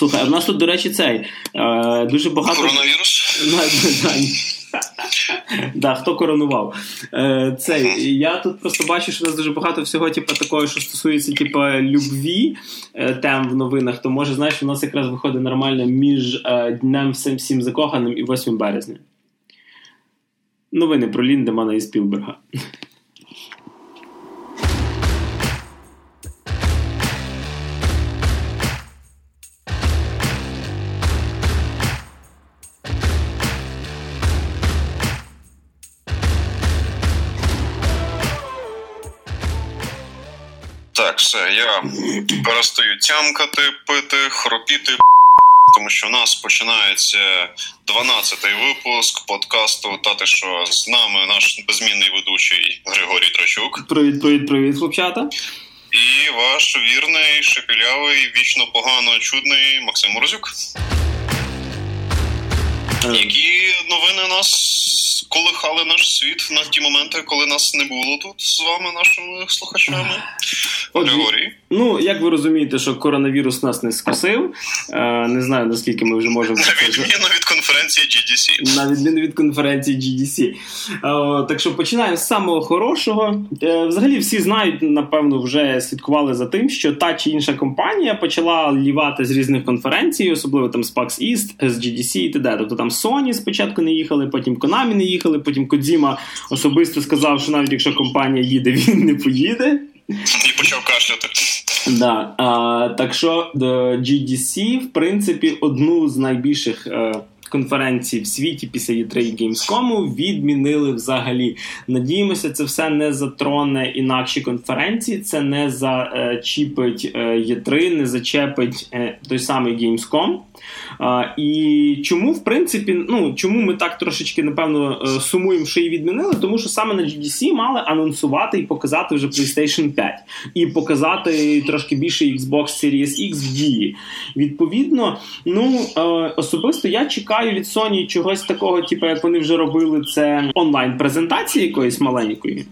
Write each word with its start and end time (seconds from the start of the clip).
Слухай, 0.00 0.20
а 0.22 0.24
в 0.24 0.30
нас 0.30 0.44
тут, 0.44 0.56
до 0.56 0.66
речі, 0.66 0.90
цей 0.90 1.26
е, 1.54 2.06
дуже 2.06 2.30
багато. 2.30 2.56
Коронавірус? 2.62 3.44
Да, 5.74 5.94
Хто 5.94 6.16
коронував? 6.16 6.74
Е, 7.14 7.56
цей, 7.60 8.18
Я 8.18 8.38
тут 8.38 8.60
просто 8.60 8.86
бачу, 8.86 9.12
що 9.12 9.24
у 9.24 9.26
нас 9.26 9.36
дуже 9.36 9.50
багато 9.50 9.82
всього, 9.82 10.10
типу, 10.10 10.34
такого, 10.34 10.66
що 10.66 10.80
стосується 10.80 11.32
типу, 11.32 11.58
любві 11.58 12.56
е, 12.94 13.14
тем 13.14 13.48
в 13.48 13.56
новинах, 13.56 14.02
то 14.02 14.10
може, 14.10 14.34
знаєш, 14.34 14.62
у 14.62 14.66
нас 14.66 14.82
якраз 14.82 15.08
виходить 15.08 15.42
нормально 15.42 15.86
між 15.86 16.34
е, 16.34 16.78
Днем 16.82 17.10
всім 17.12 17.62
закоханим 17.62 18.18
і 18.18 18.22
8 18.22 18.58
березня. 18.58 18.96
Новини 20.72 21.08
про 21.08 21.24
Ліндемана 21.24 21.74
і 21.74 21.80
Спілберга. 21.80 22.36
Все, 41.30 41.52
я 41.52 41.82
перестаю 42.44 42.98
тямкати, 42.98 43.62
пити, 43.86 44.16
хропіти, 44.30 44.92
тому 45.74 45.90
що 45.90 46.06
у 46.06 46.10
нас 46.10 46.34
починається 46.34 47.18
12-й 47.86 48.66
випуск 48.66 49.26
подкасту 49.26 49.98
Тати, 50.04 50.26
що 50.26 50.64
з 50.66 50.88
нами 50.88 51.26
наш 51.26 51.64
безмінний 51.68 52.10
ведучий 52.14 52.82
Григорій 52.86 53.30
Трачук. 53.34 53.88
Привіт, 53.88 54.20
привіт, 54.20 54.48
привіт, 54.48 54.78
хлопчата. 54.78 55.28
І 55.92 56.30
ваш 56.30 56.76
вірний, 56.76 57.42
шепілявий, 57.42 58.32
вічно 58.36 58.66
погано 58.72 59.18
чудний 59.18 59.80
Максим 59.80 60.12
Морозюк. 60.12 60.50
Які 63.04 63.74
новини 63.90 64.28
нас 64.30 65.26
колихали 65.28 65.84
наш 65.84 66.18
світ 66.18 66.48
на 66.50 66.62
ті 66.70 66.80
моменти, 66.80 67.22
коли 67.26 67.46
нас 67.46 67.74
не 67.74 67.84
було 67.84 68.18
тут 68.22 68.34
з 68.36 68.60
вами, 68.60 68.92
нашими 68.94 69.44
слухачами? 69.48 70.22
Григорій? 70.94 71.52
Ну, 71.70 72.00
як 72.00 72.20
ви 72.20 72.30
розумієте, 72.30 72.78
що 72.78 72.94
коронавірус 72.96 73.62
нас 73.62 73.82
не 73.82 73.92
скосив. 73.92 74.54
Е, 74.92 75.28
не 75.28 75.42
знаю, 75.42 75.66
наскільки 75.66 76.04
ми 76.04 76.18
вже 76.18 76.28
можемо. 76.28 76.56
На 76.56 76.62
відміну 76.62 77.26
від 77.34 77.44
конференції 77.44 78.06
GDC. 78.06 78.76
На 78.76 78.92
відміну 78.92 79.20
від 79.20 79.34
конференції 79.34 79.98
GDC. 79.98 80.54
Е, 80.94 81.46
так 81.48 81.60
що 81.60 81.76
починаємо 81.76 82.16
з 82.16 82.26
самого 82.26 82.60
хорошого. 82.60 83.44
Е, 83.62 83.86
взагалі, 83.86 84.18
всі 84.18 84.40
знають, 84.40 84.82
напевно, 84.82 85.42
вже 85.42 85.80
слідкували 85.80 86.34
за 86.34 86.46
тим, 86.46 86.70
що 86.70 86.92
та 86.92 87.14
чи 87.14 87.30
інша 87.30 87.54
компанія 87.54 88.14
почала 88.14 88.72
лівати 88.72 89.24
з 89.24 89.30
різних 89.30 89.64
конференцій, 89.64 90.30
особливо 90.30 90.68
там 90.68 90.84
з 90.84 90.94
PAX 90.94 91.06
East, 91.06 91.68
з 91.70 91.78
GDC 91.78 92.18
і 92.18 92.30
т.д. 92.30 92.56
Тобто 92.58 92.74
там 92.74 92.89
Sony 92.90 93.32
спочатку 93.32 93.82
не 93.82 93.92
їхали, 93.92 94.26
потім 94.26 94.56
Konami 94.56 94.94
не 94.94 95.04
їхали, 95.04 95.38
потім 95.38 95.68
Кодзіма 95.68 96.18
особисто 96.50 97.00
сказав, 97.00 97.40
що 97.40 97.52
навіть 97.52 97.72
якщо 97.72 97.94
компанія 97.94 98.44
їде, 98.44 98.70
він 98.72 99.04
не 99.04 99.14
поїде. 99.14 99.80
І 100.08 100.58
почав 100.58 100.84
кашляти. 100.84 101.28
Да. 101.98 102.34
А, 102.38 102.88
Так 102.98 103.14
що 103.14 103.52
GDC, 103.54 104.78
в 104.78 104.92
принципі, 104.92 105.58
одну 105.60 106.08
з 106.08 106.16
найбільших. 106.16 106.86
Е, 107.54 107.60
конференцій 107.60 108.20
в 108.20 108.26
світі 108.26 108.66
після 108.66 108.94
E3 108.94 109.16
Gamescom 109.16 110.14
відмінили 110.14 110.92
взагалі. 110.92 111.56
Надіємося, 111.88 112.50
це 112.50 112.64
все 112.64 112.90
не 112.90 113.12
затроне 113.12 113.92
інакші 113.94 114.40
конференції, 114.40 115.18
це 115.18 115.40
не 115.40 115.70
зачіпить 115.70 117.12
E3, 117.14 117.86
е, 117.86 117.90
не 117.90 118.06
зачепить 118.06 118.88
е, 118.92 119.18
той 119.28 119.38
самий 119.38 119.76
Gamescom. 119.76 120.38
І 121.36 122.02
чому, 122.04 122.32
в 122.32 122.44
принципі, 122.44 122.96
ну 123.08 123.34
чому 123.34 123.60
ми 123.60 123.74
так 123.74 123.98
трошечки, 123.98 124.42
напевно, 124.42 125.02
е, 125.04 125.20
сумуємо, 125.20 125.66
що 125.66 125.80
її 125.80 125.92
відмінили? 125.92 126.34
Тому 126.40 126.58
що 126.58 126.68
саме 126.68 126.94
на 126.94 127.02
GDC 127.02 127.52
мали 127.52 127.82
анонсувати 127.86 128.58
і 128.58 128.62
показати 128.62 129.14
вже 129.14 129.26
PlayStation 129.26 129.92
5, 129.92 130.14
і 130.54 130.66
показати 130.66 131.62
трошки 131.62 131.96
більше 131.96 132.24
Xbox 132.24 132.64
Series 132.64 133.30
X 133.30 133.34
в 133.34 133.52
дії. 133.52 133.96
Відповідно, 134.36 135.18
ну 135.44 135.80
особисто 136.36 136.88
я 136.88 137.06
чекаю 137.06 137.39
чекаю 137.40 137.56
від 137.56 137.64
Sony 137.64 138.06
чогось 138.06 138.42
такого, 138.42 138.82
типу, 138.82 139.06
як 139.06 139.24
вони 139.24 139.38
вже 139.38 139.56
робили 139.56 140.02
це 140.14 140.50
онлайн-презентації 140.54 141.66
якоїсь 141.66 142.00
маленької. 142.00 142.66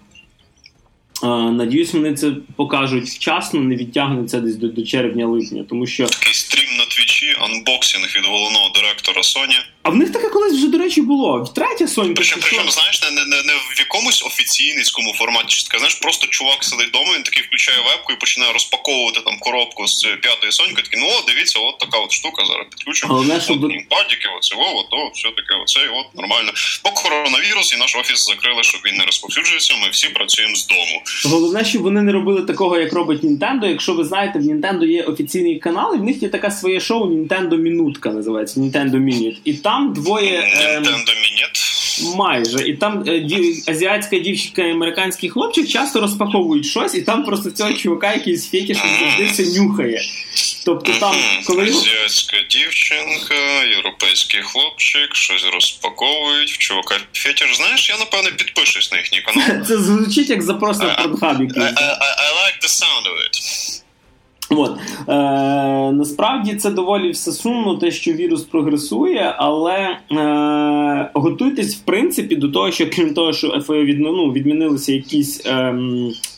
Надіюсь, 1.23 1.95
вони 1.95 2.15
це 2.15 2.33
покажуть 2.57 3.09
вчасно, 3.09 3.61
не 3.61 3.77
відтягнуться 3.77 4.41
десь 4.41 4.57
до, 4.57 4.69
до 4.69 4.83
червня-липня, 4.83 5.65
тому 5.69 5.87
що 5.87 6.07
такий 6.07 6.35
стрім 6.35 6.77
на 6.79 6.85
твічі, 6.85 7.37
анбоксинг 7.41 8.17
від 8.17 8.27
головного 8.27 8.71
директора 8.75 9.23
Sony. 9.23 9.59
А 9.83 9.91
в 9.91 9.97
них 9.97 10.13
таке 10.13 10.29
колись 10.29 10.55
вже, 10.55 10.69
до 10.69 10.79
речі, 10.79 11.03
було. 11.03 11.53
Третя 11.55 11.85
Sony. 11.85 12.13
Причому, 12.15 12.43
причому 12.43 12.71
знаєш, 12.71 13.03
не, 13.03 13.11
не 13.11 13.43
не, 13.43 13.53
в 13.53 13.79
якомусь 13.79 14.23
офіційницькому 14.23 15.15
форматі. 15.15 15.49
Чи 15.49 15.79
знаєш, 15.79 15.95
просто 15.95 16.27
чувак 16.27 16.65
сидить 16.65 16.89
вдома, 16.89 17.15
він 17.17 17.23
такий 17.23 17.43
включає 17.43 17.79
вебку 17.79 18.13
і 18.13 18.17
починає 18.17 18.53
розпаковувати 18.53 19.21
там 19.21 19.39
коробку 19.39 19.87
з 19.87 20.03
п'ятої 20.23 20.53
Соньки. 20.53 20.83
Такий, 20.83 21.01
ну 21.01 21.07
о, 21.07 21.25
дивіться, 21.29 21.59
от 21.59 21.79
така 21.79 21.99
от 21.99 22.13
штука. 22.13 22.45
Зараз 22.45 22.67
підключимо. 22.71 23.41
Що 23.41 23.55
до... 23.55 23.69
падіки, 23.69 24.29
оце, 24.39 24.55
о, 24.57 24.83
то 24.91 25.11
все 25.15 25.29
таке, 25.31 25.55
оце, 25.63 25.81
от 25.89 26.15
нормально. 26.15 26.53
Бо 26.85 26.91
коронавірус 26.91 27.73
і 27.73 27.77
наш 27.77 27.97
офіс 27.97 28.27
закрили, 28.27 28.63
щоб 28.63 28.81
він 28.87 28.97
не 28.97 29.05
розповсюджується. 29.05 29.75
Ми 29.83 29.91
всі 29.91 30.09
працюємо 30.09 30.55
з 30.55 30.67
дому. 30.67 31.03
Головне, 31.27 31.65
щоб 31.65 31.83
вони 31.83 32.03
не 32.03 32.13
робили 32.13 32.43
такого, 32.43 32.79
як 32.79 32.93
робить 32.93 33.25
Nintendo. 33.25 33.67
Якщо 33.67 33.95
ви 33.95 34.05
знаєте, 34.05 34.39
в 34.39 34.43
Nintendo 34.43 34.85
є 34.85 35.03
офіційний 35.03 35.59
канал, 35.59 35.95
і 35.95 35.99
в 35.99 36.05
них 36.05 36.23
є 36.23 36.29
таке 36.29 36.51
своє 36.51 36.81
шоу 36.81 37.07
Nintendo 37.07 37.57
Мінутка 37.57 38.11
називається 38.11 38.61
Nintendo 38.61 38.97
Minute. 38.97 39.37
І 39.45 39.55
там 39.55 39.93
двоє. 39.93 40.41
Nintendo 40.41 40.91
Minute? 40.93 41.78
Майже. 42.17 42.69
І 42.69 42.77
там 42.77 43.05
е, 43.09 43.27
азіатська 43.69 44.19
дівчинка 44.19 44.63
і 44.63 44.71
американський 44.71 45.31
хлопчик 45.31 45.69
часто 45.69 46.01
розпаковують 46.01 46.67
щось, 46.67 46.95
і 46.95 47.03
там 47.03 47.25
просто 47.25 47.51
цього 47.51 47.73
чувака 47.73 48.13
якийсь 48.13 48.51
фетіш 48.51 48.79
завжди 49.01 49.25
все 49.25 49.61
нюхає. 49.61 50.01
Тобто 50.65 50.93
там, 51.01 51.15
коли 51.47 51.63
азіатська 51.63 52.37
дівчинка, 52.51 53.65
європейський 53.77 54.41
хлопчик, 54.43 55.15
щось 55.15 55.47
розпаковують, 55.55 56.51
в 56.51 56.59
чувака 56.59 56.97
фетіш. 57.13 57.57
Знаєш, 57.57 57.89
я 57.89 57.99
напевне 57.99 58.31
підпишусь 58.31 58.93
на 58.93 58.99
їхній 58.99 59.21
канал. 59.21 59.65
Це 59.67 59.79
звучить 59.79 60.31
як 60.31 60.43
запрос 60.43 60.79
на 60.79 60.85
Pornhub 60.85 61.41
якийсь. 61.41 61.65
I, 61.65 61.99
I 62.27 62.31
like 62.43 62.59
the 62.63 62.69
sound 62.69 63.05
of 63.07 63.17
it. 63.27 63.35
От 64.51 64.79
е, 65.09 65.13
насправді 65.93 66.55
це 66.55 66.71
доволі 66.71 67.11
все 67.11 67.33
сумно, 67.33 67.77
те, 67.77 67.91
що 67.91 68.13
вірус 68.13 68.43
прогресує, 68.43 69.35
але 69.39 69.99
е, 70.13 71.11
готуйтесь 71.15 71.77
в 71.77 71.81
принципі 71.81 72.37
до 72.37 72.49
того, 72.49 72.71
що 72.71 72.91
крім 72.91 73.15
того, 73.15 73.33
що 73.33 73.49
від, 73.71 74.01
ну, 74.01 74.33
відмінилися 74.33 74.93
якісь, 74.93 75.47
е, 75.47 75.79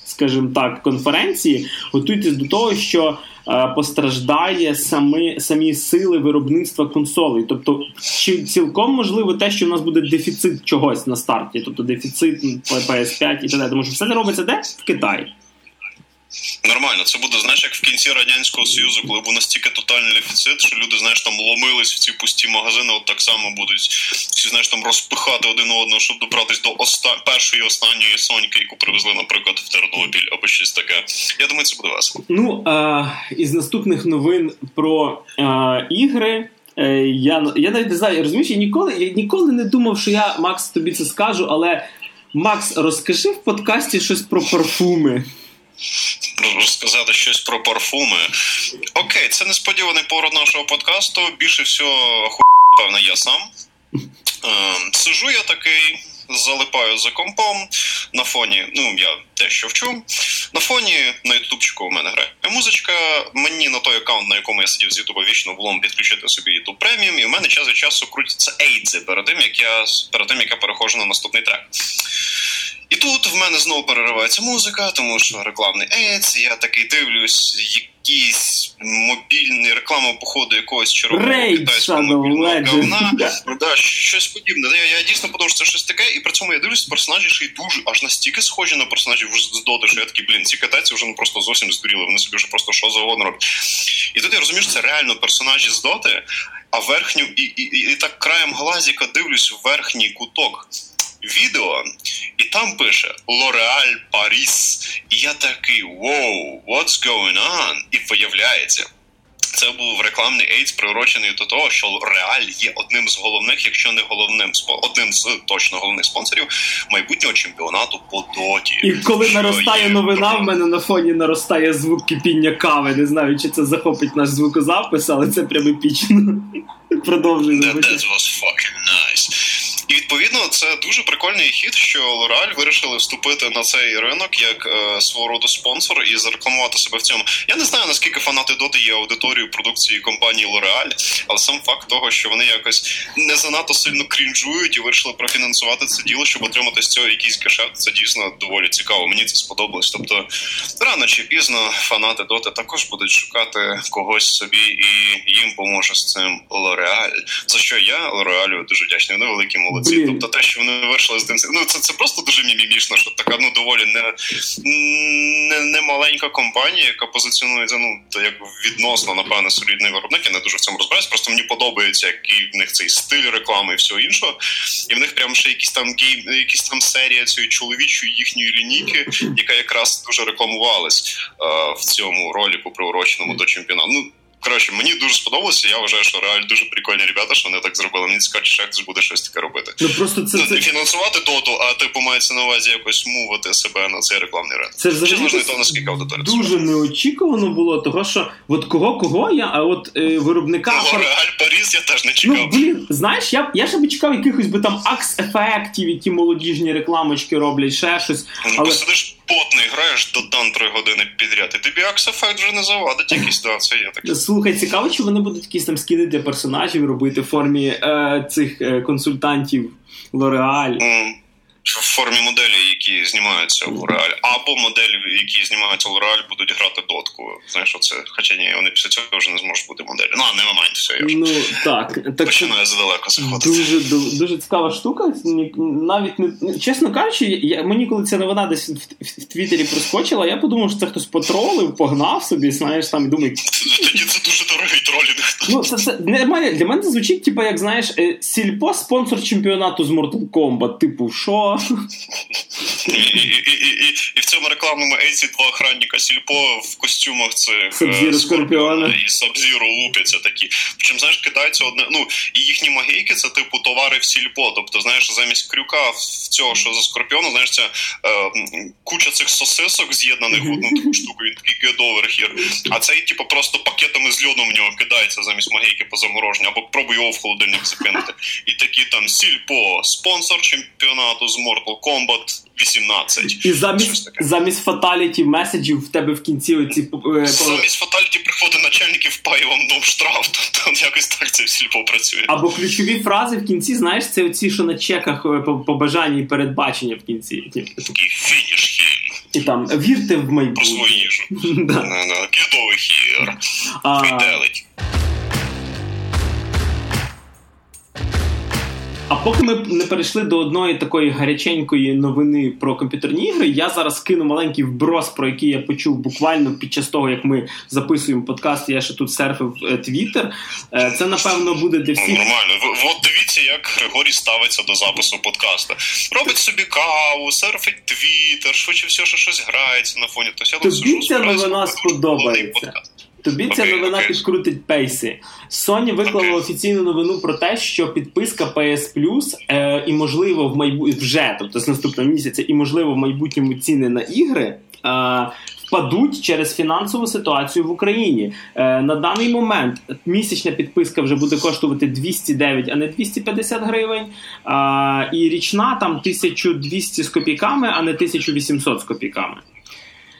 скажімо 0.05 0.51
так, 0.55 0.83
конференції, 0.83 1.67
готуйтесь 1.93 2.37
до 2.37 2.47
того, 2.47 2.75
що. 2.75 3.19
Е, 3.49 3.73
постраждає 3.75 4.75
самі 4.75 5.41
самі 5.41 5.75
сили 5.75 6.19
виробництва 6.19 6.87
консолей, 6.87 7.45
тобто 7.49 7.81
чи 8.01 8.43
цілком 8.43 8.95
можливо 8.95 9.35
те, 9.35 9.51
що 9.51 9.67
в 9.67 9.69
нас 9.69 9.81
буде 9.81 10.01
дефіцит 10.01 10.65
чогось 10.65 11.07
на 11.07 11.17
старті, 11.17 11.63
тобто 11.65 11.83
дефіцит 11.83 12.45
PS5 12.45 13.45
і 13.45 13.49
так 13.49 13.61
далі, 13.61 13.71
тому 13.71 13.85
що 13.85 13.93
все 13.93 14.07
не 14.07 14.15
робиться 14.15 14.45
де 14.45 14.61
в 14.79 14.85
Китаї. 14.85 15.35
Нормально, 16.65 17.05
це 17.05 17.19
буде, 17.19 17.41
знаєш, 17.41 17.65
як 17.65 17.75
в 17.75 17.81
кінці 17.81 18.13
Радянського 18.13 18.67
Союзу, 18.67 19.01
коли 19.09 19.21
був 19.21 19.35
настільки 19.35 19.71
тотальний 19.71 20.13
дефіцит, 20.15 20.61
що 20.61 20.77
люди, 20.77 20.99
знаєш, 20.99 21.21
там 21.21 21.35
ломились 21.39 21.95
в 21.95 21.99
ці 21.99 22.13
пусті 22.13 22.49
магазини, 22.49 22.93
от 22.93 23.05
так 23.05 23.21
само 23.21 23.51
будуть 23.57 23.81
всі, 24.37 24.49
знаєш, 24.49 24.69
там 24.69 24.85
розпихати 24.85 25.49
один 25.49 25.71
одного, 25.71 26.01
щоб 26.01 26.19
добратися 26.19 26.61
до 26.65 26.75
оста... 26.79 27.09
першої 27.27 27.63
останньої 27.63 28.19
соньки, 28.19 28.59
яку 28.59 28.77
привезли, 28.77 29.15
наприклад, 29.15 29.57
в 29.59 29.69
Тернопіль 29.69 30.29
або 30.33 30.47
щось 30.47 30.73
таке. 30.73 31.05
Я 31.41 31.47
думаю, 31.47 31.65
це 31.65 31.77
буде 31.77 31.95
весело. 31.95 32.25
Ну, 32.29 32.63
а, 32.67 33.07
із 33.37 33.53
наступних 33.53 34.05
новин 34.05 34.53
про 34.75 35.23
а, 35.39 35.81
ігри. 35.91 36.49
Е, 36.77 36.99
я 37.09 37.53
я 37.57 37.71
навіть 37.71 37.89
не 37.89 37.97
знаю, 37.97 38.23
розумієш, 38.23 38.51
я 38.51 38.57
ніколи 38.57 38.95
я 38.99 39.13
ніколи 39.13 39.53
не 39.53 39.65
думав, 39.65 39.99
що 40.01 40.11
я 40.11 40.37
Макс 40.39 40.69
тобі 40.69 40.93
це 40.93 41.05
скажу, 41.05 41.47
але 41.51 41.89
Макс, 42.35 42.77
розкажи 42.77 43.29
в 43.29 43.45
подкасті 43.45 44.01
щось 44.01 44.23
про 44.23 44.43
парфуми 44.43 45.25
розказати 46.57 47.13
щось 47.13 47.41
про 47.41 47.63
парфуми. 47.63 48.29
Окей, 48.95 49.29
це 49.29 49.45
несподіваний 49.45 50.03
поворот 50.03 50.35
нашого 50.35 50.65
подкасту. 50.65 51.21
Більше 51.39 51.63
всього, 51.63 52.29
ху... 52.29 52.43
певно, 52.79 52.99
я 52.99 53.17
сам. 53.17 53.43
Ем, 54.45 54.93
сижу 54.93 55.31
я 55.31 55.43
такий. 55.43 56.05
Залипаю 56.29 56.99
за 56.99 57.11
компом 57.11 57.69
на 58.13 58.25
фоні. 58.25 58.67
Ну 58.75 58.95
я 58.99 59.17
дещо 59.37 59.67
вчу. 59.67 60.03
На 60.55 60.61
фоні 60.61 61.15
на 61.25 61.35
ютубчику 61.35 61.85
у 61.85 61.91
мене 61.91 62.11
грає 62.11 62.31
музичка. 62.51 62.93
Мені 63.35 63.69
на 63.69 63.79
той 63.79 63.97
аккаунт, 63.97 64.29
на 64.29 64.37
якому 64.37 64.61
я 64.61 64.67
сидів 64.67 64.93
з 64.93 64.99
Ютуба 64.99 65.25
вічно 65.25 65.55
влом 65.55 65.81
підключити 65.81 66.29
собі 66.29 66.51
Ютуб 66.53 66.79
преміум, 66.79 67.19
і 67.19 67.25
в 67.25 67.29
мене 67.29 67.49
час 67.49 67.69
від 67.69 67.77
часу 67.77 68.07
крутяться 68.07 68.57
ейдзи 68.61 69.01
перед 69.01 69.25
тим, 69.25 69.41
як 69.41 69.61
я 69.61 69.85
перед 70.13 70.29
тим, 70.29 70.39
як 70.39 70.51
я 70.51 70.57
переходжу 70.57 70.99
на 70.99 71.07
наступний 71.07 71.43
трек. 71.43 71.61
І 72.91 72.97
тут 72.97 73.27
в 73.27 73.37
мене 73.37 73.59
знову 73.59 73.83
переривається 73.83 74.43
музика, 74.43 74.91
тому 74.91 75.19
що 75.19 75.43
рекламний 75.43 75.89
ейц, 75.93 76.37
я 76.37 76.57
такий 76.57 76.85
дивлюсь, 76.85 77.57
якісь 77.75 78.75
мобільні 78.81 79.73
реклами 79.73 80.19
походу 80.21 80.57
якогось 80.57 80.93
червоного 80.93 81.57
китайського 81.57 82.03
мобільного 82.03 82.61
говна. 82.67 83.13
Да, 83.61 83.77
щось 83.77 84.27
подібне. 84.27 84.69
Я, 84.69 84.99
я 84.99 85.03
дійсно 85.03 85.29
подумав, 85.29 85.51
що 85.51 85.59
це 85.59 85.65
щось 85.65 85.85
таке, 85.85 86.11
і 86.11 86.21
при 86.21 86.33
цьому 86.33 86.53
я 86.53 86.59
дивлюсь, 86.59 86.85
персонажі 86.85 87.29
ще 87.29 87.45
й 87.45 87.49
дуже 87.49 87.83
аж 87.87 88.03
настільки 88.03 88.43
схожі 88.43 88.77
на 88.77 88.85
персонажів 88.85 89.29
з 89.35 89.65
Доти, 89.65 89.87
що 89.87 90.01
я 90.01 90.07
такий, 90.07 90.27
блін, 90.27 90.45
ці 90.45 90.57
китайці 90.57 90.95
вже 90.95 91.07
ну, 91.07 91.15
просто 91.15 91.41
зовсім 91.41 91.73
здуріли, 91.73 92.05
вони 92.05 92.19
собі 92.19 92.37
вже 92.37 92.47
просто 92.47 92.73
що 92.73 92.91
завгодно 92.91 93.25
роблять. 93.25 93.45
І 94.15 94.21
тут 94.21 94.33
я 94.33 94.39
розумію, 94.39 94.63
що 94.63 94.73
це 94.73 94.81
реально 94.81 95.17
персонажі 95.17 95.71
з 95.71 95.83
Доти, 95.83 96.23
а 96.71 96.79
верхню, 96.79 97.25
і, 97.37 97.43
і, 97.43 97.63
і, 97.63 97.93
і 97.93 97.97
так 97.97 98.19
краєм 98.19 98.55
глазіка 98.55 99.07
дивлюсь 99.15 99.53
в 99.53 99.57
верхній 99.65 100.11
куток 100.11 100.69
відео, 101.23 101.85
і 102.39 102.45
там 102.45 102.77
пише 102.77 103.15
Лореаль 103.29 103.95
Паріс. 104.11 104.81
І 105.11 105.17
я 105.17 105.35
такий 105.35 105.85
wow, 105.85 106.61
what's 106.69 107.07
going 107.07 107.37
on? 107.37 107.75
І 107.91 107.99
виявляється. 108.11 108.91
Це 109.61 109.67
був 109.67 110.01
рекламний 110.05 110.53
ейдс, 110.53 110.73
приурочений 110.73 111.31
до 111.39 111.45
того, 111.45 111.71
що 111.71 111.87
Реаль 111.87 112.49
є 112.59 112.73
одним 112.77 113.09
з 113.09 113.19
головних, 113.19 113.65
якщо 113.65 113.93
не 113.93 114.03
головним 114.09 114.53
одним 114.83 115.13
з 115.13 115.29
точно 115.47 115.79
головних 115.79 116.05
спонсорів 116.05 116.47
майбутнього 116.91 117.35
чемпіонату 117.35 118.01
по 118.11 118.25
доті. 118.37 118.81
І 118.83 118.93
коли 118.93 119.29
наростає 119.29 119.89
новина, 119.89 120.37
в 120.37 120.43
мене 120.43 120.67
на 120.67 120.81
фоні 120.81 121.13
наростає 121.13 121.75
звук 121.75 122.07
кипіння 122.07 122.53
кави. 122.53 122.97
Не 122.97 123.07
знаю, 123.07 123.39
чи 123.39 123.49
це 123.49 123.65
захопить 123.65 124.17
наш 124.17 124.29
звукозапис, 124.29 125.11
але 125.11 125.29
це 125.29 125.43
прям 125.43 125.69
епічно. 125.69 126.43
Продовжуй. 127.05 127.61
That, 127.61 127.75
that 127.75 128.05
was 128.13 128.25
fucking 128.43 128.77
nice. 128.95 129.50
І 129.91 129.95
відповідно 129.95 130.49
це 130.49 130.77
дуже 130.77 131.03
прикольний 131.03 131.51
хід, 131.51 131.75
що 131.75 131.99
L'Oreal 131.99 132.57
вирішили 132.57 132.97
вступити 132.97 133.51
на 133.51 133.63
цей 133.63 133.99
ринок 133.99 134.43
як 134.43 134.67
е, 134.67 135.01
свого 135.01 135.29
роду 135.29 135.49
спонсор 135.49 136.03
і 136.03 136.17
зарекламувати 136.17 136.79
себе 136.79 136.99
в 136.99 137.03
цьому. 137.03 137.25
Я 137.49 137.57
не 137.57 137.65
знаю 137.65 137.87
наскільки 137.87 138.21
фанати 138.21 138.55
доти 138.55 138.79
є 138.79 138.95
аудиторією 138.95 139.51
продукції 139.51 140.01
компанії 140.01 140.47
L'Oreal, 140.47 140.89
але 141.27 141.39
сам 141.39 141.61
факт 141.67 141.89
того, 141.89 142.11
що 142.11 142.29
вони 142.29 142.45
якось 142.45 143.07
не 143.17 143.37
занадто 143.37 143.75
сильно 143.75 144.05
крінжують 144.09 144.77
і 144.77 144.81
вирішили 144.81 145.15
профінансувати 145.15 145.87
це 145.87 146.03
діло, 146.03 146.25
щоб 146.25 146.43
отримати 146.43 146.83
з 146.83 146.89
цього 146.89 147.09
якийсь 147.09 147.37
кешет, 147.37 147.71
це 147.75 147.91
дійсно 147.91 148.33
доволі 148.41 148.69
цікаво. 148.69 149.09
Мені 149.09 149.25
це 149.25 149.37
сподобалось. 149.37 149.91
Тобто 149.91 150.29
рано 150.81 151.07
чи 151.07 151.23
пізно 151.23 151.71
фанати 151.73 152.25
доти 152.25 152.51
також 152.51 152.85
будуть 152.85 153.11
шукати 153.11 153.81
когось 153.91 154.35
собі, 154.35 154.59
і 154.59 154.87
їм 155.27 155.55
поможе 155.57 155.95
з 155.95 156.07
цим 156.07 156.41
L'Oreal. 156.51 157.11
За 157.47 157.59
що 157.59 157.79
я 157.79 158.11
L'Oreal 158.11 158.67
дуже 158.69 158.85
вдячний. 158.85 159.19
Вони 159.19 159.31
великі 159.31 159.59
молодці 159.59 159.80
молодці. 159.81 159.97
Блін. 159.97 160.07
Тобто 160.07 160.39
те, 160.39 160.43
що 160.43 160.61
вони 160.61 160.87
вийшли 160.91 161.21
з 161.21 161.25
тим. 161.25 161.37
Ну 161.53 161.65
це 161.65 161.79
це 161.79 161.93
просто 161.93 162.23
дуже 162.23 162.43
мімімішно, 162.43 162.97
що 162.97 163.11
така 163.11 163.39
ну 163.41 163.53
доволі 163.55 163.85
не 163.87 164.15
не, 164.65 165.61
не 165.61 165.81
маленька 165.81 166.29
компанія, 166.29 166.87
яка 166.87 167.07
позиціонується 167.07 167.77
ну 167.77 168.21
як 168.23 168.35
відносно, 168.67 169.15
напевне, 169.15 169.51
солідний 169.51 169.93
виробник. 169.93 170.27
Я 170.27 170.33
не 170.33 170.41
дуже 170.41 170.57
в 170.57 170.61
цьому 170.61 170.79
розбираюсь. 170.79 171.07
Просто 171.07 171.31
мені 171.31 171.43
подобається, 171.43 172.07
який 172.07 172.51
в 172.53 172.57
них 172.57 172.73
цей 172.73 172.89
стиль 172.89 173.31
реклами 173.31 173.73
і 173.73 173.77
всього 173.77 174.01
іншого. 174.01 174.39
І 174.91 174.95
в 174.95 174.99
них 174.99 175.15
прямо 175.15 175.35
ще 175.35 175.49
якісь 175.49 175.73
там 175.73 175.85
гейм, 175.85 176.35
якісь 176.39 176.63
там 176.63 176.81
серія 176.81 177.25
цієї 177.25 177.49
чоловічої 177.49 178.13
їхньої 178.13 178.53
лінійки, 178.53 179.07
яка 179.37 179.53
якраз 179.53 180.05
дуже 180.07 180.25
рекламувалась 180.25 181.17
е, 181.41 181.45
в 181.79 181.85
цьому 181.85 182.33
роліку 182.33 182.71
приуроченому 182.71 183.35
до 183.35 183.45
чемпіонату. 183.45 183.89
Ну 183.93 184.13
Коротше, 184.41 184.73
мені 184.73 184.95
дуже 184.95 185.15
сподобалося. 185.15 185.69
Я 185.69 185.79
вважаю, 185.79 186.05
що 186.05 186.21
реально 186.21 186.47
дуже 186.47 186.65
прикольні 186.65 187.05
ребята, 187.05 187.35
що 187.35 187.49
вони 187.49 187.61
так 187.61 187.77
зробили. 187.77 188.07
Мені 188.07 188.19
цікаво, 188.19 188.45
чи 188.45 188.63
хтось 188.63 188.85
буде 188.85 189.01
щось 189.01 189.23
таке 189.23 189.41
робити. 189.41 189.73
Ну 189.81 189.89
просто 189.89 190.23
це, 190.23 190.39
ну, 190.39 190.47
це... 190.47 190.61
фінансувати 190.61 191.19
доту, 191.19 191.51
а 191.61 191.73
типу 191.73 192.01
мається 192.01 192.35
на 192.35 192.45
увазі 192.45 192.71
якось 192.71 193.07
мувати 193.07 193.55
себе 193.55 193.89
на 193.89 194.01
цей 194.01 194.19
рекламний 194.19 194.57
ринок. 194.57 194.75
Це 194.75 194.89
взагалі 194.89 195.43
то, 195.47 195.59
наскільки 195.59 195.91
аудиторія 195.91 196.25
дуже 196.25 196.59
неочікувано 196.59 197.51
було, 197.51 197.79
того 197.79 198.05
що 198.05 198.31
от 198.49 198.65
кого 198.65 198.99
кого 198.99 199.31
я, 199.31 199.51
а 199.53 199.63
от 199.63 199.91
е, 199.97 200.19
виробника 200.19 200.71
Кого 200.71 200.99
Реаль 200.99 201.31
Паріс 201.39 201.75
я 201.75 201.81
теж 201.81 202.05
не 202.05 202.13
чекав. 202.13 202.37
Ну, 202.39 202.49
блін, 202.49 202.87
знаєш, 202.91 203.33
я 203.33 203.51
я 203.55 203.67
ще 203.67 203.79
би 203.79 203.89
чекав 203.89 204.15
якихось 204.15 204.47
би 204.47 204.61
там 204.61 204.83
акс-ефектів, 204.85 205.89
які 205.89 206.11
молодіжні 206.11 206.73
рекламочки 206.73 207.39
роблять, 207.39 207.75
ще 207.75 208.01
щось. 208.01 208.27
Ну, 208.47 208.55
але... 208.59 208.73
сидиш 208.73 209.17
потний, 209.31 209.67
граєш 209.73 210.13
до 210.15 210.21
дан 210.21 210.53
три 210.53 210.69
години 210.69 211.03
підряд, 211.17 211.51
і 211.55 211.59
тобі 211.59 211.81
акс-ефект 211.87 212.39
вже 212.39 212.53
не 212.53 212.63
завадить 212.63 213.13
якісь 213.13 213.43
да, 213.43 213.57
це 213.59 213.77
є 213.77 213.91
так. 213.95 214.17
Слухай, 214.17 214.55
цікаво, 214.55 214.91
чи 214.91 215.03
вони 215.03 215.21
будуть 215.21 215.45
якісь 215.45 215.65
там 215.65 215.77
скіни 215.77 216.07
для 216.07 216.19
персонажів 216.19 216.87
робити 216.87 217.21
в 217.21 217.25
формі 217.25 217.67
е, 217.67 218.27
цих 218.31 218.61
е, 218.61 218.81
консультантів 218.81 219.71
Лореаль. 220.13 220.73
Mm 220.73 221.13
в 221.65 221.95
формі 221.97 222.21
моделі, 222.21 222.59
які 222.69 223.05
знімаються 223.05 223.67
в 223.67 223.77
Лореаль, 223.77 224.15
або 224.23 224.57
моделі, 224.57 224.97
які 225.23 225.45
знімаються 225.45 225.89
в 225.89 225.93
Лореаль, 225.93 226.23
будуть 226.31 226.55
грати 226.59 226.83
дотку. 226.89 227.23
Знаєш, 227.49 227.75
оце, 227.77 227.95
хоча 228.09 228.37
ні, 228.37 228.53
вони 228.57 228.71
після 228.71 228.89
цього 228.89 229.07
вже 229.13 229.31
не 229.31 229.39
зможуть 229.39 229.67
бути 229.69 229.85
моделі. 229.85 230.11
Ну, 230.17 230.25
не 230.37 230.45
момент, 230.45 230.75
все 230.75 230.95
я 230.95 231.07
вже 231.07 231.17
ну, 231.17 231.27
так, 231.65 231.95
так 231.95 232.27
починаю 232.27 232.67
задалеко 232.67 233.11
заходити. 233.11 233.51
Дуже 233.51 233.81
дуже 234.19 234.39
цікава 234.39 234.71
штука. 234.71 235.13
Навіть 235.57 236.19
не 236.19 236.59
чесно 236.59 236.93
кажучи, 236.93 237.25
я, 237.43 237.63
мені 237.63 237.87
коли 237.87 238.05
ця 238.05 238.19
новина 238.19 238.47
десь 238.47 238.69
в, 238.69 238.73
в, 238.73 239.23
в 239.23 239.25
Твіттері 239.25 239.65
проскочила, 239.65 240.27
я 240.27 240.37
подумав, 240.37 240.71
що 240.71 240.79
це 240.79 240.87
хтось 240.87 241.07
потролив, 241.07 241.77
погнав 241.77 242.23
собі, 242.23 242.51
знаєш, 242.51 242.89
там 242.89 243.05
і 243.05 243.09
думаю. 243.09 243.35
Тоді 243.83 244.05
це 244.05 244.21
дуже 244.25 244.45
дорогий 244.45 244.81
тролінг. 244.87 245.37
Ну, 245.51 245.63
це, 245.65 245.77
це 245.77 245.97
для 245.97 246.25
мене 246.27 246.53
для 246.53 246.67
мене 246.67 246.83
звучить, 246.83 247.25
типу, 247.25 247.43
як 247.43 247.59
знаєш, 247.59 247.95
е, 247.99 248.19
сільпо 248.21 248.75
спонсор 248.75 249.23
чемпіонату 249.23 249.85
з 249.85 249.91
Mortal 249.91 250.31
Kombat. 250.31 250.79
Типу, 250.79 251.11
що? 251.11 251.50
І, 252.89 252.93
і, 252.93 253.53
і, 253.87 253.95
і 254.17 254.21
в 254.21 254.25
цьому 254.25 254.49
рекламному 254.49 254.97
ейці 254.97 255.27
два 255.27 255.49
охранника 255.49 255.99
Сільпо 255.99 256.59
в 256.59 256.77
костюмах 256.77 257.35
цих 257.35 257.83
е, 257.83 258.13
Скорпіона 258.13 258.95
і 259.07 259.09
Сабзіру 259.09 259.67
лупяться 259.67 260.19
такі. 260.19 260.49
Причому, 260.77 261.01
знаєш, 261.01 261.17
кидаються 261.17 261.65
одне. 261.65 261.87
Ну, 261.91 262.07
і 262.35 262.41
їхні 262.41 262.71
магейки 262.71 263.15
це 263.15 263.29
типу 263.29 263.59
товари 263.59 263.99
в 263.99 264.05
сільпо. 264.05 264.53
Тобто, 264.57 264.81
знаєш, 264.81 265.13
замість 265.13 265.51
крюка 265.51 265.91
в 265.91 266.29
цього, 266.29 266.55
що 266.55 266.73
за 266.73 266.83
скорпіону, 266.83 267.31
знаєш, 267.31 267.51
це 267.51 267.63
е, 267.63 267.71
куча 268.85 269.11
цих 269.11 269.31
сосисок 269.31 269.95
з'єднаних 269.95 270.45
в 270.45 270.53
одну 270.53 270.71
таку 270.77 270.95
штуку, 270.95 271.25
він 271.25 271.35
такий 271.35 271.57
гедоверхір. 271.63 272.35
А 272.71 272.79
цей, 272.79 273.01
типу, 273.01 273.25
просто 273.25 273.59
пакетами 273.59 274.13
з 274.13 274.27
льоду 274.27 274.43
в 274.43 274.55
нього 274.57 274.71
кидається 274.79 275.23
замість 275.23 275.53
магейки 275.53 275.85
по 275.85 275.97
замороженню, 275.97 276.49
або 276.49 276.63
пробуй 276.63 276.97
його 276.97 277.11
в 277.11 277.19
холодильник 277.19 277.67
закинути. 277.67 278.13
І 278.47 278.53
такі 278.53 278.85
там 278.85 279.09
сільпо, 279.09 279.81
спонсор 279.85 280.41
чемпіонату 280.41 281.29
з 281.29 281.39
Mortal 281.47 281.77
Kombat 281.81 282.43
18. 282.61 283.47
І 283.47 283.53
замість 283.53 284.11
замість 284.21 284.65
фаталіті 284.65 285.25
меседжів 285.25 285.85
в 285.85 285.89
тебе 285.89 286.13
в 286.13 286.23
кінці 286.23 286.57
оці 286.57 286.81
е, 286.81 287.27
замість 287.27 287.79
фаталіті 287.79 288.19
приходить 288.19 288.63
начальник 288.63 289.07
і 289.07 289.09
впає 289.09 289.45
вам 289.47 289.59
дом 289.69 289.83
штраф. 289.83 290.29
Тобто 290.65 290.85
якось 290.85 291.09
так 291.09 291.31
це 291.31 291.47
сліпо 291.47 291.85
працює. 291.85 292.25
Або 292.29 292.51
ключові 292.51 293.01
фрази 293.01 293.37
в 293.37 293.47
кінці, 293.47 293.75
знаєш, 293.75 294.11
це 294.11 294.25
оці, 294.25 294.51
що 294.51 294.65
на 294.65 294.79
чеках 294.79 295.27
е, 295.27 295.41
побажання 295.67 296.21
і 296.21 296.25
передбачення 296.25 296.97
в 297.03 297.07
кінці. 297.07 297.37
Такий 297.77 298.09
фініш 298.09 298.83
І 299.33 299.41
там 299.41 299.67
вірте 299.67 300.17
в 300.17 300.33
майбутнє. 300.33 300.55
Про 300.55 300.65
свою 300.65 300.93
їжу. 300.93 301.23
Кідовий 302.31 302.77
хір. 302.79 303.39
Фіделить. 304.05 304.65
А 309.11 309.17
поки 309.17 309.43
ми 309.43 309.55
не 309.55 309.87
перейшли 309.87 310.23
до 310.23 310.39
одної 310.39 310.79
такої 310.79 311.11
гаряченької 311.11 311.95
новини 311.95 312.53
про 312.61 312.77
комп'ютерні 312.77 313.25
ігри, 313.25 313.49
я 313.49 313.69
зараз 313.71 314.01
кину 314.01 314.25
маленький 314.25 314.65
вброс, 314.65 315.09
про 315.09 315.29
який 315.29 315.49
я 315.49 315.59
почув 315.59 315.99
буквально 315.99 316.55
під 316.55 316.73
час 316.73 316.89
того, 316.89 317.11
як 317.11 317.25
ми 317.25 317.49
записуємо 317.69 318.25
подкаст. 318.25 318.69
Я 318.69 318.81
ще 318.81 318.95
тут 318.95 319.13
серфив 319.13 319.55
е, 319.63 319.77
Твіттер. 319.77 320.33
Е, 320.73 320.95
це 320.99 321.07
напевно 321.07 321.55
буде 321.55 321.79
для 321.79 321.93
всіх. 321.93 322.09
Нормально. 322.09 322.55
От 322.85 323.03
дивіться, 323.03 323.41
як 323.41 323.73
Григорій 323.79 324.13
ставиться 324.13 324.63
до 324.63 324.75
запису 324.75 325.19
подкасту. 325.23 325.75
Робить 326.13 326.37
собі 326.37 326.63
каву, 326.63 327.33
серфить 327.33 327.83
Твіттер, 327.85 328.55
швидше 328.55 328.87
все, 328.87 329.07
що 329.07 329.17
щось 329.17 329.45
грається 329.49 330.01
на 330.01 330.07
фоні. 330.07 330.31
Тобто 330.35 330.71
Тобі 330.71 331.01
ця 331.01 331.19
новина 331.19 331.67
сподобається. 331.67 332.73
Тобі 333.23 333.51
ця 333.57 333.65
новина 333.65 333.99
okay. 333.99 334.09
підкрутить 334.09 334.65
пейси. 334.65 335.19
Sony 335.51 335.95
виклала 335.95 336.29
okay. 336.29 336.37
офіційну 336.37 336.83
новину 336.83 337.19
про 337.19 337.35
те, 337.35 337.57
що 337.57 337.93
підписка 337.93 338.45
PS 338.57 338.97
Plus 338.97 339.35
е, 339.49 339.85
і 339.87 339.93
можливо 339.93 340.49
в 340.49 340.57
майбутньому 340.57 341.01
вже, 341.01 341.37
тобто 341.39 341.61
з 341.61 341.69
наступного 341.69 342.11
місяця, 342.11 342.43
і 342.43 342.55
можливо 342.55 342.95
в 342.95 342.97
майбутньому 342.97 343.55
ціни 343.55 343.89
на 343.89 344.01
ігри. 344.01 344.57
Е, 344.87 345.31
Впадуть 345.67 346.21
через 346.21 346.57
фінансову 346.57 347.07
ситуацію 347.07 347.65
в 347.65 347.71
Україні 347.71 348.33
е, 348.55 348.83
на 348.83 348.97
даний 348.97 349.29
момент. 349.29 349.81
Місячна 350.07 350.53
підписка 350.53 351.03
вже 351.03 351.15
буде 351.15 351.37
коштувати 351.37 351.87
209, 351.87 352.69
а 352.69 352.77
не 352.77 352.87
250 352.87 353.63
гривень. 353.63 354.05
Е, 354.47 355.11
і 355.13 355.29
річна 355.29 355.75
там 355.81 355.91
1200 355.91 357.03
з 357.03 357.09
копійками, 357.09 357.69
а 357.73 357.83
не 357.83 357.91
1800 357.91 358.81
з 358.81 358.85
копійками. 358.85 359.37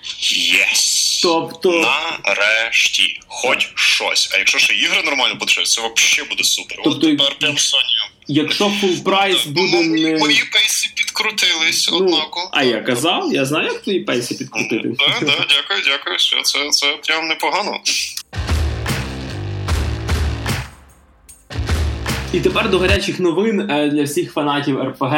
Yes! 0.03 0.90
Тобто 1.23 1.93
нарешті, 2.25 3.21
хоч 3.29 3.73
щось. 3.75 4.31
А 4.35 4.39
якщо 4.39 4.59
ще 4.59 4.75
ігри 4.75 5.03
нормально 5.05 5.35
будуть, 5.35 5.55
це 5.55 5.63
взагалі 5.63 6.29
буде 6.31 6.45
супер. 6.45 6.79
Тобто... 6.85 6.91
От 6.91 7.19
тепер 7.19 7.37
прям 7.39 7.55
Sony 7.55 8.11
Якщо 8.29 8.65
full 8.65 9.05
прайс 9.05 9.47
буде 9.47 9.83
не... 9.83 10.19
Мої 10.19 10.43
пейси 10.53 10.91
підкрутились, 10.95 11.89
ну, 11.93 11.99
однако. 11.99 12.51
А 12.53 12.63
я 12.63 12.81
казав, 12.81 13.33
я 13.33 13.45
знаю, 13.45 13.65
як 13.65 13.83
твої 13.83 14.01
пейси 14.01 14.35
підкрутити. 14.35 14.89
Так, 14.99 15.19
так, 15.19 15.47
дякую, 15.49 15.81
дякую. 15.85 16.17
Все, 16.17 16.43
це, 16.43 16.71
це 16.71 16.87
прям 17.07 17.29
непогано. 17.29 17.81
І 22.33 22.41
тепер 22.41 22.71
до 22.71 22.79
гарячих 22.79 23.21
новин 23.21 23.71
е, 23.71 23.89
для 23.89 24.03
всіх 24.03 24.33
фанатів 24.33 24.83
РПГ. 24.83 25.17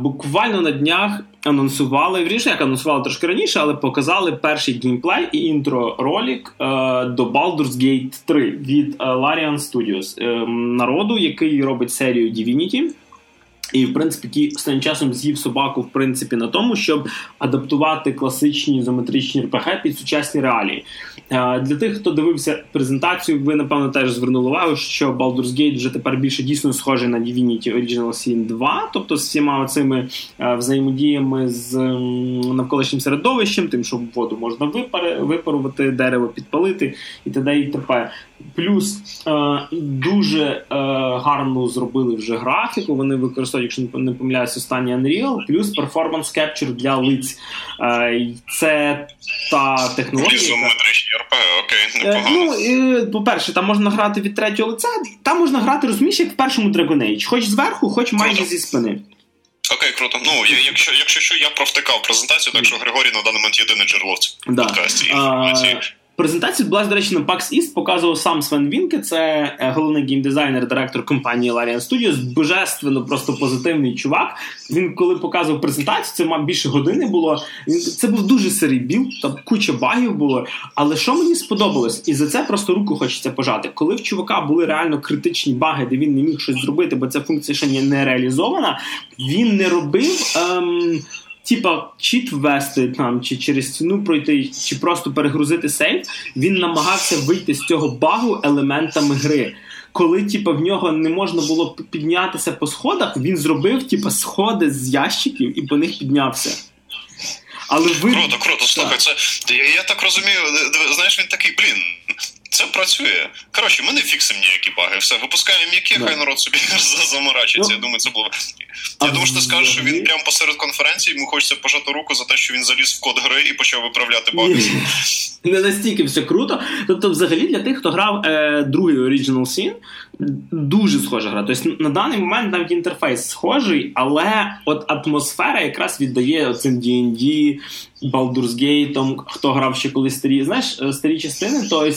Буквально 0.00 0.60
на 0.60 0.70
днях 0.70 1.20
анонсували 1.44 2.24
вірніше, 2.24 2.50
як 2.50 2.60
анонсували 2.60 3.02
трошки 3.02 3.26
раніше, 3.26 3.60
але 3.60 3.74
показали 3.74 4.32
перший 4.32 4.80
геймплей 4.84 5.28
і 5.32 5.38
інтро 5.38 5.96
ролик 5.98 6.54
е, 6.60 6.64
до 7.04 7.24
Baldur's 7.24 7.76
Gate 7.82 8.22
3 8.24 8.50
від 8.50 8.96
е, 9.00 9.04
Larian 9.04 9.58
Studios, 9.58 10.24
е, 10.24 10.46
народу, 10.76 11.18
який 11.18 11.64
робить 11.64 11.90
серію 11.90 12.32
Divinity. 12.32 12.82
І, 13.72 13.86
в 13.86 13.94
принципі, 13.94 14.28
який 14.28 14.54
останнім 14.56 14.80
часом 14.80 15.14
з'їв 15.14 15.38
собаку 15.38 15.80
в 15.80 15.88
принципі 15.88 16.36
на 16.36 16.48
тому, 16.48 16.76
щоб 16.76 17.08
адаптувати 17.38 18.12
класичні 18.12 18.78
ізометричні 18.78 19.42
РПГ 19.42 19.82
під 19.82 19.98
сучасні 19.98 20.40
реалії. 20.40 20.84
Для 21.62 21.76
тих, 21.76 21.96
хто 21.96 22.10
дивився 22.10 22.62
презентацію, 22.72 23.40
ви 23.44 23.54
напевно 23.54 23.88
теж 23.88 24.12
звернули 24.12 24.48
увагу, 24.50 24.76
що 24.76 25.12
Baldur's 25.12 25.46
Gate 25.46 25.76
вже 25.76 25.90
тепер 25.90 26.16
більше 26.16 26.42
дійсно 26.42 26.72
схожий 26.72 27.08
на 27.08 27.18
Divinity 27.18 27.76
Original 27.76 28.08
Sin 28.08 28.46
2, 28.46 28.90
тобто 28.92 29.16
з 29.16 29.22
всіма 29.22 29.66
цими 29.66 30.08
взаємодіями 30.38 31.48
з 31.48 31.76
навколишнім 32.54 33.00
середовищем, 33.00 33.68
тим, 33.68 33.84
що 33.84 34.00
воду 34.14 34.38
можна 34.40 34.66
випарувати, 35.20 35.90
дерево 35.90 36.26
підпалити 36.26 36.94
і 37.24 37.30
т.д. 37.30 37.58
і 37.58 37.66
т.п. 37.66 38.10
Плюс 38.54 39.00
дуже 39.72 40.64
гарно 41.24 41.68
зробили 41.68 42.16
вже 42.16 42.36
графіку. 42.36 42.94
Вони 42.94 43.16
використовують, 43.16 43.78
якщо 43.78 43.98
не 43.98 44.12
помиляюсь, 44.12 44.56
останній 44.56 44.94
Unreal, 44.94 45.46
плюс 45.46 45.78
Performance 45.78 46.38
Capture 46.38 46.72
для 46.72 46.96
лиць. 46.96 47.38
Це 48.60 49.06
та 49.50 49.88
технологія. 49.88 50.40
РПГ, 51.20 51.64
окей, 51.64 52.04
непогано. 52.04 52.56
Ну, 52.70 53.10
по-перше, 53.10 53.54
там 53.54 53.64
можна 53.64 53.90
грати 53.90 54.20
від 54.20 54.34
третього 54.34 54.70
лиця, 54.70 54.88
там 55.22 55.38
можна 55.38 55.60
грати, 55.60 55.86
розумієш, 55.86 56.20
як 56.20 56.28
в 56.28 56.36
першому 56.36 56.68
Dragon 56.68 57.02
Age. 57.02 57.24
Хоч 57.24 57.44
зверху, 57.44 57.90
хоч 57.90 58.12
майже 58.12 58.44
зі 58.44 58.58
спини. 58.58 58.98
Окей, 59.74 59.92
круто. 59.92 60.18
Ну, 60.24 60.32
я, 60.46 60.58
якщо 60.66 60.92
якщо 60.92 61.20
що, 61.20 61.36
я 61.36 61.50
провтикав 61.50 62.02
презентацію, 62.02 62.52
так 62.52 62.64
що 62.64 62.76
Григорій 62.76 63.10
на 63.14 63.22
даний 63.22 63.40
момент 63.40 63.58
єдине 63.58 63.84
джерело 63.84 64.14
в 64.46 64.54
да. 64.54 64.64
подкасті 64.64 65.06
інформації. 65.06 65.78
Презентацію 66.16 66.64
відбулася, 66.64 66.88
до 66.88 66.94
речі, 66.94 67.14
на 67.14 67.20
PAX 67.20 67.38
East 67.38 67.74
показував 67.74 68.18
сам 68.18 68.42
Свен 68.42 68.68
Вінке, 68.68 68.98
це 68.98 69.18
е, 69.60 69.72
головний 69.76 70.06
геймдизайнер, 70.06 70.68
директор 70.68 71.04
компанії 71.04 71.52
Larian 71.52 71.76
Studios, 71.76 72.32
божественно, 72.34 73.04
просто 73.04 73.34
позитивний 73.34 73.94
чувак. 73.94 74.36
Він, 74.70 74.94
коли 74.94 75.16
показував 75.16 75.60
презентацію, 75.60 76.14
це 76.14 76.24
мав 76.24 76.44
більше 76.44 76.68
години 76.68 77.06
було. 77.06 77.42
Це 77.98 78.08
був 78.08 78.26
дуже 78.26 78.50
сирий 78.50 78.78
build, 78.78 79.06
там 79.22 79.36
куча 79.44 79.72
багів 79.72 80.14
було. 80.14 80.46
Але 80.74 80.96
що 80.96 81.14
мені 81.14 81.34
сподобалось, 81.34 82.02
і 82.08 82.14
за 82.14 82.26
це 82.26 82.42
просто 82.42 82.74
руку 82.74 82.96
хочеться 82.96 83.30
пожати. 83.30 83.70
Коли 83.74 83.94
в 83.94 84.02
чувака 84.02 84.40
були 84.40 84.66
реально 84.66 85.00
критичні 85.00 85.54
баги, 85.54 85.86
де 85.90 85.96
він 85.96 86.14
не 86.14 86.22
міг 86.22 86.40
щось 86.40 86.62
зробити, 86.62 86.96
бо 86.96 87.06
ця 87.06 87.20
функція 87.20 87.56
ще 87.56 87.82
не 87.82 88.04
реалізована, 88.04 88.80
він 89.18 89.56
не 89.56 89.68
робив. 89.68 90.36
Ем, 90.36 91.00
типа 91.54 91.90
чіт 91.98 92.32
ввести 92.32 92.88
там, 92.88 93.20
чи 93.20 93.36
через 93.36 93.76
ціну 93.76 94.04
пройти, 94.04 94.50
чи 94.66 94.76
просто 94.76 95.12
перегрузити 95.12 95.68
сейф, 95.68 96.06
він 96.36 96.54
намагався 96.54 97.16
вийти 97.16 97.54
з 97.54 97.58
цього 97.58 97.88
багу 97.88 98.40
елементами 98.44 99.14
гри. 99.14 99.54
Коли 99.92 100.24
типа, 100.24 100.50
в 100.50 100.60
нього 100.60 100.92
не 100.92 101.08
можна 101.08 101.42
було 101.42 101.76
піднятися 101.90 102.52
по 102.52 102.66
сходах, 102.66 103.16
він 103.16 103.36
зробив 103.36 103.88
типа, 103.88 104.10
сходи 104.10 104.70
з 104.70 104.88
ящиків 104.88 105.58
і 105.58 105.62
по 105.62 105.76
них 105.76 105.98
піднявся. 105.98 106.64
Але 107.68 107.88
ви... 107.88 108.12
Круто, 108.12 108.38
круто, 108.38 108.64
слухай, 108.64 108.98
це 108.98 109.14
я, 109.54 109.74
я 109.74 109.82
так 109.82 110.02
розумію, 110.02 110.38
знаєш, 110.94 111.18
він 111.18 111.26
такий, 111.26 111.54
блін, 111.58 111.76
це 112.52 112.64
працює. 112.66 113.28
Коротше, 113.50 113.82
ми 113.82 113.92
не 113.92 114.00
фіксимо 114.00 114.40
ніякі 114.40 114.70
баги. 114.76 114.98
Все, 114.98 115.18
випускаємо 115.18 115.70
м'які, 115.70 115.94
хай 115.94 116.16
народ 116.16 116.38
собі 116.40 116.58
заморачиться. 117.12 117.70
Ну, 117.70 117.74
я 117.74 117.80
думаю, 117.80 117.98
це 117.98 118.10
було. 118.10 118.30
Я 119.00 119.08
думаю, 119.08 119.26
що 119.26 119.34
ти 119.34 119.40
скажеш, 119.40 119.68
що 119.68 119.82
він 119.82 120.04
прямо 120.04 120.22
посеред 120.24 120.56
конференції 120.56 121.16
йому 121.16 121.26
хочеться 121.26 121.56
пожати 121.56 121.92
руку 121.92 122.14
за 122.14 122.24
те, 122.24 122.36
що 122.36 122.54
він 122.54 122.64
заліз 122.64 122.92
в 122.92 123.00
код 123.00 123.20
гри 123.24 123.42
і 123.50 123.52
почав 123.52 123.82
виправляти 123.82 124.30
баги. 124.34 124.56
Не 125.44 125.60
настільки 125.60 126.02
все 126.02 126.22
круто. 126.22 126.60
Тобто, 126.86 127.10
взагалі, 127.10 127.46
для 127.46 127.58
тих, 127.58 127.78
хто 127.78 127.90
грав 127.90 128.22
е, 128.26 128.62
другий 128.62 128.96
Original 128.96 129.40
Sin, 129.40 129.72
дуже 130.50 130.98
схожа 130.98 131.30
гра. 131.30 131.42
Тобто 131.42 131.76
на 131.78 131.90
даний 131.90 132.18
момент 132.18 132.52
навіть 132.52 132.70
інтерфейс 132.70 133.28
схожий, 133.28 133.92
але 133.94 134.56
от 134.64 134.84
атмосфера 134.88 135.60
якраз 135.60 136.00
віддає 136.00 136.54
цим 136.54 136.80
D&D, 136.80 137.58
Baldur's 138.02 138.48
Gate, 138.48 139.16
хто 139.26 139.52
грав 139.52 139.76
ще 139.76 139.90
колись 139.90 140.16
старі, 140.16 140.44
знаєш, 140.44 140.78
е, 140.82 140.92
старі 140.92 141.20
частини. 141.20 141.66
Тобто 141.70 141.92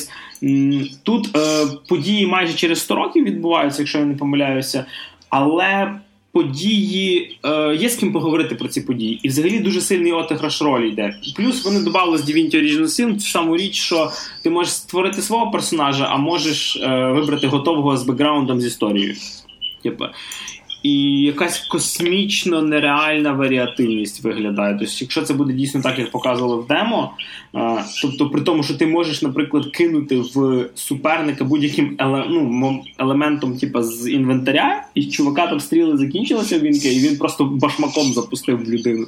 тут 1.03 1.37
е, 1.37 1.65
події 1.89 2.27
майже 2.27 2.53
через 2.53 2.79
100 2.79 2.95
років 2.95 3.23
відбуваються, 3.23 3.81
якщо 3.81 3.99
я 3.99 4.05
не 4.05 4.15
помиляюся, 4.15 4.85
але 5.29 5.99
події, 6.35 7.37
е, 7.45 7.75
є 7.75 7.89
з 7.89 7.95
ким 7.95 8.13
поговорити 8.13 8.55
про 8.55 8.67
ці 8.67 8.81
події. 8.81 9.19
І 9.23 9.27
взагалі 9.27 9.59
дуже 9.59 9.81
сильний 9.81 10.11
отиграш 10.11 10.61
ролі 10.61 10.89
йде. 10.89 11.15
Плюс 11.35 11.65
вони 11.65 11.83
додали 11.83 12.17
з 12.17 12.29
Divinity 12.29 12.55
Original 12.55 12.83
Sin 12.83 13.15
цю 13.17 13.27
саму 13.27 13.57
річ, 13.57 13.75
що 13.75 14.11
ти 14.43 14.49
можеш 14.49 14.73
створити 14.73 15.21
свого 15.21 15.51
персонажа, 15.51 16.07
а 16.11 16.17
можеш 16.17 16.75
е, 16.75 17.11
вибрати 17.11 17.47
готового 17.47 17.97
з 17.97 18.03
бекграундом 18.03 18.61
з 18.61 18.65
історією. 18.65 19.15
Типа 19.83 20.11
і 20.85 21.21
якась 21.21 21.59
космічно 21.59 22.61
нереальна 22.61 23.31
варіативність 23.33 24.23
виглядає. 24.23 24.77
Тобто, 24.79 24.95
якщо 24.99 25.21
це 25.21 25.33
буде 25.33 25.53
дійсно 25.53 25.81
так, 25.81 25.99
як 25.99 26.11
показували 26.11 26.61
в 26.61 26.67
демо, 26.67 27.11
а, 27.53 27.83
тобто 28.01 28.29
при 28.29 28.41
тому, 28.41 28.63
що 28.63 28.73
ти 28.73 28.87
можеш, 28.87 29.21
наприклад, 29.21 29.65
кинути 29.65 30.17
в 30.35 30.65
суперника 30.75 31.43
будь-яким 31.43 31.95
еле, 31.99 32.25
ну, 32.29 32.83
елементом, 32.97 33.57
типу, 33.57 33.83
з 33.83 34.09
інвентаря, 34.09 34.87
і 34.95 35.05
чувака 35.05 35.47
там 35.47 35.59
стріли 35.59 35.97
закінчилися 35.97 36.59
вінки, 36.59 36.93
і 36.93 36.99
він 36.99 37.17
просто 37.17 37.45
башмаком 37.45 38.13
запустив 38.13 38.57
в 38.57 38.69
людину. 38.69 39.07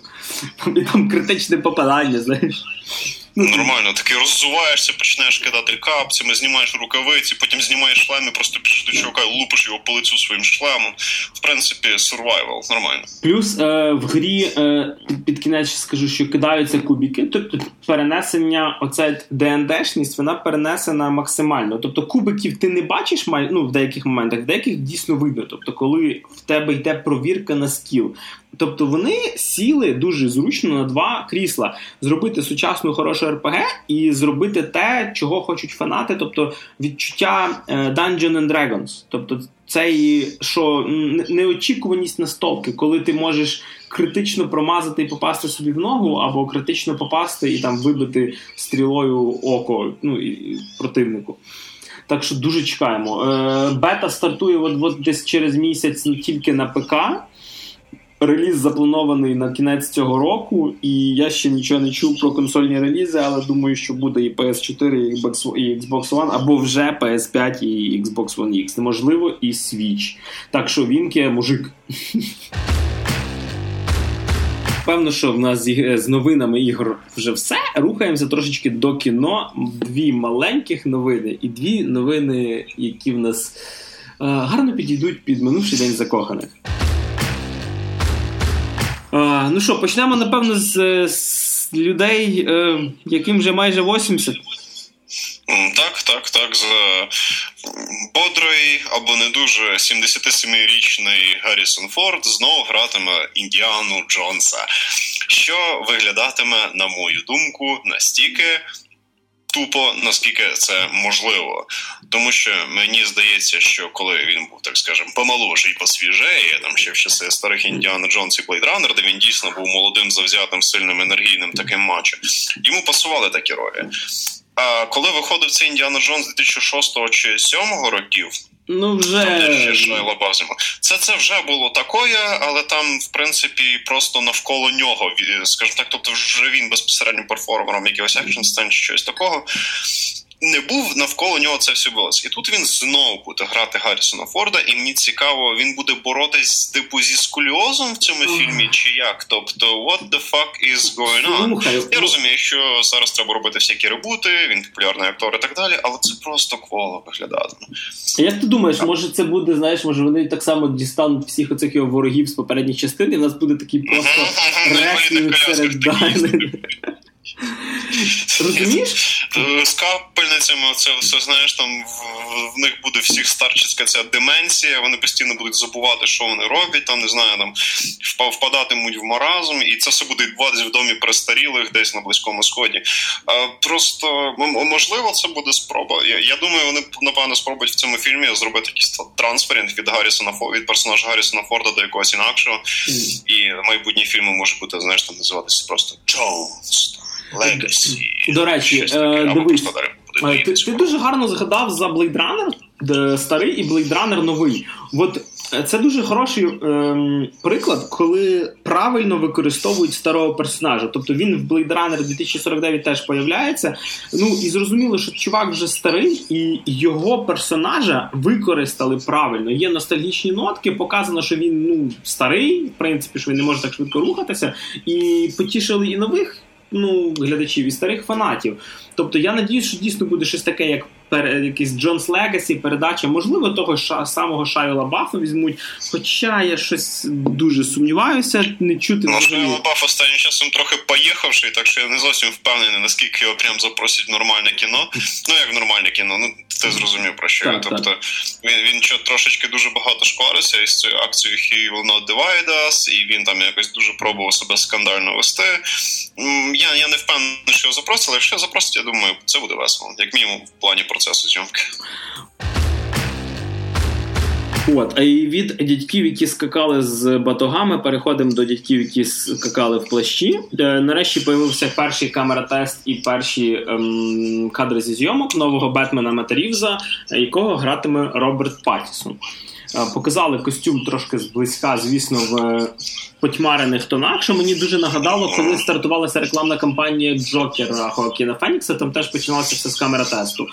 І 0.75 0.81
там 0.81 1.10
критичне 1.10 1.57
попадання, 1.57 2.19
знаєш. 2.19 2.65
Нормально, 3.38 3.94
такий 3.94 4.17
роззуваєшся, 4.17 4.94
починаєш 4.98 5.39
кидати 5.39 5.77
капцями, 5.79 6.36
знімаєш 6.36 6.75
рукавиці, 6.82 7.36
потім 7.39 7.62
знімаєш 7.62 8.06
шлем 8.06 8.27
і 8.27 8.32
просто 8.32 8.60
біжиш 8.63 8.86
до 8.86 8.91
чувака, 8.91 9.22
лупиш 9.25 9.67
його 9.67 9.79
по 9.86 9.91
лицю 9.91 10.17
своїм 10.17 10.44
шлемом. 10.44 10.94
В 11.34 11.39
принципі, 11.41 11.88
survival, 11.88 12.72
нормально. 12.72 13.03
Плюс 13.24 13.60
е, 13.60 13.91
в 13.91 14.06
грі 14.06 14.51
е, 14.58 14.96
під 15.25 15.39
кінець 15.39 15.75
скажу, 15.75 16.08
що 16.08 16.29
кидаються 16.29 16.79
кубики, 16.79 17.24
тобто 17.25 17.60
перенесення, 17.86 18.77
оця 18.82 19.22
ДНДшність, 19.32 20.17
вона 20.17 20.34
перенесена 20.34 21.10
максимально. 21.10 21.77
Тобто 21.77 22.08
кубиків 22.08 22.58
ти 22.58 22.70
не 22.70 22.82
бачиш 22.82 23.27
ну, 23.27 23.67
в 23.67 23.72
деяких 23.72 24.06
моментах, 24.06 24.39
в 24.39 24.46
деяких 24.46 24.77
дійсно 24.77 25.15
видно. 25.15 25.46
Тобто, 25.50 25.74
коли 25.74 26.22
в 26.38 26.41
тебе 26.41 26.74
йде 26.74 26.94
провірка 26.94 27.56
на 27.56 27.67
скіл. 27.67 28.15
Тобто 28.58 28.86
вони 28.86 29.16
сіли 29.36 29.94
дуже 29.94 30.30
зручно 30.30 30.75
на 30.75 30.84
два 30.84 31.27
крісла 31.30 31.77
зробити 32.01 32.42
сучасну 32.42 32.94
хорошу 32.94 33.32
РПГ 33.32 33.56
і 33.88 34.12
зробити 34.12 34.63
те, 34.63 35.12
чого 35.16 35.42
хочуть 35.42 35.70
фанати, 35.70 36.16
тобто 36.16 36.54
відчуття 36.80 37.63
е, 37.68 37.75
Dungeon 37.77 38.32
and 38.32 38.51
Dragons. 38.51 39.06
Тобто 39.10 39.42
цей 39.68 40.27
що 40.42 40.86
неочікуваність 41.30 42.20
настолки, 42.20 42.72
коли 42.72 43.00
ти 43.00 43.13
можеш 43.13 43.63
критично 43.88 44.50
промазати 44.50 45.04
і 45.04 45.08
попасти 45.08 45.48
собі 45.48 45.72
в 45.72 45.77
ногу, 45.77 46.16
або 46.16 46.46
критично 46.46 46.96
попасти 46.96 47.54
і 47.54 47.60
там 47.60 47.77
вибити 47.77 48.34
стрілою 48.56 49.39
око 49.44 49.94
ну, 50.01 50.22
і, 50.22 50.60
противнику. 50.80 51.36
Так 52.08 52.24
що 52.24 52.36
дуже 52.36 52.63
чекаємо. 52.63 53.24
Е, 53.24 53.72
Бета 53.72 54.10
стартує 54.10 54.58
от, 54.58 54.77
от 54.82 55.01
десь 55.01 55.25
через 55.25 55.56
місяць 55.56 56.01
тільки 56.01 56.54
на 56.54 56.66
ПК. 56.66 56.94
Реліз 58.19 58.57
запланований 58.57 59.36
на 59.36 59.51
кінець 59.51 59.89
цього 59.89 60.19
року, 60.19 60.74
і 60.81 61.15
я 61.15 61.29
ще 61.29 61.50
нічого 61.50 61.81
не 61.81 61.91
чув 61.91 62.19
про 62.19 62.31
консольні 62.31 62.79
релізи, 62.79 63.19
але 63.24 63.45
думаю, 63.45 63.75
що 63.75 63.93
буде 63.93 64.21
і 64.21 64.36
PS4, 64.36 64.95
і 65.55 65.79
Xbox 65.79 66.09
One, 66.09 66.29
або 66.31 66.57
вже 66.57 66.97
PS5 67.01 67.63
і 67.63 68.03
Xbox 68.03 68.38
One 68.38 68.53
X. 68.53 68.77
Неможливо, 68.77 69.33
і 69.41 69.51
Switch. 69.51 70.17
Так 70.51 70.69
що 70.69 70.86
Вінке, 70.86 71.29
мужик. 71.29 71.71
Певно, 74.86 75.12
що 75.12 75.33
в 75.33 75.39
нас 75.39 75.63
з 75.95 76.07
новинами 76.07 76.62
ігор 76.62 76.97
вже 77.17 77.31
все. 77.31 77.55
Рухаємося 77.75 78.27
трошечки 78.27 78.69
до 78.69 78.97
кіно. 78.97 79.53
Дві 79.74 80.13
маленьких 80.13 80.86
новини 80.86 81.38
і 81.41 81.50
дві 81.50 81.83
новини, 81.83 82.65
які 82.77 83.12
в 83.12 83.19
нас 83.19 83.55
е, 83.55 84.25
гарно 84.25 84.74
підійдуть 84.74 85.24
під 85.24 85.41
минувший 85.41 85.79
день 85.79 85.91
закоханих. 85.91 86.50
Ну 89.11 89.61
що, 89.61 89.79
почнемо, 89.79 90.15
напевно, 90.15 90.59
з, 90.59 91.07
з 91.07 91.73
людей, 91.73 92.45
е, 92.47 92.79
яким 93.05 93.39
вже 93.39 93.51
майже 93.51 93.81
80. 93.81 94.35
Так, 95.75 96.03
так, 96.03 96.29
так. 96.29 96.55
За 96.55 97.07
бодрий 98.13 98.81
або 98.91 99.15
не 99.15 99.29
дуже 99.29 99.73
77-річний 99.73 101.39
Гаррісон 101.43 101.89
Форд 101.89 102.25
знову 102.25 102.63
гратиме 102.63 103.29
Індіану 103.35 104.03
Джонса, 104.09 104.65
що 105.27 105.85
виглядатиме, 105.87 106.71
на 106.75 106.87
мою 106.87 107.21
думку, 107.27 107.79
настільки 107.85 108.59
тупо 109.57 109.93
наскільки 110.03 110.49
це 110.53 110.87
можливо. 110.93 111.67
Тому 112.09 112.31
що 112.31 112.51
мені 112.69 113.05
здається, 113.05 113.59
що 113.59 113.89
коли 113.89 114.25
він 114.25 114.47
був, 114.49 114.61
так 114.61 114.77
скажемо, 114.77 115.09
помолодший, 115.15 115.73
посвіжеє, 115.73 116.59
там 116.63 116.77
ще 116.77 116.91
в 116.91 116.93
часи 116.93 117.31
старих 117.31 117.65
Індіана 117.65 118.07
Джонс 118.07 118.39
і 118.39 118.41
Блейдранер, 118.41 118.95
де 118.95 119.01
він 119.01 119.19
дійсно 119.19 119.51
був 119.51 119.67
молодим, 119.67 120.11
завзятим, 120.11 120.61
сильним, 120.61 121.01
енергійним 121.01 121.51
таким 121.51 121.79
матчем, 121.79 122.19
йому 122.63 122.81
пасували 122.81 123.29
такі 123.29 123.53
ролі. 123.53 123.85
А 124.55 124.85
коли 124.85 125.11
виходив 125.11 125.51
цей 125.51 125.67
Індіана 125.67 125.99
Джонс 125.99 126.25
2006 126.25 126.93
чи 127.11 127.29
2007 127.29 127.85
років, 127.85 128.29
Ну, 128.67 128.97
вже 128.97 129.25
це 130.79 130.97
це 130.97 131.15
вже 131.15 131.41
було 131.41 131.69
такое, 131.69 132.39
але 132.41 132.63
там, 132.63 133.00
в 133.00 133.07
принципі, 133.07 133.77
просто 133.86 134.21
навколо 134.21 134.71
нього 134.71 135.12
скажімо 135.43 135.75
так, 135.77 135.88
тобто 135.89 136.12
вже 136.12 136.50
він 136.50 136.69
безпосередньо 136.69 137.24
перформером 137.29 137.88
якогось 137.88 138.17
екшн 138.17 138.41
стен, 138.41 138.71
щось 138.71 139.03
такого 139.03 139.45
не 140.41 140.60
був 140.60 140.98
навколо 140.98 141.39
нього 141.39 141.58
це 141.58 141.72
все 141.72 141.89
було. 141.89 142.10
І 142.25 142.29
тут 142.29 142.53
він 142.53 142.65
знову 142.65 143.24
буде 143.25 143.44
грати 143.50 143.79
Гаррісона 143.82 144.25
Форда, 144.25 144.60
і 144.67 144.75
мені 144.75 144.94
цікаво, 144.94 145.56
він 145.60 145.75
буде 145.75 145.94
боротись 146.03 146.67
типу 146.67 147.01
зі 147.01 147.15
скуліозом 147.15 147.94
в 147.94 147.98
цьому 147.98 148.20
фільмі, 148.20 148.70
чи 148.72 148.89
як? 148.89 149.24
Тобто, 149.24 149.65
what 149.65 150.10
the 150.10 150.32
fuck 150.32 150.74
is 150.74 150.98
going 150.98 151.25
on? 151.41 151.88
Я 151.91 152.00
розумію, 152.00 152.38
що 152.38 152.58
зараз 152.84 153.12
треба 153.12 153.34
робити 153.34 153.60
всякі 153.60 153.88
ребути, 153.88 154.29
він 154.51 154.63
популярний 154.63 155.10
актор 155.10 155.36
і 155.36 155.39
так 155.39 155.53
далі, 155.56 155.79
але 155.84 155.98
це 156.01 156.13
просто 156.24 156.58
кволо 156.58 157.03
виглядатиме. 157.06 157.67
Як 158.17 158.41
ти 158.41 158.48
думаєш, 158.48 158.82
може 158.82 159.10
це 159.10 159.24
буде, 159.24 159.56
знаєш, 159.56 159.84
може 159.84 160.03
вони 160.03 160.27
так 160.27 160.44
само 160.44 160.67
дістануть 160.67 161.27
всіх 161.27 161.51
оцих 161.51 161.75
його 161.75 161.91
ворогів 161.91 162.27
з 162.27 162.34
попередніх 162.34 162.77
частин, 162.77 163.13
і 163.13 163.17
в 163.17 163.20
нас 163.20 163.34
буде 163.34 163.56
такий 163.56 163.82
просто 163.82 164.27
реслінг 164.70 165.38
серед 165.38 165.79
Розумієш? 168.39 169.27
З 169.63 169.74
капельницями 169.74 170.74
це 170.75 170.89
все 171.00 171.20
знаєш, 171.20 171.53
там 171.53 171.84
в, 172.56 172.60
них 172.60 172.74
буде 172.84 173.00
всіх 173.00 173.27
старчицька 173.27 173.86
ця 173.86 174.03
деменція, 174.03 174.82
вони 174.82 174.98
постійно 174.98 175.36
будуть 175.36 175.56
забувати, 175.56 176.08
що 176.08 176.25
вони 176.25 176.48
роблять, 176.48 176.86
там 176.86 177.00
не 177.00 177.08
знаю, 177.08 177.38
там 177.38 177.53
впадатимуть 178.32 178.98
в 178.98 179.03
маразм, 179.03 179.62
і 179.62 179.75
це 179.75 179.89
все 179.89 180.06
буде 180.06 180.25
відбуватися 180.25 180.63
в 180.65 180.72
домі 180.72 180.94
престарілих 180.94 181.72
десь 181.72 181.96
на 181.96 182.01
Близькому 182.01 182.44
Сході. 182.44 182.82
Просто 183.62 184.36
можливо, 184.72 185.12
це 185.12 185.27
буде 185.27 185.53
спроба. 185.53 186.06
Я 186.06 186.20
я 186.20 186.36
думаю, 186.36 186.65
вони 186.65 186.84
напевно 187.01 187.36
спробують 187.36 187.72
в 187.72 187.75
цьому 187.75 187.98
фільмі 187.98 188.36
зробити 188.36 188.67
якийсь 188.67 188.98
трансферінг 189.15 189.74
від 189.77 189.89
Гаррісона 189.89 190.32
від 190.32 190.65
персонажа 190.65 191.08
Гаррісона 191.08 191.44
Форда 191.44 191.72
до 191.72 191.82
якогось 191.82 192.13
інакшого. 192.13 192.62
І 193.25 193.53
майбутні 193.67 194.06
фільми 194.06 194.32
можуть 194.32 194.60
бути, 194.60 194.79
знаєш, 194.79 195.03
там 195.03 195.17
називатися 195.17 195.65
просто 195.67 195.96
Джонс. 196.08 196.98
Legacy. 197.36 198.34
До 198.34 198.46
речі, 198.46 198.86
е, 198.93 199.34
дивись, 199.34 199.63
е, 200.24 200.43
ти, 200.46 200.53
ти 200.53 200.72
дуже 200.72 200.98
гарно 200.98 201.27
згадав 201.27 201.69
за 201.69 201.88
Blade 201.88 202.17
Runner 202.17 202.53
старий 203.17 203.62
і 203.62 203.69
Blade 203.69 203.89
Runner 203.89 204.24
новий. 204.24 204.67
От 204.93 205.22
е, 205.53 205.63
це 205.63 205.79
дуже 205.79 206.01
хороший 206.01 206.43
ем, 206.43 207.27
приклад, 207.43 207.88
коли 207.89 208.53
правильно 208.63 209.17
використовують 209.17 209.93
старого 209.93 210.36
персонажа. 210.36 210.88
Тобто 210.88 211.13
він 211.13 211.36
в 211.36 211.51
Blade 211.51 211.67
Runner 211.67 212.07
2049 212.07 212.84
теж 212.84 213.01
появляється. 213.01 213.75
Ну 214.13 214.27
і 214.27 214.50
зрозуміло, 214.50 214.98
що 214.98 215.12
чувак 215.12 215.51
вже 215.51 215.67
старий, 215.67 216.25
і 216.29 216.62
його 216.65 217.25
персонажа 217.25 218.10
використали 218.13 218.98
правильно. 219.05 219.51
Є 219.51 219.69
ностальгічні 219.69 220.31
нотки, 220.31 220.72
показано, 220.72 221.22
що 221.22 221.36
він 221.36 221.63
ну 221.63 221.91
старий, 222.03 222.65
в 222.65 222.72
принципі, 222.77 223.19
що 223.19 223.31
він 223.31 223.38
не 223.38 223.43
може 223.43 223.62
так 223.62 223.74
швидко 223.74 224.00
рухатися, 224.00 224.53
і 224.86 225.29
потішили 225.38 225.88
і 225.88 225.98
нових 225.98 226.43
ну, 226.71 227.13
глядачів 227.19 227.65
і 227.65 227.71
старих 227.71 228.05
фанатів. 228.05 228.57
Тобто 228.95 229.19
я 229.19 229.33
надіюсь, 229.33 229.65
що 229.65 229.77
дійсно 229.77 230.05
буде 230.05 230.25
щось 230.25 230.43
таке, 230.43 230.69
як 230.69 230.86
пер, 231.09 231.37
якийсь 231.43 231.77
Jones 231.77 232.10
Legacy, 232.10 232.55
передача, 232.55 233.07
можливо, 233.07 233.49
того 233.49 233.77
ша, 233.77 234.05
самого 234.05 234.45
Шаю 234.45 234.75
Лабафа 234.75 235.17
візьмуть. 235.17 235.59
Хоча 235.91 236.43
я 236.43 236.57
щось 236.57 237.05
дуже 237.09 237.63
сумніваюся, 237.63 238.55
не 238.59 238.75
чути 238.75 239.07
Ну, 239.07 239.22
Шайо 239.22 239.48
Лабаф 239.48 239.83
останнім 239.83 240.17
часом 240.17 240.50
трохи 240.50 240.77
поїхавший, 240.87 241.51
так 241.51 241.67
що 241.67 241.81
я 241.81 241.87
не 241.87 242.00
зовсім 242.00 242.29
впевнений, 242.29 242.81
наскільки 242.81 243.25
його 243.25 243.37
прям 243.37 243.59
запросять 243.59 244.07
в 244.07 244.11
нормальне 244.11 244.51
кіно. 244.51 244.89
Ну, 245.29 245.35
як 245.35 245.51
в 245.51 245.53
нормальне 245.53 245.91
кіно, 245.91 246.17
ну 246.17 246.27
ти 246.61 246.72
зрозумів 246.72 247.15
про 247.15 247.27
що. 247.27 247.46
Так, 247.46 247.61
тобто 247.61 247.89
так. 247.89 248.00
він 248.43 248.57
він 248.74 248.81
трошечки 249.03 249.48
дуже 249.48 249.70
багато 249.70 250.05
шкварився 250.05 250.61
із 250.61 250.79
цією 250.79 251.00
акцією 251.00 251.37
He 251.37 251.72
Will 251.74 251.85
Not 251.91 252.05
Divide 252.05 252.67
Us, 252.67 252.89
і 252.89 253.05
він 253.05 253.24
там 253.24 253.41
якось 253.41 253.72
дуже 253.72 253.93
пробував 253.93 254.33
себе 254.33 254.57
скандально 254.57 255.15
вести. 255.15 255.43
Я 256.53 256.75
я 256.75 256.87
не 256.87 256.98
впевнений, 256.98 257.37
що 257.48 257.67
його 257.67 257.74
запросять, 257.74 258.07
але 258.07 258.15
якщо 258.15 258.37
запросять, 258.37 258.75
я 258.75 258.83
думаю, 258.83 259.15
це 259.25 259.39
буде 259.39 259.55
весело, 259.55 259.96
як 259.98 260.13
мінімум 260.13 260.37
в 260.37 260.61
плані 260.61 260.83
процесу 260.98 261.29
зйомки. 261.29 261.62
От, 264.75 264.94
а 265.00 265.01
і 265.01 265.27
від 265.27 265.48
дядьків, 265.48 266.05
які 266.05 266.27
скакали 266.27 266.83
з 266.83 267.18
батогами, 267.18 267.79
переходимо 267.79 268.31
до 268.31 268.46
дядьків, 268.46 268.81
які 268.81 269.05
скакали 269.05 269.77
в 269.77 269.90
плащі. 269.90 270.40
Е, 270.60 270.81
нарешті 270.81 271.20
появився 271.20 271.72
перший 271.75 272.10
камера-тест 272.10 272.81
і 272.86 272.96
перші 272.96 273.66
ем, 273.68 274.50
кадри 274.53 274.81
зі 274.81 274.94
зйомок 274.94 275.36
нового 275.36 275.70
Бетмена 275.70 276.12
Метарівза, 276.12 276.77
якого 277.10 277.55
гратиме 277.55 278.12
Роберт 278.14 278.64
Паттісон. 278.64 279.16
Е, 279.75 279.79
показали 279.94 280.38
костюм 280.38 280.83
трошки 280.86 281.20
зблизька, 281.20 281.77
звісно, 281.77 282.20
в 282.20 282.68
потьмарених 283.20 283.86
тонах, 283.86 284.24
що 284.24 284.33
мені 284.33 284.55
дуже 284.55 284.77
нагадало, 284.77 285.33
коли 285.36 285.57
стартувалася 285.57 286.20
рекламна 286.20 286.57
кампанія 286.57 287.18
Джокера 287.18 287.90
Хоакіна 287.90 288.33
Фенікса. 288.33 288.74
Там 288.74 288.92
теж 288.92 289.07
починалося 289.07 289.55
все 289.55 289.70
з 289.70 289.79
камера 289.79 290.05
тесту. 290.05 290.48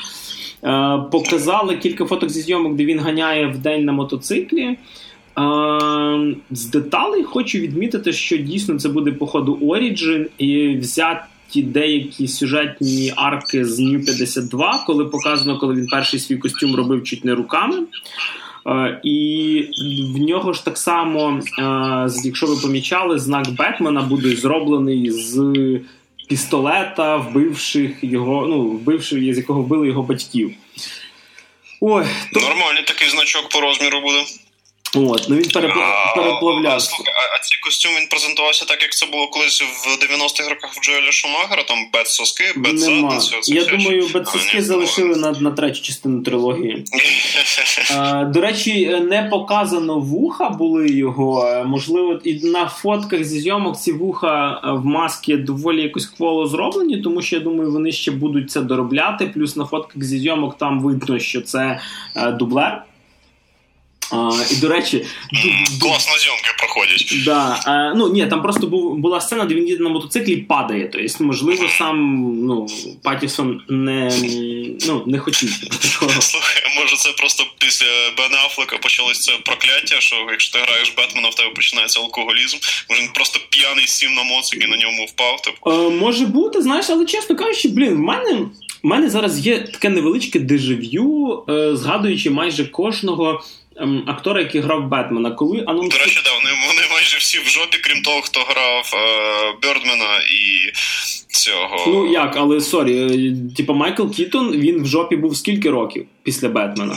Е, 0.65 0.99
показали 1.11 1.77
кілька 1.77 2.05
фоток 2.05 2.31
зі 2.31 2.41
зйомок, 2.41 2.75
де 2.75 2.85
він 2.85 3.01
ганяє 3.01 3.47
в 3.47 3.59
день 3.59 3.85
на 3.85 3.93
мотоциклі. 3.93 4.63
Е, 4.63 4.77
з 6.51 6.67
деталей 6.67 7.23
хочу 7.23 7.59
відмітити, 7.59 8.13
що 8.13 8.37
дійсно 8.37 8.79
це 8.79 8.89
буде 8.89 9.13
по 9.13 9.27
ходу 9.27 9.59
Origin 9.63 10.27
і 10.39 10.77
взяті 10.77 11.63
деякі 11.63 12.29
сюжетні 12.29 13.13
арки 13.17 13.65
з 13.65 13.81
New 13.81 14.05
52, 14.05 14.85
коли 14.87 15.05
показано, 15.05 15.59
коли 15.59 15.75
він 15.75 15.87
перший 15.87 16.21
свій 16.21 16.37
костюм 16.37 16.77
робив 16.77 17.05
чуть 17.05 17.25
не 17.25 17.35
руками. 17.35 17.77
Е, 18.67 19.01
і 19.05 19.69
в 20.15 20.19
нього 20.19 20.53
ж 20.53 20.65
так 20.65 20.79
само, 20.79 21.41
якщо 22.25 22.47
ви 22.47 22.57
помічали, 22.63 23.19
знак 23.19 23.47
Бетмена 23.59 24.03
буде 24.03 24.37
зроблений 24.37 25.11
з 25.11 25.55
пістолета, 26.27 27.17
вбивших 27.17 27.91
його, 28.03 28.47
ну, 28.47 28.63
вбивши, 28.63 29.35
з 29.35 29.37
якого 29.37 29.63
вбили 29.63 29.87
його 29.87 30.03
батьків. 30.03 30.55
Ой, 31.81 32.07
то... 32.33 32.41
Нормальний 32.41 32.83
такий 32.83 33.09
значок 33.09 33.49
по 33.49 33.61
розміру 33.61 34.01
буде. 34.01 34.25
От, 34.97 35.27
ну 35.29 35.37
він 35.37 35.51
переплавляв. 36.17 36.83
Слухай, 36.83 37.15
а, 37.17 37.37
а 37.37 37.43
цей 37.43 37.59
костюм 37.59 37.93
він 38.01 38.09
презентувався 38.09 38.65
так, 38.65 38.83
як 38.83 38.93
це 38.93 39.07
було 39.07 39.27
колись 39.27 39.63
в 39.63 40.05
90-х 40.05 40.49
роках 40.49 40.75
в 40.75 40.81
Джоеля 40.81 41.13
Шумахера, 41.13 41.63
там 41.63 41.79
без 41.93 42.09
соски, 42.09 42.45
без 42.57 42.81
задниці. 42.81 43.37
Я 43.47 43.65
думаю, 43.65 44.09
без 44.15 44.29
соски 44.29 44.63
залишили 44.63 45.17
на 45.17 45.31
на 45.33 45.51
третю 45.51 45.81
частину 45.81 46.23
трилогії. 46.23 46.85
а, 47.97 48.25
До 48.25 48.41
речі, 48.41 48.89
не 48.89 49.23
показано 49.23 49.99
вуха 49.99 50.51
були 50.51 50.89
його. 50.89 51.65
Можливо, 51.67 52.21
і 52.25 52.35
на 52.47 52.69
фотках 52.69 53.25
зі 53.25 53.41
зйомок 53.41 53.77
ці 53.77 53.93
вуха 53.93 54.61
в 54.65 54.87
маски 54.87 55.37
доволі 55.37 55.83
якось 55.83 56.07
кволо 56.07 56.47
зроблені, 56.47 56.97
тому 56.97 57.23
що 57.23 57.37
я 57.37 57.43
думаю, 57.43 57.73
вони 57.73 57.93
ще 57.93 58.11
будуть 58.11 58.51
це 58.51 58.61
доробляти. 58.61 59.27
Плюс 59.27 59.57
на 59.57 59.67
фотках 59.67 60.05
зі 60.05 60.19
зйомок 60.19 60.59
там 60.59 60.81
видно, 60.81 61.19
що 61.19 61.41
це 61.41 61.81
е, 62.17 62.33
дублер. 62.33 62.83
А, 64.13 64.31
І 64.51 64.57
до 64.57 64.69
речі, 64.69 65.05
класно 65.81 66.19
зйомки 66.19 66.51
проходять. 66.59 67.25
Да, 67.25 67.61
а, 67.67 67.95
ну 67.95 68.13
ні, 68.13 68.27
там 68.27 68.43
просто 68.43 68.67
був 68.67 68.97
була 68.97 69.21
сцена, 69.21 69.45
де 69.45 69.55
він 69.55 69.69
їде 69.69 69.83
на 69.83 69.91
мотоциклі 69.91 70.33
і 70.33 70.37
падає. 70.37 70.91
Тобто, 70.93 71.25
можливо, 71.25 71.69
сам 71.79 72.25
ну 72.47 72.67
Патісон 73.03 73.61
не 73.69 74.13
ну, 74.87 75.03
не 75.07 75.19
хотів. 75.19 75.51
Слухай, 76.21 76.63
може, 76.77 76.97
це 76.97 77.13
просто 77.19 77.45
після 77.59 77.87
Бена 78.19 78.39
Афлека 78.45 78.79
почалось 78.79 79.21
це 79.21 79.33
прокляття, 79.45 79.97
що 80.01 80.17
якщо 80.31 80.59
ти 80.59 80.65
граєш 80.65 80.95
Бетмена, 80.97 81.29
в 81.29 81.35
тебе 81.35 81.51
починається 81.51 82.01
алкоголізм. 82.01 82.57
Може 82.91 83.03
він 83.03 83.11
просто 83.15 83.41
п'яний 83.49 83.87
сів 83.87 84.11
на 84.11 84.23
моцик 84.23 84.65
і 84.65 84.69
на 84.69 84.77
ньому 84.77 85.05
впав. 85.05 85.43
Типу. 85.43 85.71
А, 85.71 85.91
може 85.91 86.27
бути, 86.27 86.63
знаєш, 86.63 86.87
але 86.91 87.05
чесно 87.07 87.37
кажучи, 87.37 87.69
блін, 87.69 87.95
в 87.95 87.99
мене. 87.99 88.47
У 88.83 88.89
мене 88.89 89.11
зараз 89.11 89.47
є 89.47 89.59
таке 89.61 89.89
невеличке 89.89 90.39
дежавю, 90.39 91.45
е, 91.49 91.77
згадуючи 91.77 92.31
майже 92.31 92.65
кожного 92.65 93.43
ем, 93.77 94.05
актора, 94.07 94.41
який 94.41 94.61
грав 94.61 94.89
Бетмена. 94.89 95.31
Коли 95.31 95.65
анонс... 95.67 95.95
До 95.95 95.99
речі, 95.99 96.21
да, 96.25 96.31
вони, 96.31 96.51
вони 96.69 96.83
майже 96.93 97.19
всі 97.19 97.39
в 97.39 97.49
жопі, 97.49 97.79
крім 97.85 98.03
того, 98.03 98.21
хто 98.23 98.41
грав 98.41 98.93
е, 98.95 99.57
Бердмена 99.63 100.19
і 100.21 100.73
цього. 101.29 101.85
Ну 101.87 102.13
як, 102.13 102.37
але 102.37 102.61
sorry, 102.61 103.33
типу 103.57 103.75
Майкл 103.75 104.11
Кітон 104.11 104.53
він 104.53 104.83
в 104.83 104.87
жопі 104.87 105.17
був 105.17 105.37
скільки 105.37 105.71
років 105.71 106.07
після 106.23 106.49
Бетмена? 106.49 106.97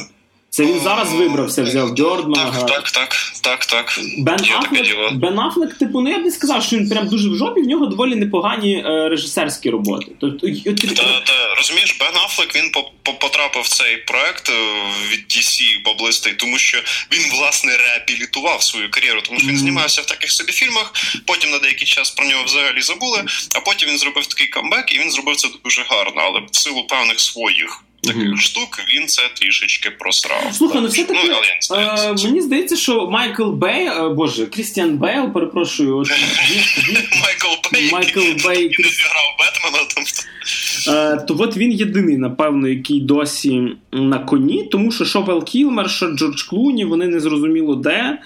Це 0.49 0.65
він 0.65 0.79
зараз 0.79 1.13
вибрався, 1.13 1.63
взяв 1.63 1.93
Бьордмана. 1.93 2.51
Так, 2.51 2.67
так, 2.67 2.91
так, 2.91 3.15
так, 3.41 3.65
так. 3.65 3.99
Бен 4.17 4.39
Афлек, 4.39 5.13
Бен 5.13 5.39
Афлек, 5.39 5.73
типу, 5.73 6.01
ну 6.01 6.09
я 6.09 6.17
б 6.17 6.25
не 6.25 6.31
сказав, 6.31 6.63
що 6.63 6.77
він 6.77 6.89
прям 6.89 7.07
дуже 7.07 7.29
в 7.29 7.35
жопі, 7.35 7.61
в 7.61 7.67
нього 7.67 7.85
доволі 7.85 8.15
непогані 8.15 8.83
е, 8.85 9.09
режисерські 9.09 9.69
роботи. 9.69 10.11
Тобто, 10.19 10.47
та, 10.47 11.19
та, 11.19 11.55
розумієш, 11.57 11.97
Бен 11.99 12.15
Афлек 12.25 12.55
він 12.55 12.71
потрапив 13.19 13.63
в 13.63 13.67
цей 13.67 13.97
проект 13.97 14.49
е, 14.49 14.53
від 15.11 15.19
DC 15.19 15.83
поблистий, 15.83 16.33
тому 16.33 16.57
що 16.57 16.77
він 17.11 17.31
власне 17.31 17.77
реабілітував 17.77 18.63
свою 18.63 18.91
кар'єру, 18.91 19.21
тому 19.21 19.39
що 19.39 19.49
він 19.49 19.57
знімався 19.57 20.01
в 20.01 20.05
таких 20.05 20.31
собі 20.31 20.51
фільмах. 20.51 20.93
Потім 21.25 21.51
на 21.51 21.59
деякий 21.59 21.87
час 21.87 22.09
про 22.11 22.25
нього 22.25 22.43
взагалі 22.43 22.81
забули. 22.81 23.23
А 23.55 23.59
потім 23.59 23.89
він 23.89 23.97
зробив 23.97 24.27
такий 24.27 24.47
камбек, 24.47 24.95
і 24.95 24.99
він 24.99 25.11
зробив 25.11 25.35
це 25.35 25.47
дуже 25.63 25.85
гарно, 25.89 26.21
але 26.25 26.39
в 26.51 26.55
силу 26.55 26.87
певних 26.87 27.19
своїх 27.19 27.83
таких 28.07 28.29
mm-hmm. 28.29 28.37
штук 28.37 28.79
він 28.93 29.07
це 29.07 29.21
трішечки 29.39 29.91
просрав. 29.91 30.53
Слухай, 30.53 30.81
ну 30.81 30.87
все 30.87 31.03
таки 31.03 31.19
ну, 31.69 31.77
е, 31.77 32.15
мені 32.23 32.41
здається, 32.41 32.75
що 32.75 33.09
Майкл 33.09 33.49
Бей, 33.49 33.85
е, 33.85 34.09
боже, 34.09 34.45
Крістіан 34.45 34.97
Бейл, 34.97 35.33
перепрошую, 35.33 35.97
от 35.97 36.09
Майкл 37.21 37.69
Бей, 37.73 37.91
Майкл 37.91 38.47
Бей 38.47 38.71
грав 38.79 39.35
Бетмена. 39.39 39.87
Е, 40.87 41.25
то 41.27 41.35
от 41.39 41.57
він 41.57 41.71
єдиний, 41.71 42.17
напевно, 42.17 42.67
який 42.67 43.01
досі 43.01 43.61
на 43.91 44.19
коні, 44.19 44.63
тому 44.71 44.91
що 44.91 45.05
Шовел 45.05 45.45
Кілмер, 45.45 45.89
що 45.89 46.11
Джордж 46.11 46.41
Клуні, 46.41 46.85
вони 46.85 47.07
не 47.07 47.19
зрозуміло 47.19 47.75
де. 47.75 48.17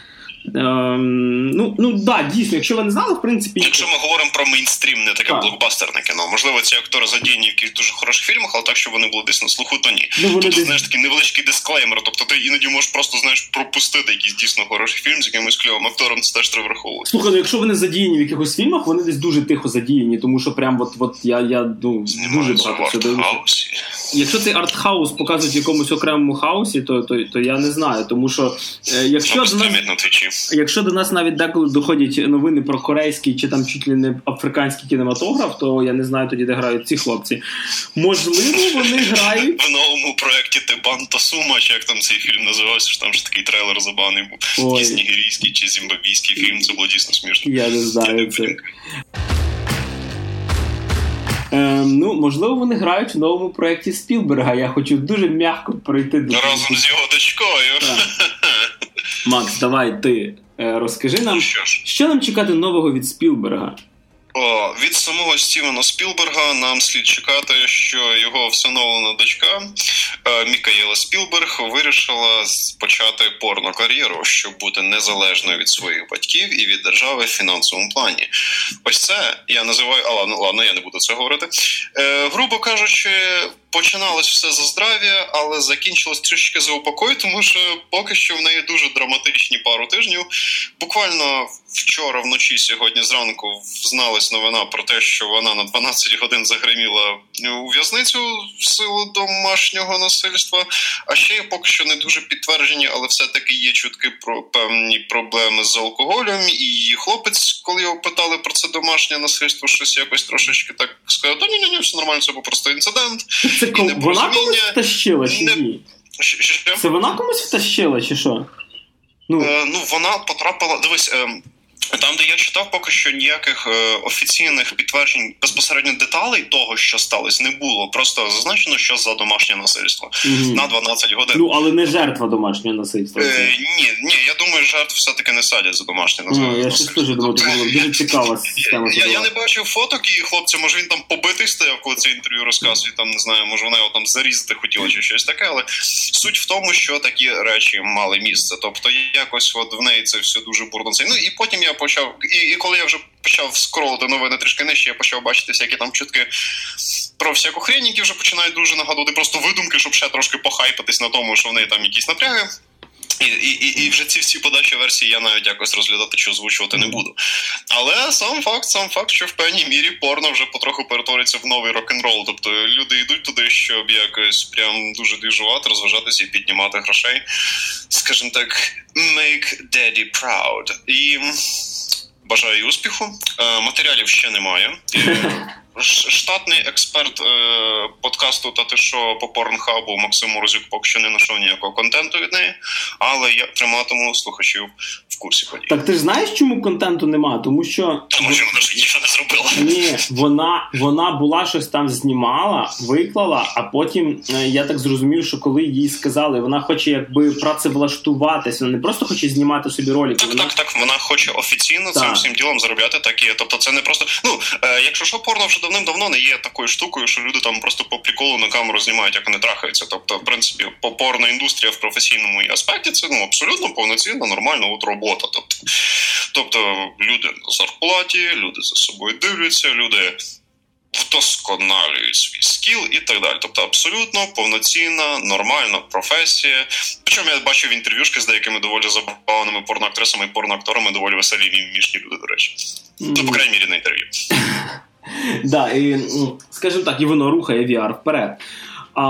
Ем, 0.55 1.49
ну, 1.51 1.75
ну 1.79 1.93
да, 1.93 2.29
дійсно, 2.33 2.55
якщо 2.55 2.75
ви 2.75 2.83
не 2.83 2.91
знали, 2.91 3.13
в 3.13 3.21
принципі. 3.21 3.61
Якщо 3.63 3.87
ми 3.87 3.97
говоримо 3.97 4.31
про 4.33 4.45
мейнстрім, 4.45 5.03
не 5.03 5.13
таке 5.13 5.29
так. 5.29 5.41
блокбастерне 5.41 6.01
кіно. 6.01 6.27
Можливо, 6.31 6.61
ці 6.61 6.75
актори 6.75 7.07
задіяні 7.07 7.47
в 7.47 7.49
якихось 7.49 7.73
дуже 7.73 7.93
хороших 7.93 8.25
фільмах, 8.25 8.51
але 8.53 8.63
так, 8.63 8.77
щоб 8.77 8.93
вони 8.93 9.07
були 9.07 9.23
десь 9.27 9.41
на 9.41 9.49
слуху, 9.49 9.77
то 9.83 9.91
ні. 9.91 10.09
Ну, 10.21 10.29
тобто, 10.31 10.49
десь... 10.49 10.65
знаєш, 10.65 10.81
такий 10.81 11.01
невеличкий 11.01 11.43
дисклеймер. 11.45 12.01
Тобто 12.05 12.25
ти 12.25 12.37
іноді 12.37 12.67
можеш 12.67 12.91
просто 12.91 13.17
знаєш 13.17 13.41
пропустити 13.41 14.11
якийсь 14.11 14.35
дійсно 14.35 14.65
хороший 14.69 15.01
фільм 15.03 15.21
з 15.21 15.25
якимось 15.25 15.55
кльовим 15.55 15.87
актором, 15.87 16.21
це 16.21 16.33
теж 16.33 16.49
треба 16.49 16.67
враховувати. 16.67 17.09
Слухай, 17.09 17.31
ну 17.31 17.37
якщо 17.37 17.57
вони 17.57 17.75
задіяні 17.75 18.17
в 18.17 18.21
якихось 18.21 18.55
фільмах, 18.55 18.87
вони 18.87 19.03
десь 19.03 19.17
дуже 19.17 19.41
тихо 19.41 19.69
задіяні, 19.69 20.17
тому 20.17 20.39
що 20.39 20.51
прям 20.51 20.81
от, 20.81 20.93
от 20.99 21.15
я 21.23 21.39
я 21.39 21.61
ну, 21.83 22.05
дуже 22.33 22.53
багато 22.53 22.99
всього 22.99 23.45
Якщо 24.13 24.39
цей 24.39 24.53
артхаус 24.53 25.11
показують 25.11 25.55
в 25.55 25.57
якомусь 25.57 25.91
окремому 25.91 26.33
хаусі, 26.33 26.81
то 26.81 27.01
то, 27.01 27.23
то 27.33 27.39
я 27.39 27.57
не 27.57 27.71
знаю, 27.71 28.05
тому 28.09 28.29
що 28.29 28.57
е, 28.93 29.07
якщо 29.07 29.39
нас, 29.39 29.53
на 29.53 29.95
твічі. 29.95 30.30
Якщо 30.53 30.81
до 30.81 30.91
нас 30.91 31.11
навіть 31.11 31.35
деколи 31.35 31.69
доходять 31.69 32.29
новини 32.29 32.61
про 32.61 32.79
корейський 32.79 33.35
чи 33.35 33.47
там 33.47 33.65
чуть 33.65 33.87
ли 33.87 33.95
не 33.95 34.15
африканський 34.25 34.89
кінематограф, 34.89 35.59
то 35.59 35.83
я 35.83 35.93
не 35.93 36.03
знаю 36.03 36.29
тоді, 36.29 36.45
де 36.45 36.53
грають 36.53 36.87
ці 36.87 36.97
хлопці. 36.97 37.41
Можливо, 37.95 38.57
вони 38.73 38.97
грають 38.97 39.67
в 39.67 39.71
новому 39.71 40.15
проєкті 40.15 40.59
Тебан 40.59 41.05
та 41.09 41.19
Сума, 41.19 41.59
чи 41.59 41.73
як 41.73 41.83
там 41.83 41.99
цей 41.99 42.17
фільм 42.17 42.45
називався, 42.45 42.89
що 42.89 42.99
там 42.99 43.13
ж 43.13 43.25
такий 43.25 43.43
трейлер 43.43 43.81
забавний 43.81 44.23
був. 44.23 44.71
Якийсь 44.71 44.91
нігерійський 44.95 45.51
чи 45.51 45.67
зімбабвійський 45.67 46.35
фільм. 46.35 46.61
Це 46.61 46.73
було 46.73 46.87
дійсно 46.87 47.13
смішно. 47.13 47.53
Я 47.53 47.69
не 47.69 47.79
знаю 47.79 48.31
це. 48.31 48.55
Ем, 51.51 51.97
ну, 51.99 52.13
можливо, 52.13 52.55
вони 52.55 52.75
грають 52.75 53.15
в 53.15 53.17
новому 53.17 53.49
проєкті 53.49 53.91
Спілберга. 53.91 54.53
Я 54.53 54.69
хочу 54.69 54.97
дуже 54.97 55.29
м'яко 55.29 55.73
пройти 55.85 56.19
до 56.19 56.35
разом 56.35 56.77
з 56.77 56.89
його 56.89 57.07
дочкою. 57.11 57.73
Макс, 59.25 59.59
давай 59.59 60.01
ти 60.01 60.33
е, 60.59 60.79
розкажи 60.79 61.17
нам, 61.17 61.41
що, 61.41 61.61
що 61.65 62.07
нам 62.07 62.21
чекати 62.21 62.53
нового 62.53 62.93
від 62.93 63.07
Спілберга. 63.07 63.75
О, 64.33 64.75
Від 64.83 64.93
самого 64.93 65.37
Стівена 65.37 65.83
Спілберга 65.83 66.53
нам 66.53 66.81
слід 66.81 67.07
чекати, 67.07 67.53
що 67.65 68.15
його 68.17 68.47
всиновлена 68.47 69.13
дочка 69.13 69.61
е, 70.27 70.45
Мікаєла 70.45 70.95
Спілберг 70.95 71.61
вирішила 71.73 72.43
почати 72.79 73.23
порно 73.41 73.71
кар'єру, 73.71 74.19
щоб 74.23 74.57
бути 74.59 74.81
незалежною 74.81 75.57
від 75.57 75.69
своїх 75.69 76.05
батьків 76.11 76.61
і 76.61 76.67
від 76.67 76.81
держави 76.83 77.23
в 77.23 77.27
фінансовому 77.27 77.89
плані. 77.89 78.29
Ось 78.83 78.99
це 78.99 79.37
я 79.47 79.63
називаю, 79.63 80.03
а 80.05 80.11
ладно, 80.11 80.35
ладно, 80.37 80.63
я 80.63 80.73
не 80.73 80.81
буду 80.81 80.97
це 80.99 81.13
говорити. 81.13 81.47
Е, 81.99 82.29
Грубо 82.29 82.59
кажучи, 82.59 83.09
починалось 83.71 84.29
все 84.29 84.51
за 84.51 84.63
здрав'я, 84.63 85.29
але 85.33 85.61
закінчилось 85.61 86.19
трішки 86.19 86.61
за 86.61 86.71
упокой, 86.71 87.15
тому 87.15 87.41
що 87.41 87.59
поки 87.89 88.15
що 88.15 88.35
в 88.35 88.41
неї 88.41 88.61
дуже 88.61 88.89
драматичні 88.89 89.57
пару 89.57 89.87
тижнів. 89.87 90.25
Буквально 90.79 91.47
вчора 91.73 92.21
вночі, 92.21 92.57
сьогодні 92.57 93.03
зранку, 93.03 93.61
зналась 93.65 94.31
новина 94.31 94.65
про 94.65 94.83
те, 94.83 95.01
що 95.01 95.27
вона 95.27 95.55
на 95.55 95.63
12 95.63 96.19
годин 96.19 96.45
загриміла 96.45 97.17
у 97.63 97.69
в'язницю 97.69 98.19
в 98.59 98.65
силу 98.65 99.11
домашнього 99.15 99.99
насильства. 99.99 100.65
А 101.07 101.15
ще 101.15 101.33
є 101.33 101.43
поки 101.43 101.69
що 101.69 101.85
не 101.85 101.95
дуже 101.95 102.21
підтверджені, 102.21 102.89
але 102.93 103.07
все-таки 103.07 103.53
є 103.53 103.71
чутки 103.71 104.09
про 104.09 104.43
певні 104.43 104.99
проблеми 104.99 105.63
з 105.63 105.77
алкоголем. 105.77 106.49
І 106.49 106.65
її 106.65 106.95
хлопець, 106.95 107.61
коли 107.63 107.81
його 107.81 108.01
питали 108.01 108.37
про 108.37 108.53
це 108.53 108.67
домашнє 108.67 109.17
насильство, 109.17 109.67
щось 109.67 109.97
якось 109.97 110.23
трошечки 110.23 110.73
так 110.73 110.97
сказав: 111.07 111.37
ні, 111.41 111.59
ні, 111.59 111.69
ні, 111.69 111.79
все 111.79 111.97
нормально, 111.97 112.21
це 112.21 112.31
був 112.31 112.43
просто 112.43 112.71
інцидент. 112.71 113.25
Це 113.61 113.67
і 113.67 113.93
вона 113.93 114.29
комусь 114.29 114.57
втащила 114.57 115.27
чи 115.27 115.43
ні? 115.43 115.79
Це 116.77 116.89
вона 116.89 117.15
комусь 117.15 117.41
втащила, 117.41 118.01
чи 118.01 118.15
що? 118.15 118.45
Ну, 119.29 119.41
е, 119.41 119.65
ну 119.65 119.79
вона 119.91 120.17
потрапила. 120.17 120.79
Дивись, 120.83 121.13
е, 121.13 121.41
там, 121.89 122.15
де 122.15 122.23
я 122.23 122.35
читав, 122.35 122.71
поки 122.71 122.91
що 122.91 123.11
ніяких 123.11 123.67
е, 123.67 123.95
офіційних 124.03 124.73
підтверджень 124.73 125.33
безпосередньо 125.41 125.93
деталей 125.93 126.41
того, 126.41 126.77
що 126.77 126.97
сталося, 126.97 127.43
не 127.43 127.51
було. 127.51 127.87
Просто 127.87 128.29
зазначено, 128.29 128.77
що 128.77 128.97
за 128.97 129.13
домашнє 129.13 129.55
насильство 129.55 130.09
mm 130.25 130.55
на 130.55 130.67
12 130.67 131.13
годин. 131.13 131.35
Ну 131.39 131.47
але 131.47 131.71
не 131.71 131.85
жертва 131.85 132.27
домашнього 132.27 132.77
насильства. 132.77 133.21
Е, 133.21 133.55
Ні, 133.77 133.89
ні, 134.03 134.15
я 134.27 134.33
думаю, 134.45 134.65
жертв 134.65 134.95
все 134.95 135.13
таки 135.13 135.31
не 135.31 135.43
садять 135.43 135.75
за 135.75 135.83
домашнє 135.83 136.25
насильство. 136.25 136.53
Ну, 136.53 136.63
я 136.63 136.71
щось 136.71 136.87
теж 136.87 137.07
думав, 137.07 137.39
це 137.39 137.45
було 137.45 137.65
дуже 137.65 137.91
цікава 137.91 138.37
система. 138.55 138.91
Я, 138.93 139.05
я 139.05 139.21
не 139.21 139.29
бачив 139.29 139.65
фоток 139.65 140.17
і 140.17 140.21
хлопця, 140.21 140.57
може 140.57 140.77
він 140.77 140.87
там 140.87 141.03
побитий 141.07 141.47
стояв, 141.47 141.81
коли 141.81 141.95
це 141.95 142.09
інтерв'ю 142.09 142.43
розказує. 142.45 142.93
Там 142.97 143.09
не 143.09 143.19
знаю, 143.19 143.45
може 143.45 143.65
вона 143.65 143.77
його 143.77 143.89
там 143.89 144.05
зарізати 144.05 144.53
хотіла 144.53 144.89
чи 144.89 145.01
щось 145.01 145.23
таке. 145.23 145.45
Але 145.49 145.63
суть 146.13 146.39
в 146.39 146.45
тому, 146.45 146.73
що 146.73 146.99
такі 146.99 147.29
речі 147.29 147.81
мали 147.83 148.19
місце. 148.19 148.55
Тобто, 148.61 148.89
якось 149.13 149.55
от 149.55 149.73
в 149.79 149.81
неї 149.81 150.03
це 150.03 150.19
все 150.19 150.39
дуже 150.39 150.65
бурно. 150.65 150.91
Ну 151.07 151.15
і 151.15 151.29
потім 151.37 151.63
я 151.63 151.70
почав, 151.73 152.15
і, 152.21 152.37
і 152.37 152.55
коли 152.55 152.77
я 152.77 152.85
вже 152.85 152.97
почав 153.21 153.57
скролити 153.57 154.07
новини 154.07 154.37
трішки 154.37 154.63
нижче, 154.63 154.89
я 154.89 154.93
почав 154.93 155.23
бачити 155.23 155.51
всякі 155.51 155.75
там 155.75 155.91
чутки 155.91 156.27
про 157.17 157.31
всяку 157.31 157.59
хрень, 157.59 157.87
які 157.87 158.01
вже 158.01 158.13
починають 158.13 158.55
дуже 158.55 158.75
нагадувати 158.75 159.11
просто 159.11 159.39
видумки, 159.39 159.79
щоб 159.79 159.93
ще 159.93 160.09
трошки 160.09 160.37
похайпатись 160.37 161.01
на 161.01 161.09
тому, 161.09 161.35
що 161.35 161.49
в 161.49 161.53
неї 161.53 161.67
там 161.67 161.83
якісь 161.83 162.07
напряги. 162.07 162.49
І 163.19 163.25
і, 163.25 163.85
і 163.85 163.89
вже 163.89 164.05
ці 164.05 164.19
всі 164.19 164.39
подачі 164.39 164.75
версії 164.75 165.11
я 165.11 165.19
навіть 165.19 165.47
якось 165.47 165.75
розглядати 165.75 166.17
чи 166.17 166.31
озвучувати 166.31 166.77
не 166.77 166.87
буду. 166.87 167.15
Але 167.69 168.11
сам 168.11 168.41
факт, 168.41 168.65
сам 168.65 168.89
факт, 168.89 169.11
що 169.11 169.25
в 169.25 169.31
певній 169.31 169.65
мірі 169.65 169.91
порно 169.91 170.31
вже 170.31 170.45
потроху 170.45 170.83
перетвориться 170.83 171.37
в 171.37 171.45
новий 171.45 171.71
рок-н-рол. 171.71 172.23
Тобто 172.25 172.49
люди 172.49 172.99
йдуть 172.99 173.23
туди, 173.23 173.49
щоб 173.49 173.91
якось 173.91 174.43
прям 174.43 174.93
дуже 174.93 175.17
двіжувати, 175.17 175.69
розважатися 175.69 176.23
і 176.23 176.27
піднімати 176.27 176.79
грошей. 176.79 177.21
Скажімо 177.89 178.31
так, 178.33 178.73
make 178.95 179.61
daddy 179.73 180.05
proud. 180.21 180.73
І 180.87 181.19
бажаю 182.25 182.67
успіху. 182.67 183.19
Е, 183.39 183.61
матеріалів 183.61 184.07
ще 184.07 184.29
немає. 184.29 184.77
Штатний 185.77 186.59
експерт 186.59 187.21
е, 187.21 187.89
подкасту 188.01 188.51
та 188.51 188.63
ти 188.63 188.77
що 188.77 189.17
по 189.21 189.27
порнхабу 189.27 189.97
Максим 189.97 190.29
Морозюк 190.29 190.63
поки 190.69 190.89
що 190.89 190.99
не 190.99 191.07
знайшов 191.07 191.39
ніякого 191.39 191.73
контенту 191.73 192.17
від 192.17 192.33
неї, 192.33 192.53
але 192.99 193.31
я 193.31 193.47
триматиму 193.47 194.15
слухачів 194.15 194.69
курсі 195.21 195.47
подій. 195.51 195.65
Так 195.69 195.85
ти 195.85 195.93
ж 195.93 195.99
знаєш, 195.99 196.29
чому 196.31 196.61
контенту 196.61 197.07
немає? 197.07 197.39
Тому 197.43 197.63
що 197.63 198.01
Тому 198.07 198.31
що 198.31 198.45
вона 198.45 198.59
ж 198.59 198.75
нічого 198.75 199.05
не 199.05 199.07
зробила. 199.07 199.71
Ні, 199.71 199.97
вона 200.09 200.69
вона 200.73 201.11
була 201.11 201.45
щось 201.45 201.67
там 201.67 201.89
знімала, 201.89 202.73
виклала, 202.81 203.53
а 203.55 203.63
потім 203.63 204.23
е, 204.33 204.47
я 204.47 204.63
так 204.63 204.79
зрозумів, 204.79 205.25
що 205.25 205.39
коли 205.39 205.63
їй 205.63 205.89
сказали, 205.89 206.39
вона 206.39 206.61
хоче 206.61 206.91
якби 206.91 207.31
працевлаштуватися, 207.31 208.65
вона 208.65 208.77
не 208.77 208.83
просто 208.83 209.05
хоче 209.05 209.29
знімати 209.29 209.69
собі 209.69 209.91
ролики. 209.91 210.15
Так, 210.19 210.29
вона... 210.29 210.43
так, 210.43 210.53
так. 210.53 210.79
Вона 210.79 210.93
хоче 210.97 211.31
офіційно 211.31 211.91
так. 211.91 212.03
цим 212.03 212.13
всім 212.13 212.33
ділом 212.33 212.59
заробляти 212.59 212.99
такі. 212.99 213.25
Тобто, 213.37 213.57
це 213.57 213.71
не 213.71 213.81
просто. 213.81 214.05
Ну 214.25 214.39
е, 214.63 214.81
якщо 214.85 215.05
що 215.05 215.19
порно 215.19 215.47
вже 215.47 215.61
давним-давно 215.61 216.09
не 216.09 216.19
є 216.19 216.37
такою 216.43 216.67
штукою, 216.67 217.07
що 217.07 217.21
люди 217.21 217.39
там 217.39 217.59
просто 217.59 217.83
по 217.83 217.99
приколу 217.99 218.37
на 218.37 218.47
камеру 218.47 218.79
знімають, 218.79 219.15
як 219.15 219.25
вони 219.27 219.39
трахаються. 219.39 219.85
Тобто, 219.89 220.17
в 220.17 220.23
принципі, 220.23 220.65
попорна 220.81 221.29
індустрія 221.29 221.71
в 221.71 221.75
професійному 221.75 222.39
аспекті 222.53 222.91
це 222.91 223.07
ну 223.11 223.17
абсолютно 223.23 223.69
повноцінна, 223.69 224.27
нормальна 224.27 224.67
от 224.67 224.83
робота. 224.83 225.10
Тобто, 225.15 225.43
тобто 226.33 226.59
люди 226.99 227.27
на 227.27 227.49
зарплаті, 227.49 228.29
люди 228.35 228.61
за 228.61 228.75
собою 228.75 229.17
дивляться, 229.21 229.73
люди. 229.73 230.17
вдосконалюють 230.93 232.15
свій 232.15 232.41
скіл 232.41 232.79
і 232.91 232.99
так 232.99 233.21
далі. 233.21 233.37
Тобто 233.41 233.61
абсолютно 233.61 234.27
повноцінна, 234.35 235.19
нормальна 235.19 235.77
професія. 235.77 236.67
Причому 237.03 237.29
я 237.29 237.39
бачив 237.39 237.73
інтерв'юшки 237.73 238.21
з 238.21 238.27
деякими 238.27 238.59
доволі 238.59 238.89
забавними 238.89 239.61
порноактрисами 239.61 240.25
і 240.25 240.27
порноакторами, 240.27 240.91
доволі 240.91 241.15
веселі 241.15 241.47
і 241.47 241.61
мімішні 241.61 241.99
люди, 241.99 242.17
до 242.21 242.27
речі. 242.27 242.55
Mm. 243.01 243.13
Ну, 243.17 243.25
по 243.25 243.31
крайній 243.31 243.51
мірі 243.51 243.65
на 243.69 243.75
інтерв'ю. 243.75 244.07
Да, 245.43 245.69
і, 245.69 245.95
ну, 245.95 246.39
скажімо 246.51 246.83
так, 246.83 247.01
і 247.01 247.05
воно 247.05 247.31
рухає 247.31 247.65
VR 247.65 248.01
вперед. 248.01 248.41
А, 248.93 249.01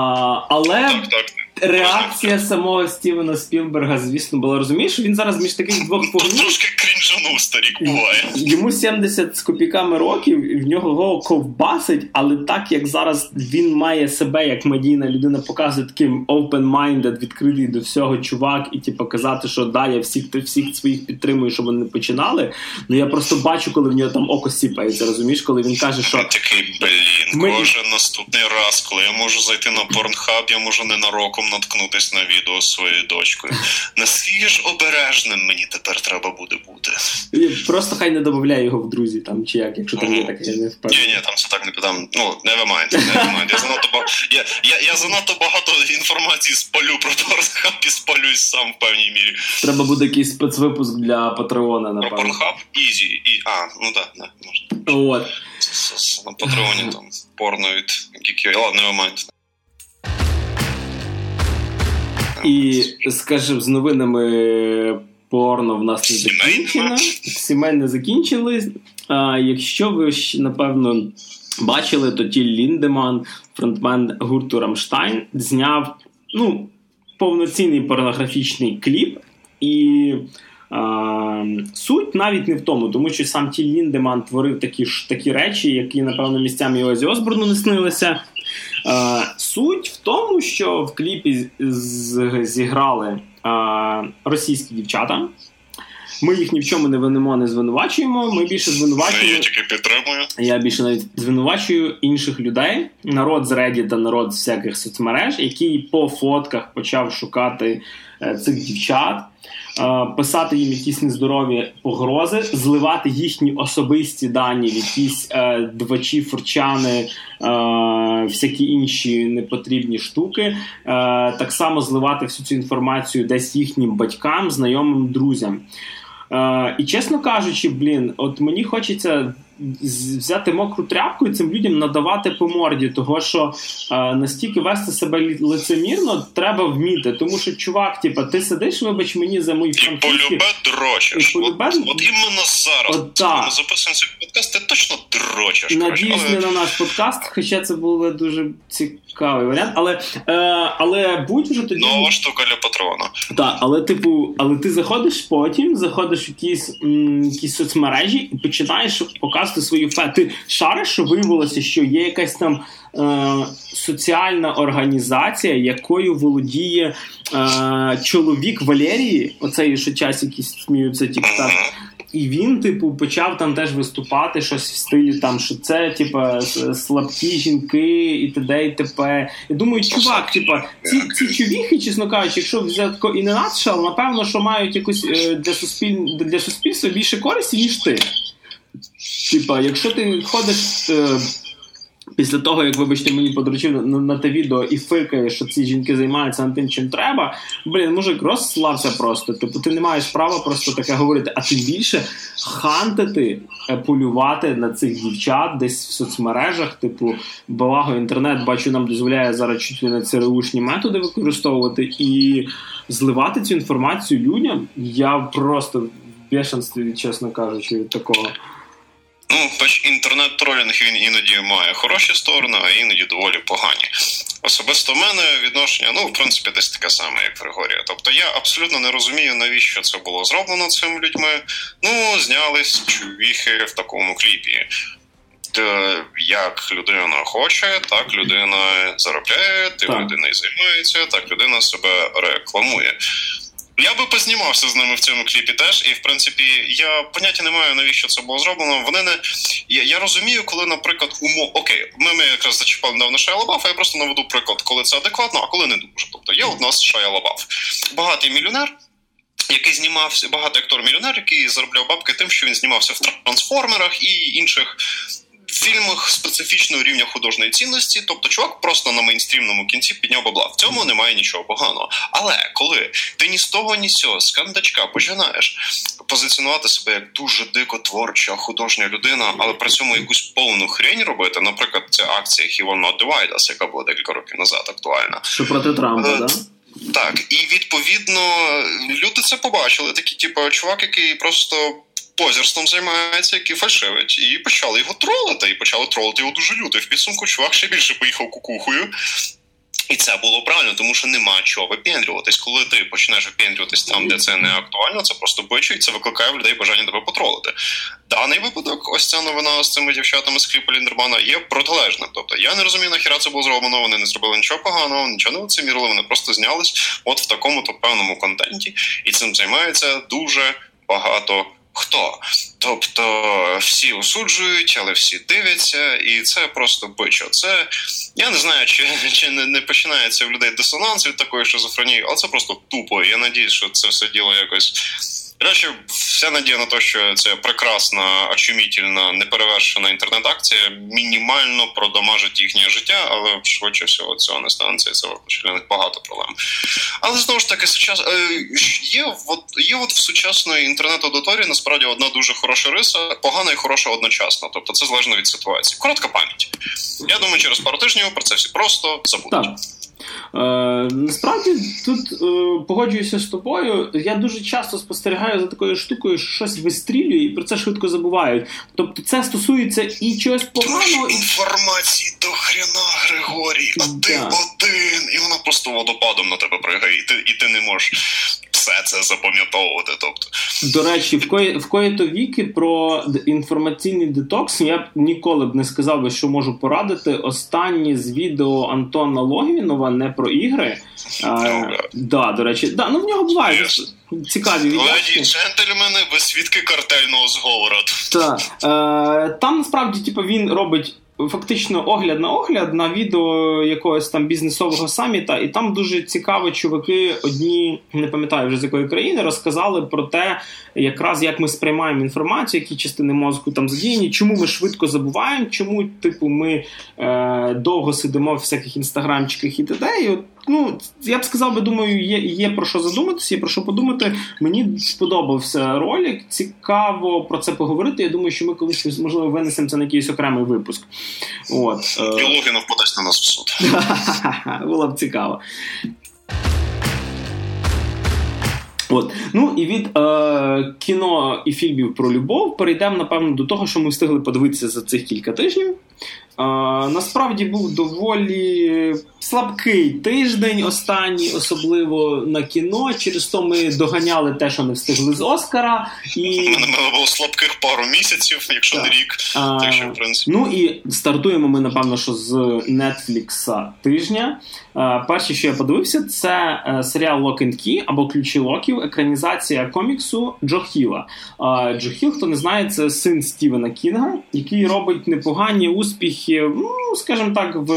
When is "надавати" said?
131.80-132.32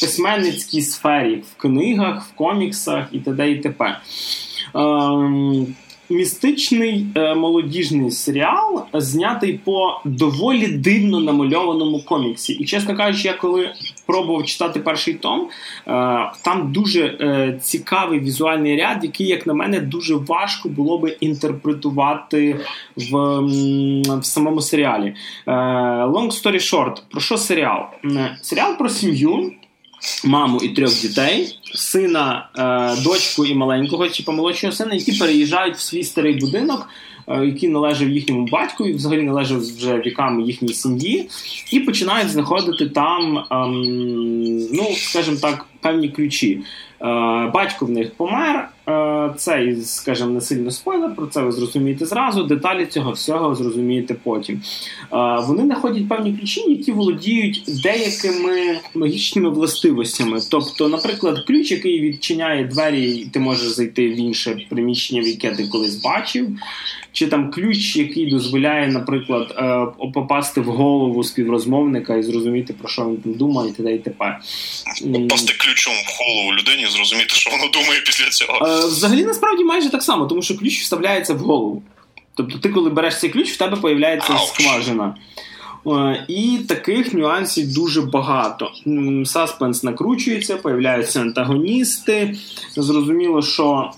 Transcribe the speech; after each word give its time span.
письменницькій 0.00 0.82
сфері, 0.82 1.36
в 1.36 1.60
книгах, 1.60 2.26
в 2.26 2.34
коміксах 2.34 3.06
і 3.12 3.18
т.д. 3.18 3.50
і 3.50 3.58
т.п. 3.58 4.00
Ем, 4.74 5.66
Містичний 6.10 7.06
е, 7.14 7.34
молодіжний 7.34 8.10
серіал 8.10 8.84
знятий 8.92 9.60
по 9.64 10.00
доволі 10.04 10.66
дивно 10.66 11.20
намальованому 11.20 12.02
коміксі. 12.02 12.52
І 12.52 12.64
чесно 12.64 12.96
кажучи, 12.96 13.28
я 13.28 13.34
коли 13.34 13.70
пробував 14.06 14.46
читати 14.46 14.80
перший 14.80 15.14
том, 15.14 15.40
е, 15.40 15.50
там 16.42 16.72
дуже 16.72 17.04
е, 17.04 17.58
цікавий 17.62 18.20
візуальний 18.20 18.76
ряд, 18.80 19.04
який, 19.04 19.26
як 19.26 19.46
на 19.46 19.54
мене, 19.54 19.80
дуже 19.80 20.14
важко 20.14 20.68
було 20.68 20.98
би 20.98 21.16
інтерпретувати 21.20 22.56
в, 22.96 23.40
в 24.18 24.24
самому 24.24 24.60
серіалі. 24.60 25.14
Е, 25.46 25.52
long 26.04 26.30
story 26.30 26.60
short, 26.72 27.02
про 27.10 27.20
що 27.20 27.36
серіал? 27.36 27.80
М, 28.04 28.28
Серіал 28.42 28.78
про 28.78 28.88
сім'ю 28.88 29.52
маму 30.24 30.58
і 30.62 30.68
трьох 30.68 31.00
дітей, 31.00 31.58
сина, 31.74 32.48
е, 32.58 33.02
дочку 33.02 33.44
і 33.44 33.54
маленького, 33.54 34.08
чи 34.08 34.22
помолодшого 34.22 34.72
сина, 34.72 34.94
які 34.94 35.12
переїжджають 35.12 35.76
в 35.76 35.80
свій 35.80 36.04
старий 36.04 36.34
будинок, 36.34 36.88
е, 37.28 37.46
який 37.46 37.68
належав 37.68 38.08
їхньому 38.08 38.46
батьку, 38.46 38.86
і 38.86 38.92
взагалі 38.92 39.22
належав 39.22 39.60
вже 39.60 39.98
віками 39.98 40.42
їхній 40.42 40.74
сім'ї, 40.74 41.28
і 41.72 41.80
починають 41.80 42.30
знаходити 42.30 42.88
там, 42.88 43.38
ем, 43.50 43.82
ну, 44.72 44.86
скажімо 44.96 45.36
так, 45.42 45.66
певні 45.80 46.08
ключі. 46.08 46.60
Е, 47.02 47.06
батько 47.54 47.86
в 47.86 47.90
них 47.90 48.14
помер. 48.14 48.68
Е, 48.88 49.34
це, 49.36 49.76
скажімо, 49.84 50.30
не 50.30 50.40
сильно 50.40 50.70
спойлер, 50.70 51.14
про 51.14 51.26
це 51.26 51.42
ви 51.42 51.52
зрозумієте 51.52 52.06
зразу. 52.06 52.42
Деталі 52.42 52.86
цього 52.86 53.12
всього 53.12 53.54
зрозумієте 53.54 54.14
потім. 54.14 54.62
Е, 55.12 55.40
Вони 55.46 55.62
знаходять 55.62 56.08
певні 56.08 56.32
ключі, 56.38 56.70
які 56.70 56.92
володіють 56.92 57.64
деякими 57.82 58.78
магічними 58.94 59.50
властивостями. 59.50 60.38
Тобто, 60.50 60.88
наприклад, 60.88 61.44
ключ, 61.46 61.70
який 61.70 62.00
відчиняє 62.00 62.64
двері, 62.64 63.10
і 63.10 63.24
ти 63.24 63.40
можеш 63.40 63.68
зайти 63.68 64.08
в 64.08 64.16
інше 64.20 64.66
приміщення, 64.68 65.22
в 65.22 65.26
яке 65.26 65.50
ти 65.50 65.66
колись 65.66 65.96
бачив. 65.96 66.48
Чи 67.16 67.26
там 67.26 67.50
ключ, 67.50 67.96
який 67.96 68.30
дозволяє, 68.30 68.88
наприклад, 68.88 69.54
е, 69.58 69.86
попасти 70.14 70.60
в 70.60 70.64
голову 70.64 71.24
співрозмовника 71.24 72.16
і 72.16 72.22
зрозуміти, 72.22 72.72
про 72.72 72.88
що 72.88 73.02
він 73.04 73.16
там 73.16 73.34
думає, 73.34 73.70
і 73.70 73.72
т.д. 73.72 73.94
і 73.94 73.98
т.п. 73.98 74.38
Попасти 75.12 75.52
ключом 75.58 75.92
в 75.94 76.18
голову 76.22 76.52
людині 76.58 76.82
і 76.82 76.86
зрозуміти, 76.86 77.34
що 77.34 77.50
воно 77.50 77.68
думає 77.68 78.00
після 78.06 78.30
цього. 78.30 78.66
Е, 78.66 78.86
Взагалі, 78.86 79.24
насправді 79.24 79.64
майже 79.64 79.90
так 79.90 80.02
само, 80.02 80.26
тому 80.26 80.42
що 80.42 80.58
ключ 80.58 80.80
вставляється 80.80 81.34
в 81.34 81.38
голову. 81.38 81.82
Тобто, 82.34 82.58
ти, 82.58 82.68
коли 82.68 82.90
береш 82.90 83.20
цей 83.20 83.30
ключ, 83.30 83.50
в 83.52 83.56
тебе 83.56 83.76
появляється 83.76 84.32
Ауч. 84.32 84.48
скважина. 84.48 85.16
Е, 85.86 86.24
і 86.28 86.58
таких 86.68 87.14
нюансів 87.14 87.74
дуже 87.74 88.02
багато. 88.02 88.70
Саспенс 89.24 89.82
накручується, 89.82 90.56
появляються 90.56 91.20
антагоністи. 91.20 92.36
Зрозуміло, 92.76 93.42
що 93.42 93.90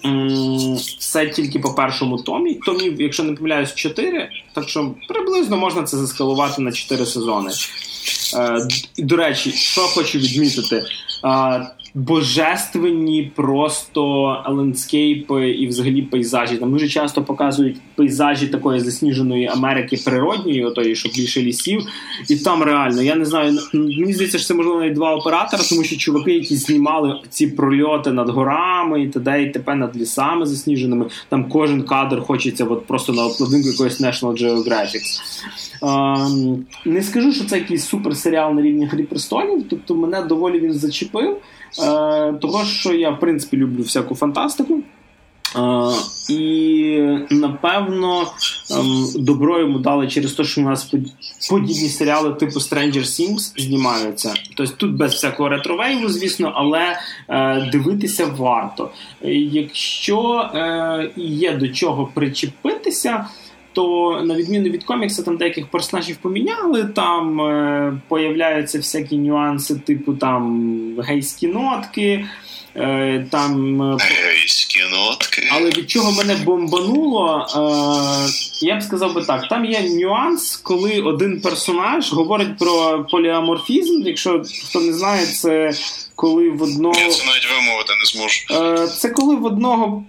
все 0.98 1.26
тільки 1.26 1.58
по 1.58 1.74
першому 1.74 2.16
томі. 2.16 2.54
Томів, 2.54 3.00
якщо 3.00 3.22
не 3.22 3.32
помиляюсь, 3.32 3.74
4, 3.74 4.30
так 4.52 4.68
що 4.68 4.94
приблизно 5.08 5.56
можна 5.56 5.82
це 5.82 5.96
заскалувати 5.96 6.62
на 6.62 6.72
4 6.72 7.06
сезони. 7.06 7.50
Е, 8.34 8.68
До 8.98 9.16
речі, 9.16 9.50
що 9.50 9.80
хочу 9.80 10.18
відмітити. 10.18 10.84
Божественні 11.98 13.32
просто 13.36 14.02
ландскейпи 14.48 15.50
і 15.50 15.66
взагалі 15.66 16.02
пейзажі. 16.02 16.56
Там 16.56 16.72
дуже 16.72 16.88
часто 16.88 17.22
показують 17.22 17.76
пейзажі 17.94 18.46
такої 18.46 18.80
засніженої 18.80 19.46
Америки 19.46 20.00
природньої, 20.04 20.64
отої, 20.64 20.96
що 20.96 21.08
більше 21.08 21.42
лісів. 21.42 21.82
І 22.28 22.36
там 22.36 22.62
реально, 22.62 23.02
я 23.02 23.14
не 23.14 23.24
знаю, 23.24 23.58
мені 23.72 24.12
здається, 24.12 24.38
що 24.38 24.46
це 24.46 24.54
можливо 24.54 24.80
навіть 24.80 24.94
два 24.94 25.14
оператора, 25.14 25.62
тому 25.68 25.84
що 25.84 25.96
чуваки, 25.96 26.32
які 26.32 26.56
знімали 26.56 27.20
ці 27.28 27.46
прольоти 27.46 28.12
над 28.12 28.28
горами 28.28 29.02
і 29.02 29.08
т.д. 29.08 29.42
і 29.42 29.50
т.п. 29.50 29.74
над 29.74 29.96
лісами 29.96 30.46
засніженими. 30.46 31.06
Там 31.28 31.48
кожен 31.48 31.82
кадр 31.82 32.20
хочеться 32.20 32.64
от 32.64 32.86
просто 32.86 33.12
на 33.12 33.26
обкладинку 33.26 33.68
якоїсь 33.68 34.00
National 34.00 34.42
Geographic. 34.42 35.20
Не 36.84 37.02
скажу, 37.02 37.32
що 37.32 37.44
це 37.44 37.58
якийсь 37.58 37.84
суперсеріал 37.84 38.54
на 38.54 38.62
рівні 38.62 38.86
Грі 38.86 39.02
престолів, 39.02 39.64
тобто 39.70 39.94
мене 39.94 40.22
доволі 40.22 40.60
він 40.60 40.72
зачепив. 40.72 41.36
Е, 41.78 42.32
того, 42.32 42.64
що 42.64 42.92
я, 42.94 43.10
в 43.10 43.20
принципі, 43.20 43.56
люблю 43.56 43.82
всяку 43.82 44.14
фантастику. 44.14 44.82
Uh, 45.54 46.30
і 46.30 47.34
напевно 47.34 48.26
um, 48.70 49.18
добро 49.18 49.60
йому 49.60 49.78
дали 49.78 50.08
через 50.08 50.32
те, 50.32 50.44
що 50.44 50.60
у 50.60 50.64
нас 50.64 50.94
подібні 51.50 51.88
серіали 51.88 52.34
типу 52.34 52.60
Stranger 52.60 52.98
Things 52.98 53.60
знімаються. 53.60 54.34
Тобто 54.56 54.74
тут 54.76 54.96
без 54.96 55.12
всякого 55.12 55.48
ретровейву, 55.48 56.08
звісно, 56.08 56.52
але 56.54 56.98
uh, 57.28 57.70
дивитися 57.70 58.26
варто. 58.26 58.90
Якщо 59.52 60.20
uh, 60.54 61.08
є 61.16 61.52
до 61.52 61.68
чого 61.68 62.06
причепитися, 62.14 63.26
то 63.78 64.20
на 64.24 64.34
відміну 64.34 64.68
від 64.68 64.84
комікса, 64.84 65.22
там 65.22 65.36
деяких 65.36 65.66
персонажів 65.66 66.16
поміняли, 66.16 66.84
там 66.84 67.40
е, 67.40 68.00
появляються 68.08 68.78
всякі 68.78 69.16
нюанси, 69.16 69.74
типу 69.74 70.14
там 70.14 71.00
гейські 71.00 71.46
нотки. 71.46 72.24
Е, 72.76 73.26
там 73.30 73.82
е, 73.82 73.96
Гейські 74.00 74.80
нотки. 74.92 75.48
Але 75.52 75.70
від 75.70 75.90
чого 75.90 76.12
мене 76.12 76.36
бомбануло, 76.36 77.46
е, 77.56 78.66
я 78.66 78.76
б 78.76 78.82
сказав 78.82 79.14
би 79.14 79.24
так: 79.24 79.48
там 79.48 79.64
є 79.64 79.90
нюанс, 79.90 80.56
коли 80.56 81.00
один 81.00 81.40
персонаж 81.40 82.12
говорить 82.12 82.58
про 82.58 83.06
поліаморфізм. 83.10 84.02
Якщо 84.02 84.42
хто 84.68 84.80
не 84.80 84.92
знає, 84.92 85.26
це 85.26 85.72
коли 86.14 86.50
в 86.50 86.62
одного. 86.62 86.94
Я 87.00 87.10
це 87.10 87.26
навіть 87.26 87.48
вимовити 87.50 87.92
не 88.00 88.04
зможу. 88.04 88.44
Е, 88.50 88.86
це 88.86 89.10
коли 89.10 89.36
в 89.36 89.44
одного 89.44 90.04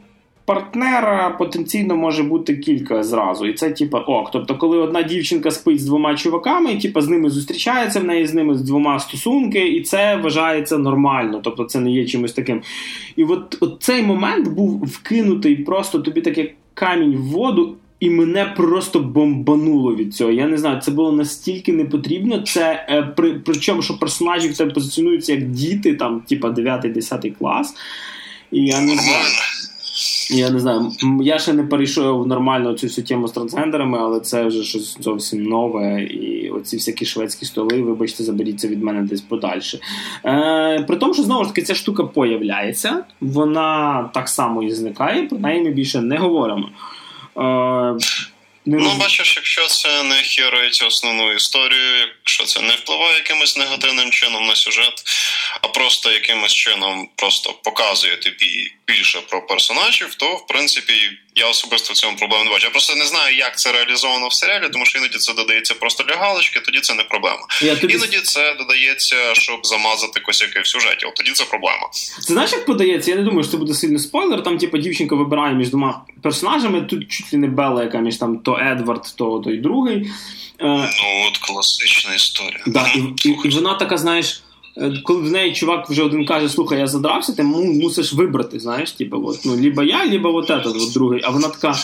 партнера 0.50 1.30
потенційно 1.30 1.96
може 1.96 2.24
бути 2.24 2.58
кілька 2.58 3.04
зразу. 3.04 3.46
І 3.46 3.54
це, 3.54 3.70
типа, 3.70 4.00
ок. 4.00 4.32
Тобто, 4.32 4.58
коли 4.58 4.78
одна 4.78 5.02
дівчинка 5.02 5.52
спить 5.52 5.82
з 5.82 5.86
двома 5.86 6.16
чуваками, 6.16 6.72
і 6.72 6.78
типа 6.78 7.02
з 7.02 7.10
ними 7.10 7.30
зустрічається 7.30 8.00
в 8.00 8.04
неї 8.04 8.28
з 8.28 8.34
ними 8.34 8.58
з 8.58 8.62
двома 8.62 9.00
стосунки, 9.00 9.68
і 9.68 9.82
це 9.82 10.16
вважається 10.16 10.78
нормально. 10.78 11.42
Тобто 11.44 11.64
це 11.64 11.80
не 11.80 11.92
є 11.92 12.06
чимось 12.06 12.34
таким. 12.34 12.62
І 13.16 13.24
от, 13.24 13.58
от 13.60 13.78
цей 13.80 14.04
момент 14.04 14.48
був 14.48 14.86
вкинутий 14.86 15.56
просто 15.56 16.00
тобі 16.00 16.22
так 16.22 16.52
камінь 16.74 17.16
в 17.16 17.22
воду. 17.22 17.76
І 18.00 18.10
мене 18.10 18.54
просто 18.58 19.00
бомбануло 19.00 19.96
від 19.96 20.16
цього. 20.16 20.32
Я 20.32 20.48
не 20.48 20.58
знаю, 20.58 20.82
це 20.82 20.92
було 20.92 21.12
настільки 21.12 21.74
непотрібно. 21.74 22.42
Це 22.42 22.86
е, 22.90 23.04
при, 23.04 23.34
причому, 23.34 23.82
що 23.82 24.00
персонажі 24.00 24.50
тебе 24.50 24.72
позиціонуються 24.72 25.34
як 25.34 25.50
діти, 25.50 25.94
там, 25.94 26.22
типа 26.22 26.48
9-10 26.48 27.34
клас. 27.40 27.76
І 28.52 28.66
я 28.66 28.82
не 28.82 28.96
знаю. 28.96 29.26
Я 30.32 30.50
не 30.50 30.60
знаю, 30.60 30.92
я 31.22 31.40
ще 31.40 31.54
не 31.54 31.64
перейшов 31.64 32.28
нормально 32.28 32.74
цю 32.74 32.88
всю 32.88 33.08
тему 33.08 33.28
з 33.28 33.32
трансгендерами, 33.32 33.98
але 34.02 34.20
це 34.20 34.44
вже 34.44 34.64
щось 34.64 34.98
зовсім 35.00 35.44
нове. 35.44 36.02
І 36.02 36.50
оці 36.50 36.78
всякі 36.78 37.06
шведські 37.06 37.46
столи, 37.46 37.82
вибачте, 37.82 38.24
заберіться 38.24 38.68
від 38.68 38.84
мене 38.84 39.02
десь 39.02 39.22
подальше. 39.22 39.80
Е, 40.26 40.86
При 40.88 40.98
тому, 40.98 41.14
що 41.14 41.24
знову 41.24 41.44
ж 41.44 41.50
таки 41.50 41.62
ця 41.62 41.76
штука 41.76 42.04
появляється, 42.04 43.04
вона 43.22 44.04
так 44.14 44.30
само 44.30 44.64
і 44.64 44.72
зникає, 44.72 45.24
про 45.24 45.38
неї 45.38 45.64
ми 45.64 45.72
більше 45.72 46.02
не 46.02 46.18
говоримо. 46.18 46.70
Е, 47.38 47.98
не 48.66 48.78
ну, 48.78 48.96
бачиш, 49.00 49.36
якщо 49.36 49.68
це 49.68 50.04
не 50.04 50.16
хірить 50.16 50.84
основну 50.88 51.32
історію, 51.34 52.08
якщо 52.20 52.44
це 52.44 52.62
не 52.62 52.74
впливає 52.74 53.14
якимось 53.16 53.58
негативним 53.58 54.12
чином 54.12 54.48
на 54.48 54.56
сюжет, 54.56 55.04
а 55.62 55.68
просто 55.68 56.12
якимось 56.12 56.54
чином 56.54 57.10
просто 57.16 57.54
показує 57.64 58.18
тобі 58.18 58.72
більше 58.90 59.22
про 59.30 59.48
персонажів, 59.48 60.16
то 60.16 60.26
в 60.36 60.48
принципі 60.48 60.94
я 61.36 61.48
особисто 61.48 61.94
в 61.94 61.98
цьому 61.98 62.18
проблем 62.18 62.46
не 62.46 62.52
бачу. 62.52 62.66
Я 62.66 62.72
просто 62.72 62.96
не 62.96 63.06
знаю, 63.06 63.36
як 63.36 63.60
це 63.60 63.72
реалізовано 63.72 64.28
в 64.28 64.34
серіалі, 64.34 64.70
тому 64.74 64.86
що 64.86 65.00
іноді 65.00 65.18
це 65.18 65.34
додається 65.34 65.74
просто 65.74 66.04
для 66.04 66.16
галочки, 66.16 66.60
тоді 66.60 66.80
це 66.80 66.94
не 66.94 67.04
проблема. 67.04 67.48
Я 67.62 67.76
тобі... 67.76 67.94
Іноді 67.94 68.18
це 68.18 68.54
додається, 68.54 69.16
щоб 69.34 69.66
замазати 69.66 70.20
косяки 70.20 70.60
в 70.60 70.68
сюжеті. 70.68 71.06
От 71.06 71.16
тоді 71.16 71.32
це 71.32 71.44
проблема. 71.44 71.90
Це 72.20 72.34
знаєш, 72.34 72.52
як 72.52 72.66
подається? 72.66 73.12
Я 73.12 73.18
не 73.18 73.24
думаю, 73.24 73.44
що 73.44 73.52
це 73.52 73.58
буде 73.58 73.74
сильний 73.74 74.00
спойлер. 74.00 74.44
Там, 74.44 74.58
типу, 74.58 74.78
дівчинка 74.78 75.16
вибирає 75.16 75.56
між 75.56 75.70
двома 75.70 76.02
персонажами. 76.24 76.82
Тут 76.82 77.12
чуть 77.12 77.34
ли 77.34 77.40
не 77.40 77.48
Белла, 77.48 77.84
яка 77.84 77.98
між 77.98 78.18
там 78.18 78.38
то 78.38 78.58
Едвард, 78.58 79.14
то 79.18 79.40
той 79.40 79.58
другий. 79.58 79.96
Е, 80.62 80.66
ну, 80.68 81.28
от 81.28 81.38
класична 81.38 82.16
історія. 82.16 82.64
Да, 82.66 82.88
і, 82.96 83.30
і, 83.30 83.38
і 83.46 83.50
вона 83.50 83.74
така, 83.74 83.98
знаєш. 83.98 84.44
Е, 84.78 85.02
коли 85.04 85.22
в 85.22 85.32
неї 85.32 85.54
чувак 85.54 85.90
вже 85.90 86.04
один 86.04 86.26
каже, 86.26 86.50
слухай, 86.50 86.80
я 86.80 86.88
задрався, 86.88 87.36
ти 87.36 87.44
мусиш 87.44 88.14
вибрати, 88.14 88.60
знаєш, 88.60 88.92
типу, 88.92 89.28
от, 89.28 89.46
ну, 89.46 89.56
либо 89.56 89.84
я, 89.84 90.06
либо 90.06 90.36
от 90.36 90.50
этот, 90.50 90.84
от 90.84 90.94
другий. 90.94 91.22
А 91.24 91.30
вона 91.30 91.48
така. 91.48 91.76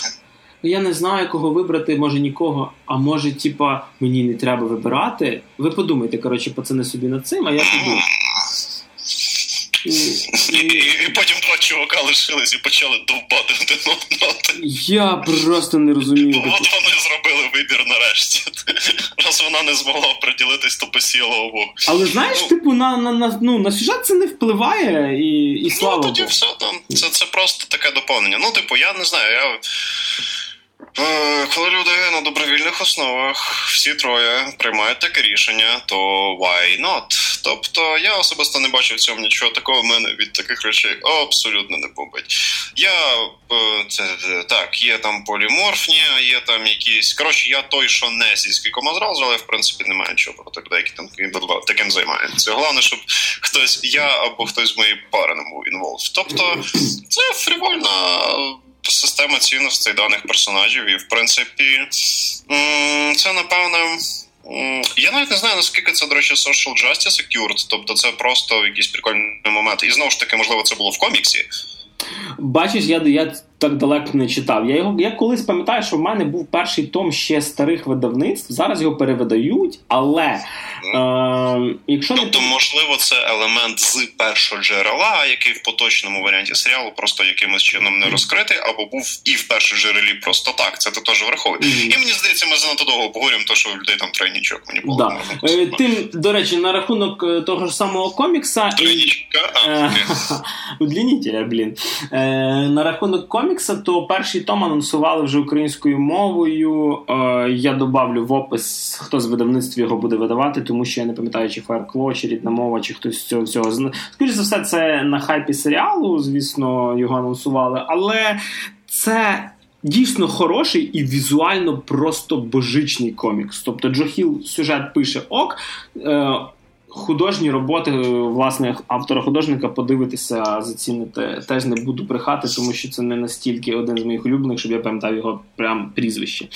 Я 0.64 0.80
не 0.82 0.94
знаю, 0.94 1.30
кого 1.30 1.50
вибрати, 1.52 1.98
може 1.98 2.20
нікого, 2.20 2.72
а 2.86 2.98
може, 2.98 3.32
типа, 3.32 3.86
мені 4.00 4.24
не 4.24 4.34
треба 4.34 4.68
вибирати. 4.68 5.42
Ви 5.58 5.72
подумайте, 5.72 6.18
коротше, 6.18 6.52
пацани 6.52 6.84
собі 6.84 7.08
над 7.08 7.28
цим, 7.28 7.48
а 7.48 7.52
я 7.52 7.62
піду. 7.62 7.98
І, 9.86 10.58
і, 10.58 11.06
і 11.06 11.10
потім 11.16 11.38
два 11.48 11.58
чувака 11.58 12.02
лишились 12.02 12.54
і 12.54 12.58
почали 12.58 12.98
довбати 13.08 13.54
один 13.62 13.78
одного. 13.78 14.34
Я 14.88 15.14
просто 15.14 15.78
не 15.78 15.94
розумію. 15.94 16.40
От 16.40 16.72
вони 16.72 16.96
зробили 17.02 17.50
вибір 17.54 17.86
нарешті. 17.88 18.44
Раз 19.26 19.42
вона 19.44 19.64
не 19.64 19.74
змогла 19.74 20.14
приділитись, 20.22 20.78
то 20.78 20.88
посіяла 20.88 21.36
обох. 21.38 21.70
Але 21.88 22.06
знаєш, 22.06 22.40
ну, 22.42 22.48
типу, 22.48 22.74
на 22.74 22.98
на, 22.98 23.12
на, 23.12 23.40
ну, 23.42 23.60
на 23.60 23.72
сюжет 23.72 24.06
це 24.06 24.14
не 24.14 24.26
впливає 24.26 25.20
і 25.20 25.52
і 25.60 25.64
ну, 25.64 25.70
слава. 25.70 25.96
Ну, 25.98 26.04
тоді 26.04 26.22
Богу. 26.22 26.32
все 26.32 26.48
там. 26.60 26.98
Це, 26.98 27.10
Це 27.10 27.26
просто 27.26 27.66
таке 27.68 27.92
доповнення. 27.92 28.38
Ну, 28.42 28.52
типу, 28.52 28.78
я 28.78 28.94
не 28.94 29.06
знаю, 29.06 29.34
я. 29.34 29.60
Е, 31.00 31.48
коли 31.56 31.70
люди 31.70 31.92
на 32.12 32.22
добровільних 32.22 32.82
основах 32.82 33.68
всі 33.74 33.94
троє 33.94 34.54
приймають 34.58 35.00
таке 35.00 35.22
рішення, 35.22 35.82
то 35.86 35.96
why 36.36 36.82
not? 36.82 37.35
Тобто 37.46 37.98
я 37.98 38.18
особисто 38.18 38.60
не 38.60 38.68
бачу 38.68 38.96
в 38.96 39.00
цьому 39.00 39.22
нічого 39.22 39.52
такого. 39.52 39.82
В 39.82 39.86
Мене 39.86 40.10
від 40.10 40.34
таких 40.34 40.62
речей 40.62 40.98
абсолютно 41.04 41.78
не 41.78 41.88
бомбить. 41.88 42.36
Я 42.76 43.16
е, 43.52 43.86
це 43.90 44.04
так, 44.50 44.84
є 44.84 44.98
там 44.98 45.24
поліморфні, 45.24 46.02
є 46.22 46.40
там 46.40 46.68
якісь. 46.68 47.14
Коротше, 47.14 47.50
я 47.50 47.62
той, 47.62 47.90
що 47.90 48.10
не 48.10 48.36
зі 48.36 48.54
скількома 48.54 48.94
зразу, 48.94 49.24
але 49.26 49.36
в 49.36 49.42
принципі 49.42 49.84
немає 49.88 50.12
нічого 50.12 50.38
проти 50.38 50.62
людей, 50.62 50.80
які 50.80 50.92
там 50.92 51.10
таким 51.68 51.92
займаються. 51.92 52.52
Головне, 52.52 52.82
щоб 52.82 53.00
хтось 53.42 53.80
я 53.84 54.08
або 54.08 54.46
хтось 54.46 54.74
з 54.74 54.78
моєї 54.78 54.96
пари 55.12 55.36
не 55.36 55.44
був 55.44 55.68
інволв. 55.68 56.00
Тобто 56.16 56.64
це 57.10 57.22
фрівольна 57.34 57.90
система 58.82 59.40
цінностей 59.40 59.94
даних 59.94 60.22
персонажів, 60.22 60.86
і 60.86 60.96
в 60.96 61.08
принципі 61.08 61.88
це 63.16 63.34
напевне. 63.34 63.98
Я 64.98 65.12
навіть 65.12 65.32
не 65.32 65.38
знаю, 65.38 65.56
наскільки 65.56 65.92
це, 65.92 66.08
до 66.08 66.16
речі, 66.16 66.34
social 66.34 66.74
justice 66.86 67.22
secured, 67.22 67.68
тобто 67.70 67.94
це 67.94 68.12
просто 68.12 68.66
якийсь 68.66 68.88
прикольний 68.88 69.42
момент. 69.46 69.84
І 69.84 69.92
знову 69.92 70.12
ж 70.12 70.20
таки, 70.20 70.38
можливо, 70.38 70.64
це 70.64 70.76
було 70.76 70.90
в 70.90 70.98
коміксі. 70.98 71.46
Бачиш, 72.38 72.86
я 72.86 73.02
я 73.06 73.34
так 73.58 73.78
далеко 73.78 74.10
не 74.14 74.28
читав. 74.28 74.70
Я 74.70 74.76
його 74.76 75.00
я 75.00 75.12
колись 75.12 75.42
пам'ятаю, 75.42 75.84
що 75.84 75.98
в 75.98 76.02
мене 76.02 76.26
був 76.26 76.48
перший 76.48 76.88
том 76.88 77.12
ще 77.12 77.42
старих 77.42 77.88
видавництв. 77.88 78.54
Зараз 78.54 78.82
його 78.82 78.98
перевидають, 78.98 79.80
але 79.88 80.40
Е, 80.96 81.76
якщо 81.88 82.16
Тобто, 82.16 82.42
не... 82.42 82.48
можливо, 82.48 82.98
це 82.98 83.16
елемент 83.28 83.80
з 83.80 84.06
першого 84.18 84.62
джерела, 84.62 85.26
який 85.26 85.54
в 85.54 85.64
поточному 85.64 86.24
варіанті 86.24 86.56
серіалу 86.56 86.92
просто 86.98 87.24
якимось 87.24 87.64
чином 87.64 88.00
не 88.00 88.10
розкритий, 88.10 88.58
або 88.58 88.86
був 88.86 89.22
і 89.26 89.32
в 89.32 89.48
першому 89.48 89.82
джерелі 89.82 90.14
просто 90.14 90.52
так. 90.58 90.82
Це 90.82 90.92
ти 90.92 91.02
теж 91.02 91.24
враховує. 91.24 91.62
Mm-hmm. 91.62 91.96
І 91.96 91.98
мені 91.98 92.12
здається, 92.12 92.46
ми 92.46 92.58
занадто 92.58 92.84
довго 92.84 93.04
обговорюємо, 93.04 93.46
то 93.48 93.56
що 93.56 93.70
у 93.70 93.78
людей 93.78 93.96
там 94.00 94.10
тройнічок 94.12 94.62
мені 94.68 94.80
було. 94.80 94.98
Да. 94.98 95.48
Е, 95.50 95.66
тим, 95.66 96.10
до 96.14 96.32
речі, 96.32 96.58
на 96.58 96.72
рахунок 96.72 97.24
е, 97.24 97.42
того 97.42 97.68
ж 97.68 97.76
самого 97.76 98.12
комікса. 98.12 98.70
Тройнічка? 98.70 99.40
Удлінітеля, 100.80 101.44
блін. 101.44 101.76
На 102.12 102.84
рахунок 102.84 103.30
комікса 103.30 103.46
комікса, 103.46 103.76
то 103.76 104.08
перший 104.08 104.42
том 104.42 104.64
анонсували 104.64 105.24
вже 105.24 105.40
українською 105.40 106.00
мовою. 106.00 107.00
Е, 107.10 107.50
я 107.50 107.74
добавлю 107.74 108.26
в 108.26 108.34
опис, 108.34 108.98
хто 109.04 109.20
з 109.20 109.26
видавництва 109.26 109.84
його 109.84 109.98
буде 109.98 110.16
видавати, 110.16 110.62
тому 110.76 110.86
що 110.86 111.02
я 111.02 111.08
не 111.08 111.14
пам'ятаю, 111.14 111.50
чи 111.50 111.62
Fireclaw, 111.62 112.14
чи 112.14 112.28
рідна 112.28 112.52
мова, 112.52 112.82
чи 112.82 112.94
хтось 112.94 113.20
з 113.20 113.26
цього 113.26 113.42
всього. 113.42 113.72
Скоріше 114.12 114.36
за 114.36 114.42
все, 114.42 114.62
це 114.62 115.04
на 115.04 115.20
хайпі 115.20 115.54
серіалу, 115.54 116.20
звісно, 116.20 117.00
його 117.00 117.16
анонсували, 117.16 117.82
але 117.88 118.40
це. 118.86 119.50
Дійсно 119.84 120.28
хороший 120.28 120.84
і 120.84 121.04
візуально 121.04 121.78
просто 121.78 122.38
божичний 122.38 123.12
комікс. 123.12 123.62
Тобто 123.62 123.90
Джо 123.90 124.06
Хіл 124.06 124.42
сюжет 124.44 124.94
пише 124.94 125.22
ок, 125.30 125.58
е, 125.98 126.36
художні 126.88 127.52
роботи 127.52 127.92
власне 127.92 128.76
автора-художника 128.88 129.70
подивитися, 129.70 130.62
зацінити 130.62 131.42
теж 131.48 131.66
не 131.66 131.76
буду 131.76 132.04
брехати, 132.04 132.48
тому 132.56 132.74
що 132.74 132.90
це 132.90 133.02
не 133.02 133.16
настільки 133.16 133.76
один 133.76 133.98
з 133.98 134.04
моїх 134.04 134.26
улюблених, 134.26 134.60
щоб 134.60 134.72
я 134.72 134.80
пам'ятав 134.80 135.16
його 135.16 135.40
прям 135.56 135.92
прізвище. 135.96 136.48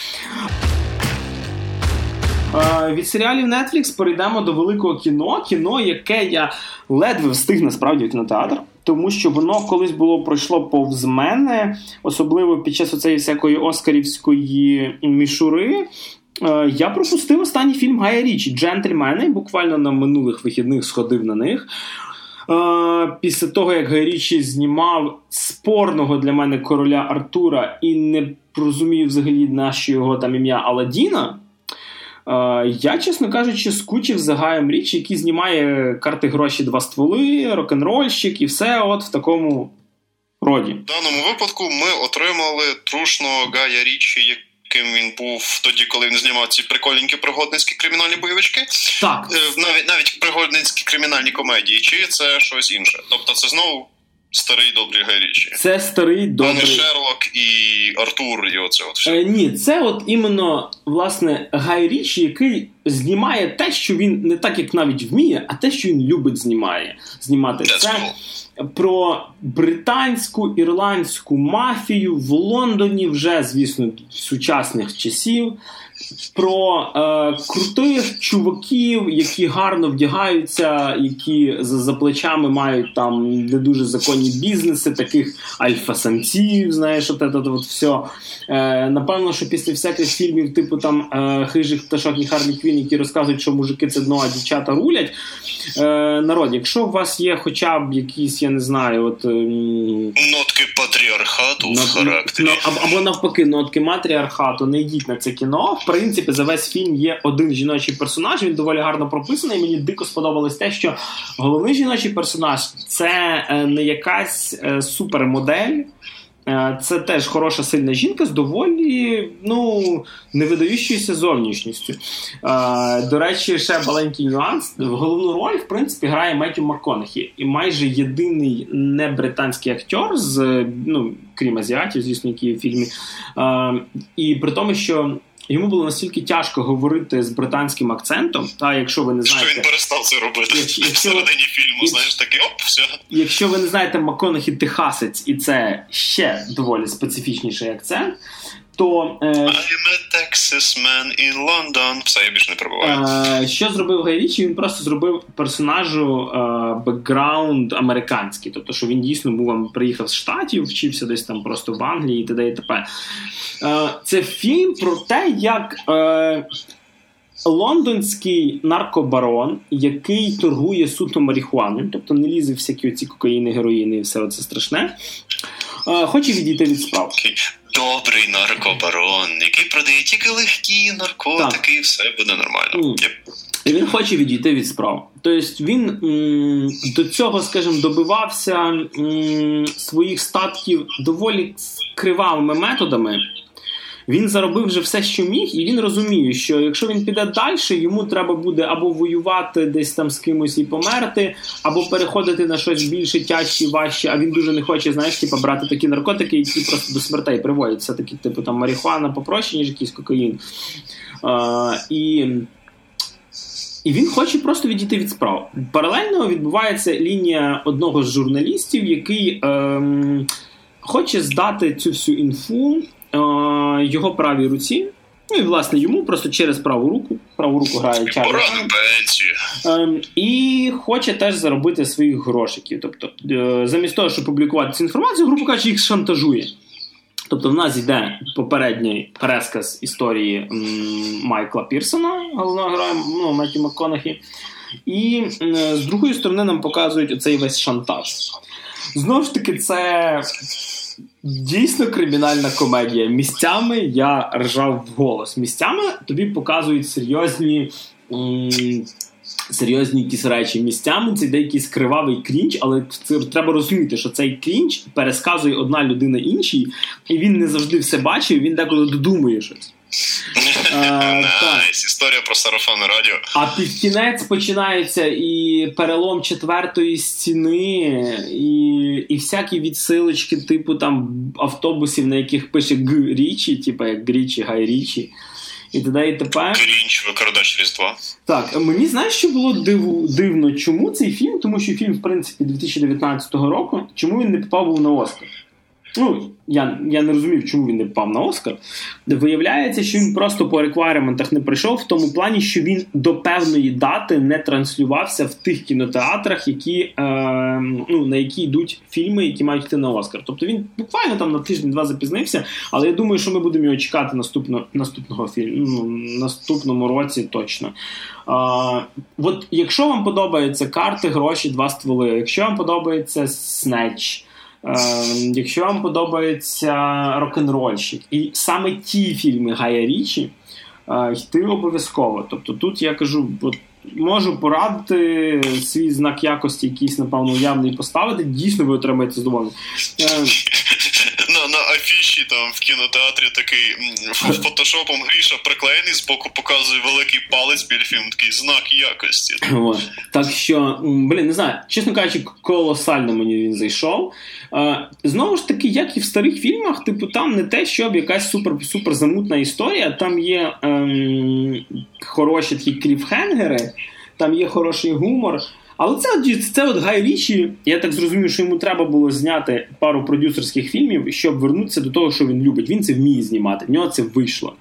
Від 2.94 3.08
серіалів 3.08 3.46
Netflix 3.46 3.98
перейдемо 3.98 4.42
до 4.42 4.54
великого 4.54 4.96
кіно. 4.96 5.44
Кіно, 5.44 5.80
яке 5.82 6.26
я 6.26 6.52
ледве 6.90 7.30
встиг 7.30 7.62
насправді 7.62 8.06
в 8.06 8.12
кінотеатр, 8.12 8.62
тому 8.84 9.12
що 9.12 9.30
воно 9.30 9.54
колись 9.54 9.92
було 9.92 10.24
пройшло 10.24 10.64
повз 10.64 11.06
мене, 11.06 11.78
особливо 12.04 12.58
під 12.58 12.76
час 12.76 12.94
оцеї 12.94 13.16
всякої 13.16 13.58
оскарівської 13.58 14.96
мішури. 15.04 15.88
Е, 16.42 16.72
я 16.76 16.90
пропустив 16.90 17.42
останній 17.42 17.74
фільм 17.74 18.00
Гая 18.00 18.22
Річі 18.22 18.56
Джентльмени. 18.56 19.30
Буквально 19.30 19.78
на 19.78 19.92
минулих 19.92 20.46
вихідних 20.46 20.86
сходив 20.86 21.26
на 21.26 21.36
них. 21.36 21.68
Е, 22.50 23.18
після 23.22 23.48
того, 23.48 23.74
як 23.74 23.90
Гай 23.90 24.06
Річі 24.06 24.42
знімав 24.42 25.20
спорного 25.30 26.18
для 26.18 26.34
мене 26.34 26.58
короля 26.58 27.08
Артура 27.10 27.80
і 27.82 27.96
не 27.96 28.30
розумію 28.56 29.08
взагалі 29.08 29.48
наше 29.48 29.92
його 29.92 30.18
там 30.18 30.36
ім'я 30.36 30.56
Аладдіна, 30.56 31.30
е, 31.30 31.49
я, 32.66 32.98
чесно 32.98 33.32
кажучи, 33.32 33.72
скучив 33.72 34.20
за 34.20 34.36
Гаєм 34.36 34.72
Річі, 34.72 34.98
який 34.98 35.18
знімає 35.18 35.94
карти 35.94 36.28
гроші 36.28 36.64
два 36.64 36.82
стволи, 36.82 37.56
рок-н-рольщик 37.56 38.42
і 38.42 38.46
все 38.46 38.82
от 38.82 39.04
в 39.04 39.12
такому 39.12 39.74
роді. 40.42 40.74
В 40.74 40.86
даному 40.86 41.24
випадку 41.28 41.64
ми 41.64 42.06
отримали 42.06 42.64
трушного 42.84 43.52
Гая 43.54 43.84
Річі, 43.84 44.38
ким 44.70 44.94
він 44.94 45.14
був 45.18 45.60
тоді, 45.64 45.86
коли 45.86 46.08
він 46.08 46.18
знімав 46.18 46.48
ці 46.48 46.64
прикольненькі 46.64 47.18
пригодницькі 47.18 47.76
кримінальні 47.76 48.16
бойовички. 48.16 48.66
Так. 49.02 49.28
Е, 49.32 49.62
навіть 49.62 49.88
навіть 49.88 50.20
пригодницькі 50.20 50.84
кримінальні 50.84 51.32
комедії, 51.32 51.82
чи 51.82 52.08
це 52.08 52.40
щось 52.40 52.72
інше? 52.72 53.00
Тобто 53.10 53.34
це 53.34 53.48
знову. 53.48 53.88
Старий 54.32 54.72
добрий 54.76 55.04
Гайрічі. 55.04 55.52
Це 55.56 55.80
старий 55.80 56.28
добрий. 56.28 56.56
А 56.58 56.60
не 56.60 56.66
Шерлок 56.66 57.20
і 57.34 57.50
Артур, 58.02 58.48
і 58.48 58.58
оце 58.58 58.84
от 58.84 58.98
все. 58.98 59.12
Е, 59.12 59.24
ні, 59.24 59.52
це 59.52 59.82
от 59.82 60.04
іменно 60.08 60.72
власне 60.86 61.50
Гай 61.52 62.04
який 62.04 62.70
знімає 62.86 63.48
те, 63.48 63.72
що 63.72 63.96
він 63.96 64.22
не 64.22 64.38
так 64.38 64.60
як 64.60 64.74
навіть 64.74 65.04
вміє, 65.04 65.46
а 65.48 65.54
те, 65.54 65.72
що 65.72 65.90
він 65.90 66.02
любить 66.08 66.38
знімає. 66.38 66.98
знімати. 67.22 67.64
That's 67.64 67.78
це 67.78 67.90
cool 67.90 68.12
про 68.74 69.28
британську 69.42 70.54
ірландську 70.58 71.38
мафію 71.38 72.16
в 72.16 72.30
Лондоні 72.30 73.08
вже, 73.08 73.44
звісно, 73.44 73.90
сучасних 74.10 74.98
часів 74.98 75.54
про 76.34 76.88
е, 76.96 77.38
крутих 77.50 78.20
чуваків, 78.20 79.10
які 79.10 79.48
гарно 79.48 79.90
вдягаються, 79.90 80.96
які 81.00 81.58
за, 81.60 81.80
за 81.80 81.94
плечами 81.94 82.50
мають 82.50 82.94
там 82.94 83.46
не 83.46 83.58
дуже 83.58 83.86
законні 83.86 84.30
бізнеси, 84.30 84.92
таких 84.92 85.36
альфа-самців, 85.60 86.72
знаєш, 86.72 87.10
от, 87.10 87.22
от, 87.22 87.36
от, 87.36 87.48
от 87.48 87.62
все. 87.62 88.00
Е, 88.50 88.90
Напевно, 88.90 89.34
що 89.34 89.50
після 89.50 89.72
всяких 89.72 90.10
фільмів, 90.10 90.54
типу 90.54 90.78
там 90.78 91.10
е, 91.14 91.48
хижих 91.52 91.88
пташок 91.88 92.20
і 92.20 92.26
Харлі 92.26 92.54
Квін, 92.54 92.80
які 92.80 92.98
розказують, 92.98 93.42
що 93.42 93.52
мужики 93.52 93.88
це 93.88 94.02
дно, 94.02 94.22
а 94.24 94.28
дівчата 94.28 94.72
рулять. 94.72 95.12
Е, 95.78 95.82
Народ, 96.22 96.54
якщо 96.54 96.86
у 96.86 96.92
вас 96.92 97.20
є 97.20 97.38
хоча 97.38 97.80
б 97.80 97.94
якісь, 97.94 98.42
я 98.42 98.50
не 98.50 98.60
знаю, 98.60 99.06
от. 99.06 99.26
Е, 99.26 99.28
Нотки 99.28 100.64
патріархату 100.78 101.74
в 101.74 101.94
характері. 101.94 102.50
Або, 102.64 102.78
або 102.84 103.02
навпаки, 103.02 103.46
нотки 103.46 103.82
матріархату, 103.82 104.66
не 104.66 104.82
йдіть 104.82 105.08
на 105.08 105.16
це 105.16 105.32
кіно 105.32 105.78
принципі, 106.00 106.32
за 106.32 106.44
весь 106.44 106.72
фільм 106.72 106.96
є 106.96 107.20
один 107.24 107.54
жіночий 107.54 107.96
персонаж. 107.96 108.44
Він 108.44 108.56
доволі 108.56 108.80
гарно 108.80 109.10
прописаний. 109.10 109.62
Мені 109.62 109.78
дико 109.78 110.06
сподобалось 110.06 110.58
те, 110.58 110.72
що 110.72 110.96
головний 111.38 111.74
жіночий 111.74 112.12
персонаж 112.12 112.62
це 112.88 113.10
е, 113.50 113.66
не 113.66 113.84
якась 113.84 114.60
е, 114.64 114.82
супермодель. 114.82 115.84
Е, 116.48 116.80
це 116.82 117.00
теж 117.00 117.28
хороша 117.28 117.64
сильна 117.64 117.94
жінка 117.94 118.26
з 118.26 118.32
доволі 118.32 119.30
ну, 119.44 119.84
невидаючоюся 120.34 121.16
зовнішністю. 121.16 121.94
До 123.10 123.20
речі, 123.20 123.60
ще 123.60 123.80
маленький 123.88 124.26
нюанс. 124.26 124.76
В 124.78 124.86
головну 124.88 125.34
роль, 125.34 125.58
в 125.58 125.68
принципі, 125.68 126.08
грає 126.08 126.36
Меттю 126.36 126.62
МакКонахі. 126.62 127.34
І 127.38 127.46
майже 127.46 127.88
єдиний 127.88 128.68
не 128.72 129.08
британський 129.08 129.72
актер, 129.72 130.18
з, 130.18 130.66
ну, 130.86 131.14
крім 131.36 131.58
азіатів, 131.58 132.02
звісно, 132.02 132.30
які 132.30 132.54
в 132.54 132.60
фільмі. 132.60 132.88
І 134.16 134.36
при 134.36 134.52
тому, 134.52 134.76
що 134.76 135.18
Йому 135.52 135.68
було 135.68 135.86
настільки 135.86 136.22
тяжко 136.22 136.64
говорити 136.64 137.24
з 137.24 137.30
британським 137.30 137.92
акцентом. 137.92 138.50
Та 138.60 138.74
якщо 138.74 139.04
ви 139.04 139.14
не 139.14 139.22
знаєте, 139.22 139.50
що 139.50 139.56
він 139.56 139.64
перестав 139.64 140.02
це 140.02 140.20
робити 140.20 140.54
якщо, 140.56 140.82
в 140.82 140.98
середині 140.98 141.44
фільму, 141.44 141.80
як, 141.82 141.90
знаєш 141.90 142.16
такий 142.16 142.40
оп, 142.40 142.62
все. 142.62 142.82
Якщо 143.10 143.48
ви 143.48 143.58
не 143.58 143.68
знаєте 143.68 144.00
Маконахі 144.00 144.52
Техасець, 144.52 145.24
і 145.26 145.36
це 145.36 145.86
ще 145.90 146.46
доволі 146.50 146.88
специфічніший 146.88 147.70
акцент, 147.70 148.16
то 148.80 149.18
е, 149.22 149.28
I'm 149.28 149.86
a 149.96 150.00
Texas 150.16 150.78
man 150.78 151.08
in 151.20 151.34
London. 151.50 152.02
Все, 152.06 152.20
я 152.24 152.32
більше 152.32 152.52
не 152.52 152.56
перебуваю. 152.56 153.06
Е, 153.44 153.48
що 153.48 153.70
зробив 153.70 154.04
Гайрічі? 154.04 154.48
Він 154.48 154.56
просто 154.56 154.84
зробив 154.84 155.24
персонажу 155.36 156.32
е, 156.34 156.82
бекграунд 156.86 157.74
американський. 157.74 158.52
Тобто, 158.52 158.74
що 158.74 158.88
він 158.88 159.02
дійсно 159.02 159.32
був 159.32 159.74
приїхав 159.74 160.10
з 160.10 160.14
штатів, 160.14 160.64
вчився 160.64 161.06
десь 161.06 161.24
там 161.24 161.44
просто 161.44 161.74
в 161.74 161.84
Англії 161.84 162.24
і 162.24 162.28
т.д. 162.28 162.48
і 162.48 162.56
т.п. 162.56 162.86
Е, 163.64 163.90
Це 164.04 164.24
фільм 164.24 164.74
про 164.74 164.96
те, 164.96 165.34
як. 165.38 165.76
Е, 165.90 166.46
Лондонський 167.46 168.60
наркобарон, 168.64 169.60
який 169.72 170.38
торгує 170.38 170.88
суто 170.88 171.22
марихуаною, 171.22 171.90
тобто 171.92 172.14
не 172.14 172.28
лізе 172.28 172.54
всякі 172.54 172.92
оці 172.92 173.06
кокаїни, 173.06 173.52
героїни 173.52 173.96
і 173.96 174.02
все 174.02 174.28
це 174.28 174.42
страшне, 174.42 174.96
хоче 175.86 176.32
відійти 176.32 176.64
від 176.64 176.82
справ 176.82 177.12
добрий 177.74 178.28
наркобарон, 178.28 179.30
який 179.42 179.66
продає 179.66 180.04
тільки 180.04 180.30
легкі 180.30 180.92
наркотики, 180.92 181.74
і 181.74 181.80
все 181.80 182.04
буде 182.18 182.36
нормально. 182.36 182.96
Mm. 182.96 183.10
І 183.66 183.74
Він 183.74 183.88
хоче 183.88 184.18
відійти 184.18 184.54
від 184.54 184.68
справ. 184.68 185.10
Тобто 185.22 185.64
він 185.64 185.90
м, 185.90 186.70
до 186.96 187.04
цього, 187.06 187.42
скажімо, 187.42 187.82
добивався 187.82 188.56
м, 188.56 189.66
своїх 189.78 190.22
статків 190.22 190.88
доволі 191.00 191.56
кривавими 191.96 192.54
методами. 192.54 193.20
Він 194.10 194.30
заробив 194.30 194.66
вже 194.66 194.80
все, 194.80 195.04
що 195.04 195.24
міг, 195.24 195.50
і 195.54 195.66
він 195.66 195.80
розуміє, 195.80 196.34
що 196.34 196.60
якщо 196.60 196.88
він 196.88 197.06
піде 197.06 197.26
далі, 197.26 197.82
йому 197.82 198.04
треба 198.04 198.36
буде 198.36 198.64
або 198.64 198.90
воювати 198.90 199.66
десь 199.66 199.94
там 199.94 200.10
з 200.10 200.20
кимось 200.20 200.58
і 200.58 200.64
померти, 200.64 201.36
або 201.64 201.84
переходити 201.84 202.46
на 202.46 202.58
щось 202.58 202.84
більше 202.84 203.26
тяжче, 203.26 203.68
важче. 203.68 204.10
А 204.10 204.18
він 204.18 204.32
дуже 204.32 204.54
не 204.54 204.62
хоче, 204.62 204.94
знаєш, 204.94 205.18
типу, 205.18 205.38
брати 205.38 205.68
такі 205.68 205.88
наркотики, 205.88 206.38
які 206.38 206.62
просто 206.70 206.94
до 206.94 207.00
смертей 207.00 207.40
приводять. 207.40 207.80
Все 207.80 207.94
таки, 207.94 208.16
типу, 208.16 208.42
там 208.42 208.56
марихуана 208.56 209.10
попроще, 209.10 209.58
ніж 209.58 209.68
якийсь 209.68 209.92
кокаїн. 209.92 210.40
А, 211.24 211.76
І. 211.90 212.28
І 213.84 213.94
він 213.94 214.08
хоче 214.08 214.40
просто 214.40 214.68
відійти 214.68 214.98
від 214.98 215.10
справ. 215.10 215.52
Паралельно 215.72 216.28
відбувається 216.28 216.94
лінія 216.94 217.62
одного 217.66 218.04
з 218.04 218.12
журналістів, 218.12 218.86
який 218.86 219.40
ем, 219.44 220.28
хоче 220.80 221.22
здати 221.22 221.76
цю 221.76 221.90
всю 221.90 222.18
інфу 222.18 222.84
його 223.84 224.16
правій 224.16 224.48
руці. 224.48 224.88
Ну 225.32 225.38
і 225.38 225.42
власне 225.42 225.80
йому 225.80 226.06
просто 226.06 226.30
через 226.30 226.60
праву 226.60 226.90
руку. 226.90 227.18
Праву 227.36 227.60
руку 227.60 227.78
грає 227.78 228.06
Чарлі. 228.06 228.32
Ем, 229.66 230.02
і 230.16 230.72
хоче 230.84 231.14
теж 231.14 231.36
заробити 231.36 231.86
своїх 231.86 232.28
грошиків. 232.28 232.80
Тобто, 232.82 233.10
е, 233.32 233.68
замість 233.68 233.96
того, 233.96 234.10
щоб 234.10 234.26
публікувати 234.26 234.72
цю 234.74 234.84
інформацію, 234.84 235.28
грубо 235.28 235.46
кажучи, 235.46 235.70
їх 235.70 235.80
шантажує. 235.80 236.48
Тобто, 237.30 237.50
в 237.50 237.54
нас 237.54 237.78
йде 237.78 238.20
попередній 238.36 239.12
пересказ 239.20 239.80
історії 239.82 240.48
м, 240.52 241.22
Майкла 241.24 241.64
Пірсона, 241.64 242.30
головного 242.36 242.70
героя 242.70 242.94
ну, 243.08 243.34
Меті 243.34 243.60
МакКонахі. 243.60 244.22
І 244.86 245.24
е, 245.42 245.76
з 245.76 245.86
другої 245.86 246.14
сторони 246.14 246.44
нам 246.44 246.62
показують 246.62 247.12
оцей 247.12 247.38
весь 247.38 247.60
шантаж. 247.60 248.08
Знову 248.96 249.24
ж 249.24 249.34
таки, 249.34 249.58
це 249.58 250.22
Дійсно 251.24 251.88
кримінальна 251.88 252.52
комедія. 252.52 253.06
Місцями 253.06 253.78
я 253.80 254.32
ржав 254.38 254.88
в 254.88 255.02
голос. 255.02 255.38
Місцями 255.38 255.84
тобі 256.08 256.26
показують 256.26 256.90
серйозні 256.90 257.72
серйозні 259.52 260.04
якісь 260.04 260.26
речі. 260.26 260.62
Місцями 260.62 261.14
це 261.14 261.26
йде 261.26 261.42
якийсь 261.42 261.68
кривавий 261.68 262.22
cringe, 262.22 262.58
але 262.62 262.86
це 263.04 263.20
треба 263.20 263.54
розуміти, 263.54 263.98
що 263.98 264.10
цей 264.10 264.38
cringe 264.38 264.78
пересказує 264.94 265.56
одна 265.56 265.84
людина 265.84 266.18
іншій, 266.18 266.68
і 267.08 267.18
він 267.18 267.38
не 267.38 267.48
завжди 267.48 267.80
все 267.80 267.98
бачив, 267.98 268.40
він 268.40 268.56
деколи 268.56 268.92
додумує 268.92 269.42
щось. 269.42 269.74
Nice, 270.74 271.86
Історія 271.86 272.22
про 272.22 272.36
сарафанне 272.36 272.88
радіо. 272.88 273.16
А 273.36 273.48
під 273.58 273.74
кінець 273.74 274.24
починається 274.24 275.06
і 275.06 275.74
перелом 275.78 276.22
четвертої 276.22 276.98
стіни, 276.98 278.28
і 278.32 278.70
і 279.10 279.16
всякі 279.16 279.60
відсилочки, 279.60 280.38
типу 280.38 280.76
там 280.76 281.10
автобусів, 281.38 282.08
на 282.08 282.16
яких 282.16 282.52
пише 282.52 282.76
Г 282.76 283.14
Річі, 283.14 283.56
типу 283.56 283.86
як 283.86 284.10
Грічі, 284.10 284.42
Гай 284.42 284.66
Річі. 284.66 285.12
І 285.72 285.82
тоді 285.82 286.00
і 286.00 286.14
тепер. 286.14 286.54
Крінч, 286.54 287.06
викрадач 287.08 287.60
Різдва. 287.60 287.98
Так, 288.26 288.56
мені 288.56 288.86
знаєш, 288.86 289.14
що 289.14 289.28
було 289.28 289.54
диву, 289.54 290.08
дивно, 290.08 290.52
чому 290.52 290.92
цей 290.92 291.14
фільм? 291.14 291.40
Тому 291.40 291.60
що 291.60 291.74
фільм, 291.74 291.94
в 291.94 292.02
принципі, 292.02 292.44
2019 292.44 293.34
року, 293.34 293.88
чому 293.96 294.22
він 294.22 294.32
не 294.32 294.38
попав 294.38 294.82
на 294.82 294.92
Оскар? 294.92 295.28
Ну, 295.98 296.32
я 296.48 296.80
я 296.90 297.02
не 297.02 297.14
розумів, 297.14 297.46
чому 297.46 297.68
він 297.68 297.78
не 297.78 297.86
попав 297.86 298.10
на 298.10 298.20
Оскар. 298.20 298.58
Виявляється, 299.08 299.84
що 299.84 299.98
він 299.98 300.14
просто 300.14 300.50
по 300.50 300.62
реквайрементах 300.62 301.32
не 301.32 301.40
прийшов, 301.42 301.78
в 301.78 301.88
тому 301.88 302.14
плані, 302.14 302.42
що 302.42 302.62
він 302.62 302.86
до 302.94 303.16
певної 303.16 303.72
дати 303.72 304.20
не 304.20 304.38
транслювався 304.38 305.26
в 305.26 305.34
тих 305.34 305.64
кінотеатрах, 305.64 306.48
які, 306.48 306.80
е, 306.80 307.04
ну, 307.90 308.06
на 308.06 308.18
які 308.18 308.42
йдуть 308.42 308.82
фільми, 308.90 309.26
які 309.26 309.44
мають 309.44 309.66
йти 309.66 309.78
на 309.78 309.90
Оскар. 309.90 310.24
Тобто 310.26 310.46
він 310.46 310.66
буквально 310.78 311.16
там 311.16 311.32
на 311.32 311.40
тиждень-два 311.40 311.86
запізнився, 311.86 312.46
але 312.72 312.88
я 312.88 312.94
думаю, 312.94 313.20
що 313.20 313.32
ми 313.32 313.40
будемо 313.40 313.66
його 313.66 313.78
чекати 313.78 314.18
наступно, 314.18 314.66
наступного 314.74 315.28
фільму 315.28 315.84
ну, 315.84 316.20
наступному 316.20 316.88
році 316.88 317.24
точно. 317.24 317.68
Е, 317.68 317.72
от 319.18 319.48
Якщо 319.52 319.88
вам 319.88 320.04
подобаються 320.04 320.68
карти, 320.68 321.10
гроші, 321.10 321.50
два 321.50 321.70
стволи, 321.70 322.10
якщо 322.10 322.42
вам 322.42 322.58
подобається 322.58 323.28
Снеч. 323.28 324.26
Ем, 324.64 325.34
якщо 325.34 325.62
вам 325.62 325.82
подобається 325.82 326.74
рок-н-рольщик, 327.20 328.02
і 328.12 328.30
саме 328.34 328.76
ті 328.76 329.16
фільми 329.16 329.54
Гая 329.54 329.86
Річі, 329.86 330.30
е, 330.88 331.14
йти 331.14 331.46
обов'язково. 331.46 332.26
Тобто 332.30 332.54
тут 332.54 332.82
я 332.82 332.94
кажу, 332.94 333.30
можу 333.96 334.40
порадити 334.40 335.42
свій 335.62 335.92
знак 335.92 336.24
якості, 336.24 336.68
якийсь, 336.68 337.00
напевно, 337.00 337.32
уявний 337.32 337.76
поставити, 337.76 338.24
дійсно 338.24 338.66
ви 338.66 338.74
отримаєте 338.74 339.16
задоволення. 339.16 339.52
На 341.30 341.48
на 341.48 341.58
афіші 341.76 342.26
там 342.30 342.52
в 342.54 342.60
кінотеатрі 342.60 343.30
такий 343.36 343.76
фотошопом 344.14 344.96
Гріша 345.08 345.36
приклеєний, 345.44 345.94
з 345.94 346.08
боку 346.08 346.30
показує 346.36 346.82
великий 346.86 347.20
палець 347.32 347.68
біля 347.68 347.80
фільму, 347.80 348.10
такий 348.10 348.32
знак 348.32 348.74
якості. 348.74 349.36
Так 350.12 350.32
що, 350.32 350.80
блін, 350.84 351.28
не 351.28 351.34
знаю, 351.34 351.60
чесно 351.68 351.94
кажучи, 351.94 352.26
колосально 352.42 353.14
мені 353.14 353.36
він 353.36 353.56
зайшов. 353.56 354.14
Знову 355.04 355.38
ж 355.38 355.48
таки, 355.48 355.68
як 355.68 355.98
і 355.98 356.00
в 356.00 356.06
старих 356.06 356.42
фільмах, 356.42 356.84
типу, 356.84 357.08
там 357.08 357.36
не 357.36 357.44
те, 357.44 357.66
щоб 357.66 357.96
якась 357.96 358.32
супер 358.32 358.54
супер 358.64 358.96
замутна 358.96 359.38
історія, 359.38 359.92
там 359.92 360.20
є 360.20 360.56
ем, 360.62 361.66
хороші 362.02 362.56
такі 362.56 362.74
кліфхенгери, 362.74 363.74
там 364.18 364.34
є 364.34 364.48
хороший 364.48 364.92
гумор. 364.92 365.40
Але 365.80 365.98
це 365.98 366.36
це 366.54 366.68
от 366.68 366.78
Гай 366.78 367.02
Річі, 367.02 367.52
я 367.66 367.80
так 367.80 367.94
зрозумів, 367.94 368.32
що 368.32 368.44
йому 368.44 368.58
треба 368.58 368.86
було 368.86 369.12
зняти 369.12 369.68
пару 369.80 370.06
продюсерських 370.06 370.72
фільмів, 370.72 371.14
щоб 371.14 371.40
вернутися 371.40 371.82
до 371.82 371.90
того, 371.90 372.12
що 372.12 372.28
він 372.28 372.44
любить. 372.44 372.70
Він 372.70 372.84
це 372.84 372.94
вміє 372.94 373.24
знімати, 373.24 373.66
в 373.66 373.72
нього 373.72 373.88
це 373.88 374.02
вийшло. 374.02 374.56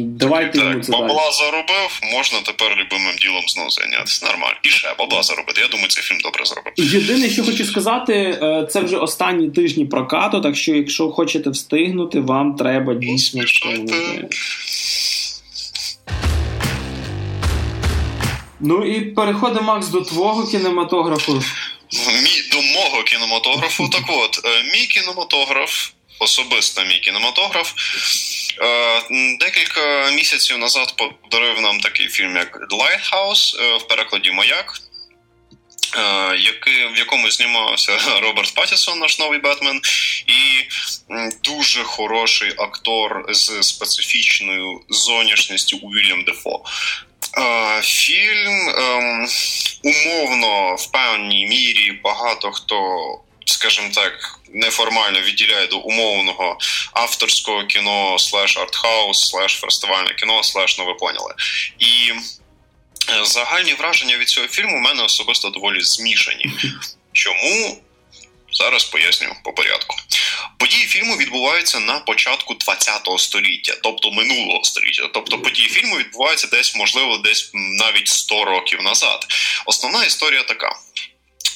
Давайте 0.00 0.58
так, 0.58 0.68
йому 0.70 0.82
це 0.82 0.92
бабла 0.92 1.08
далі. 1.08 1.32
заробив, 1.32 2.00
можна 2.14 2.38
тепер 2.46 2.70
любимим 2.70 3.16
ділом 3.22 3.42
знову 3.48 3.70
зайнятися. 3.70 4.26
Нормально. 4.26 4.56
І 4.62 4.68
ще 4.68 4.94
бабла 4.98 5.22
заробити. 5.22 5.60
Я 5.60 5.68
думаю, 5.68 5.88
цей 5.88 6.02
фільм 6.02 6.18
добре 6.20 6.44
зробив. 6.44 6.72
Єдине, 6.76 7.30
що 7.30 7.44
хочу 7.44 7.64
сказати, 7.64 8.14
е, 8.42 8.66
це 8.70 8.80
вже 8.80 8.96
останні 8.96 9.50
тижні 9.50 9.84
прокату, 9.84 10.40
так 10.40 10.56
що, 10.56 10.74
якщо 10.74 11.10
хочете 11.10 11.50
встигнути, 11.50 12.20
вам 12.20 12.54
треба 12.54 12.94
дійсно. 12.94 13.42
Ну 18.64 18.84
і 18.84 19.00
переходимо, 19.00 19.62
Макс, 19.62 19.88
до 19.88 20.00
твого 20.00 20.46
кінематографу. 20.46 21.42
До 22.52 22.62
мого 22.62 23.02
кінематографу. 23.02 23.88
Так 23.88 24.04
от, 24.08 24.40
е, 24.44 24.62
мій 24.62 24.86
кінематограф, 24.86 25.90
особисто 26.18 26.84
мій 26.84 26.98
кінематограф. 26.98 27.72
Е, 28.60 29.02
декілька 29.40 30.10
місяців 30.10 30.58
назад 30.58 30.94
подарив 30.96 31.60
нам 31.60 31.80
такий 31.80 32.08
фільм, 32.08 32.36
як 32.36 32.58
Lighthouse 32.72 33.62
е, 33.62 33.76
в 33.76 33.88
перекладі 33.88 34.30
Маяк. 34.30 34.78
В 36.94 36.98
якому 36.98 37.30
знімався 37.30 37.92
Роберт 38.22 38.54
Паттісон, 38.54 38.98
наш 38.98 39.18
новий 39.18 39.38
Бетмен, 39.38 39.80
і 40.26 40.68
дуже 41.44 41.84
хороший 41.84 42.54
актор 42.58 43.26
з 43.28 43.62
специфічною 43.62 44.80
зовнішністю 44.88 45.76
Уільям 45.76 46.24
Дефо. 46.24 46.60
Фільм 47.82 48.68
ем, 48.68 49.28
умовно 49.82 50.74
в 50.74 50.86
певній 50.86 51.46
мірі 51.46 51.92
багато 52.04 52.52
хто, 52.52 52.76
скажімо 53.46 53.88
так, 53.94 54.40
неформально 54.48 55.20
відділяє 55.20 55.66
до 55.66 55.78
умовного 55.78 56.58
авторського 56.92 57.64
кіно, 57.64 58.18
слеш 58.18 58.56
артхаус, 58.56 59.28
слеш 59.28 59.52
фестивальне 59.52 60.14
кіно, 60.14 60.42
слеш, 60.42 60.78
ну 60.78 60.86
ви 60.86 60.94
поняли. 60.94 61.34
І 61.78 62.12
е, 63.10 63.24
загальні 63.24 63.74
враження 63.74 64.16
від 64.16 64.28
цього 64.28 64.46
фільму 64.46 64.76
у 64.76 64.80
мене 64.80 65.02
особисто 65.02 65.50
доволі 65.50 65.80
змішані. 65.80 66.46
Чому? 67.12 67.82
Зараз 68.52 68.84
поясню 68.84 69.36
по 69.44 69.52
порядку. 69.52 69.96
Події 70.58 70.86
фільму 70.86 71.16
відбуваються 71.16 71.80
на 71.80 71.98
початку 71.98 72.54
20-го 72.54 73.18
століття, 73.18 73.76
тобто 73.82 74.10
минулого 74.10 74.64
століття. 74.64 75.08
Тобто 75.14 75.38
події 75.38 75.68
фільму 75.68 75.96
відбуваються 75.96 76.46
десь, 76.46 76.76
можливо, 76.76 77.18
десь 77.18 77.50
навіть 77.54 78.08
100 78.08 78.44
років 78.44 78.82
назад. 78.82 79.26
Основна 79.66 80.04
історія 80.04 80.42
така. 80.42 80.76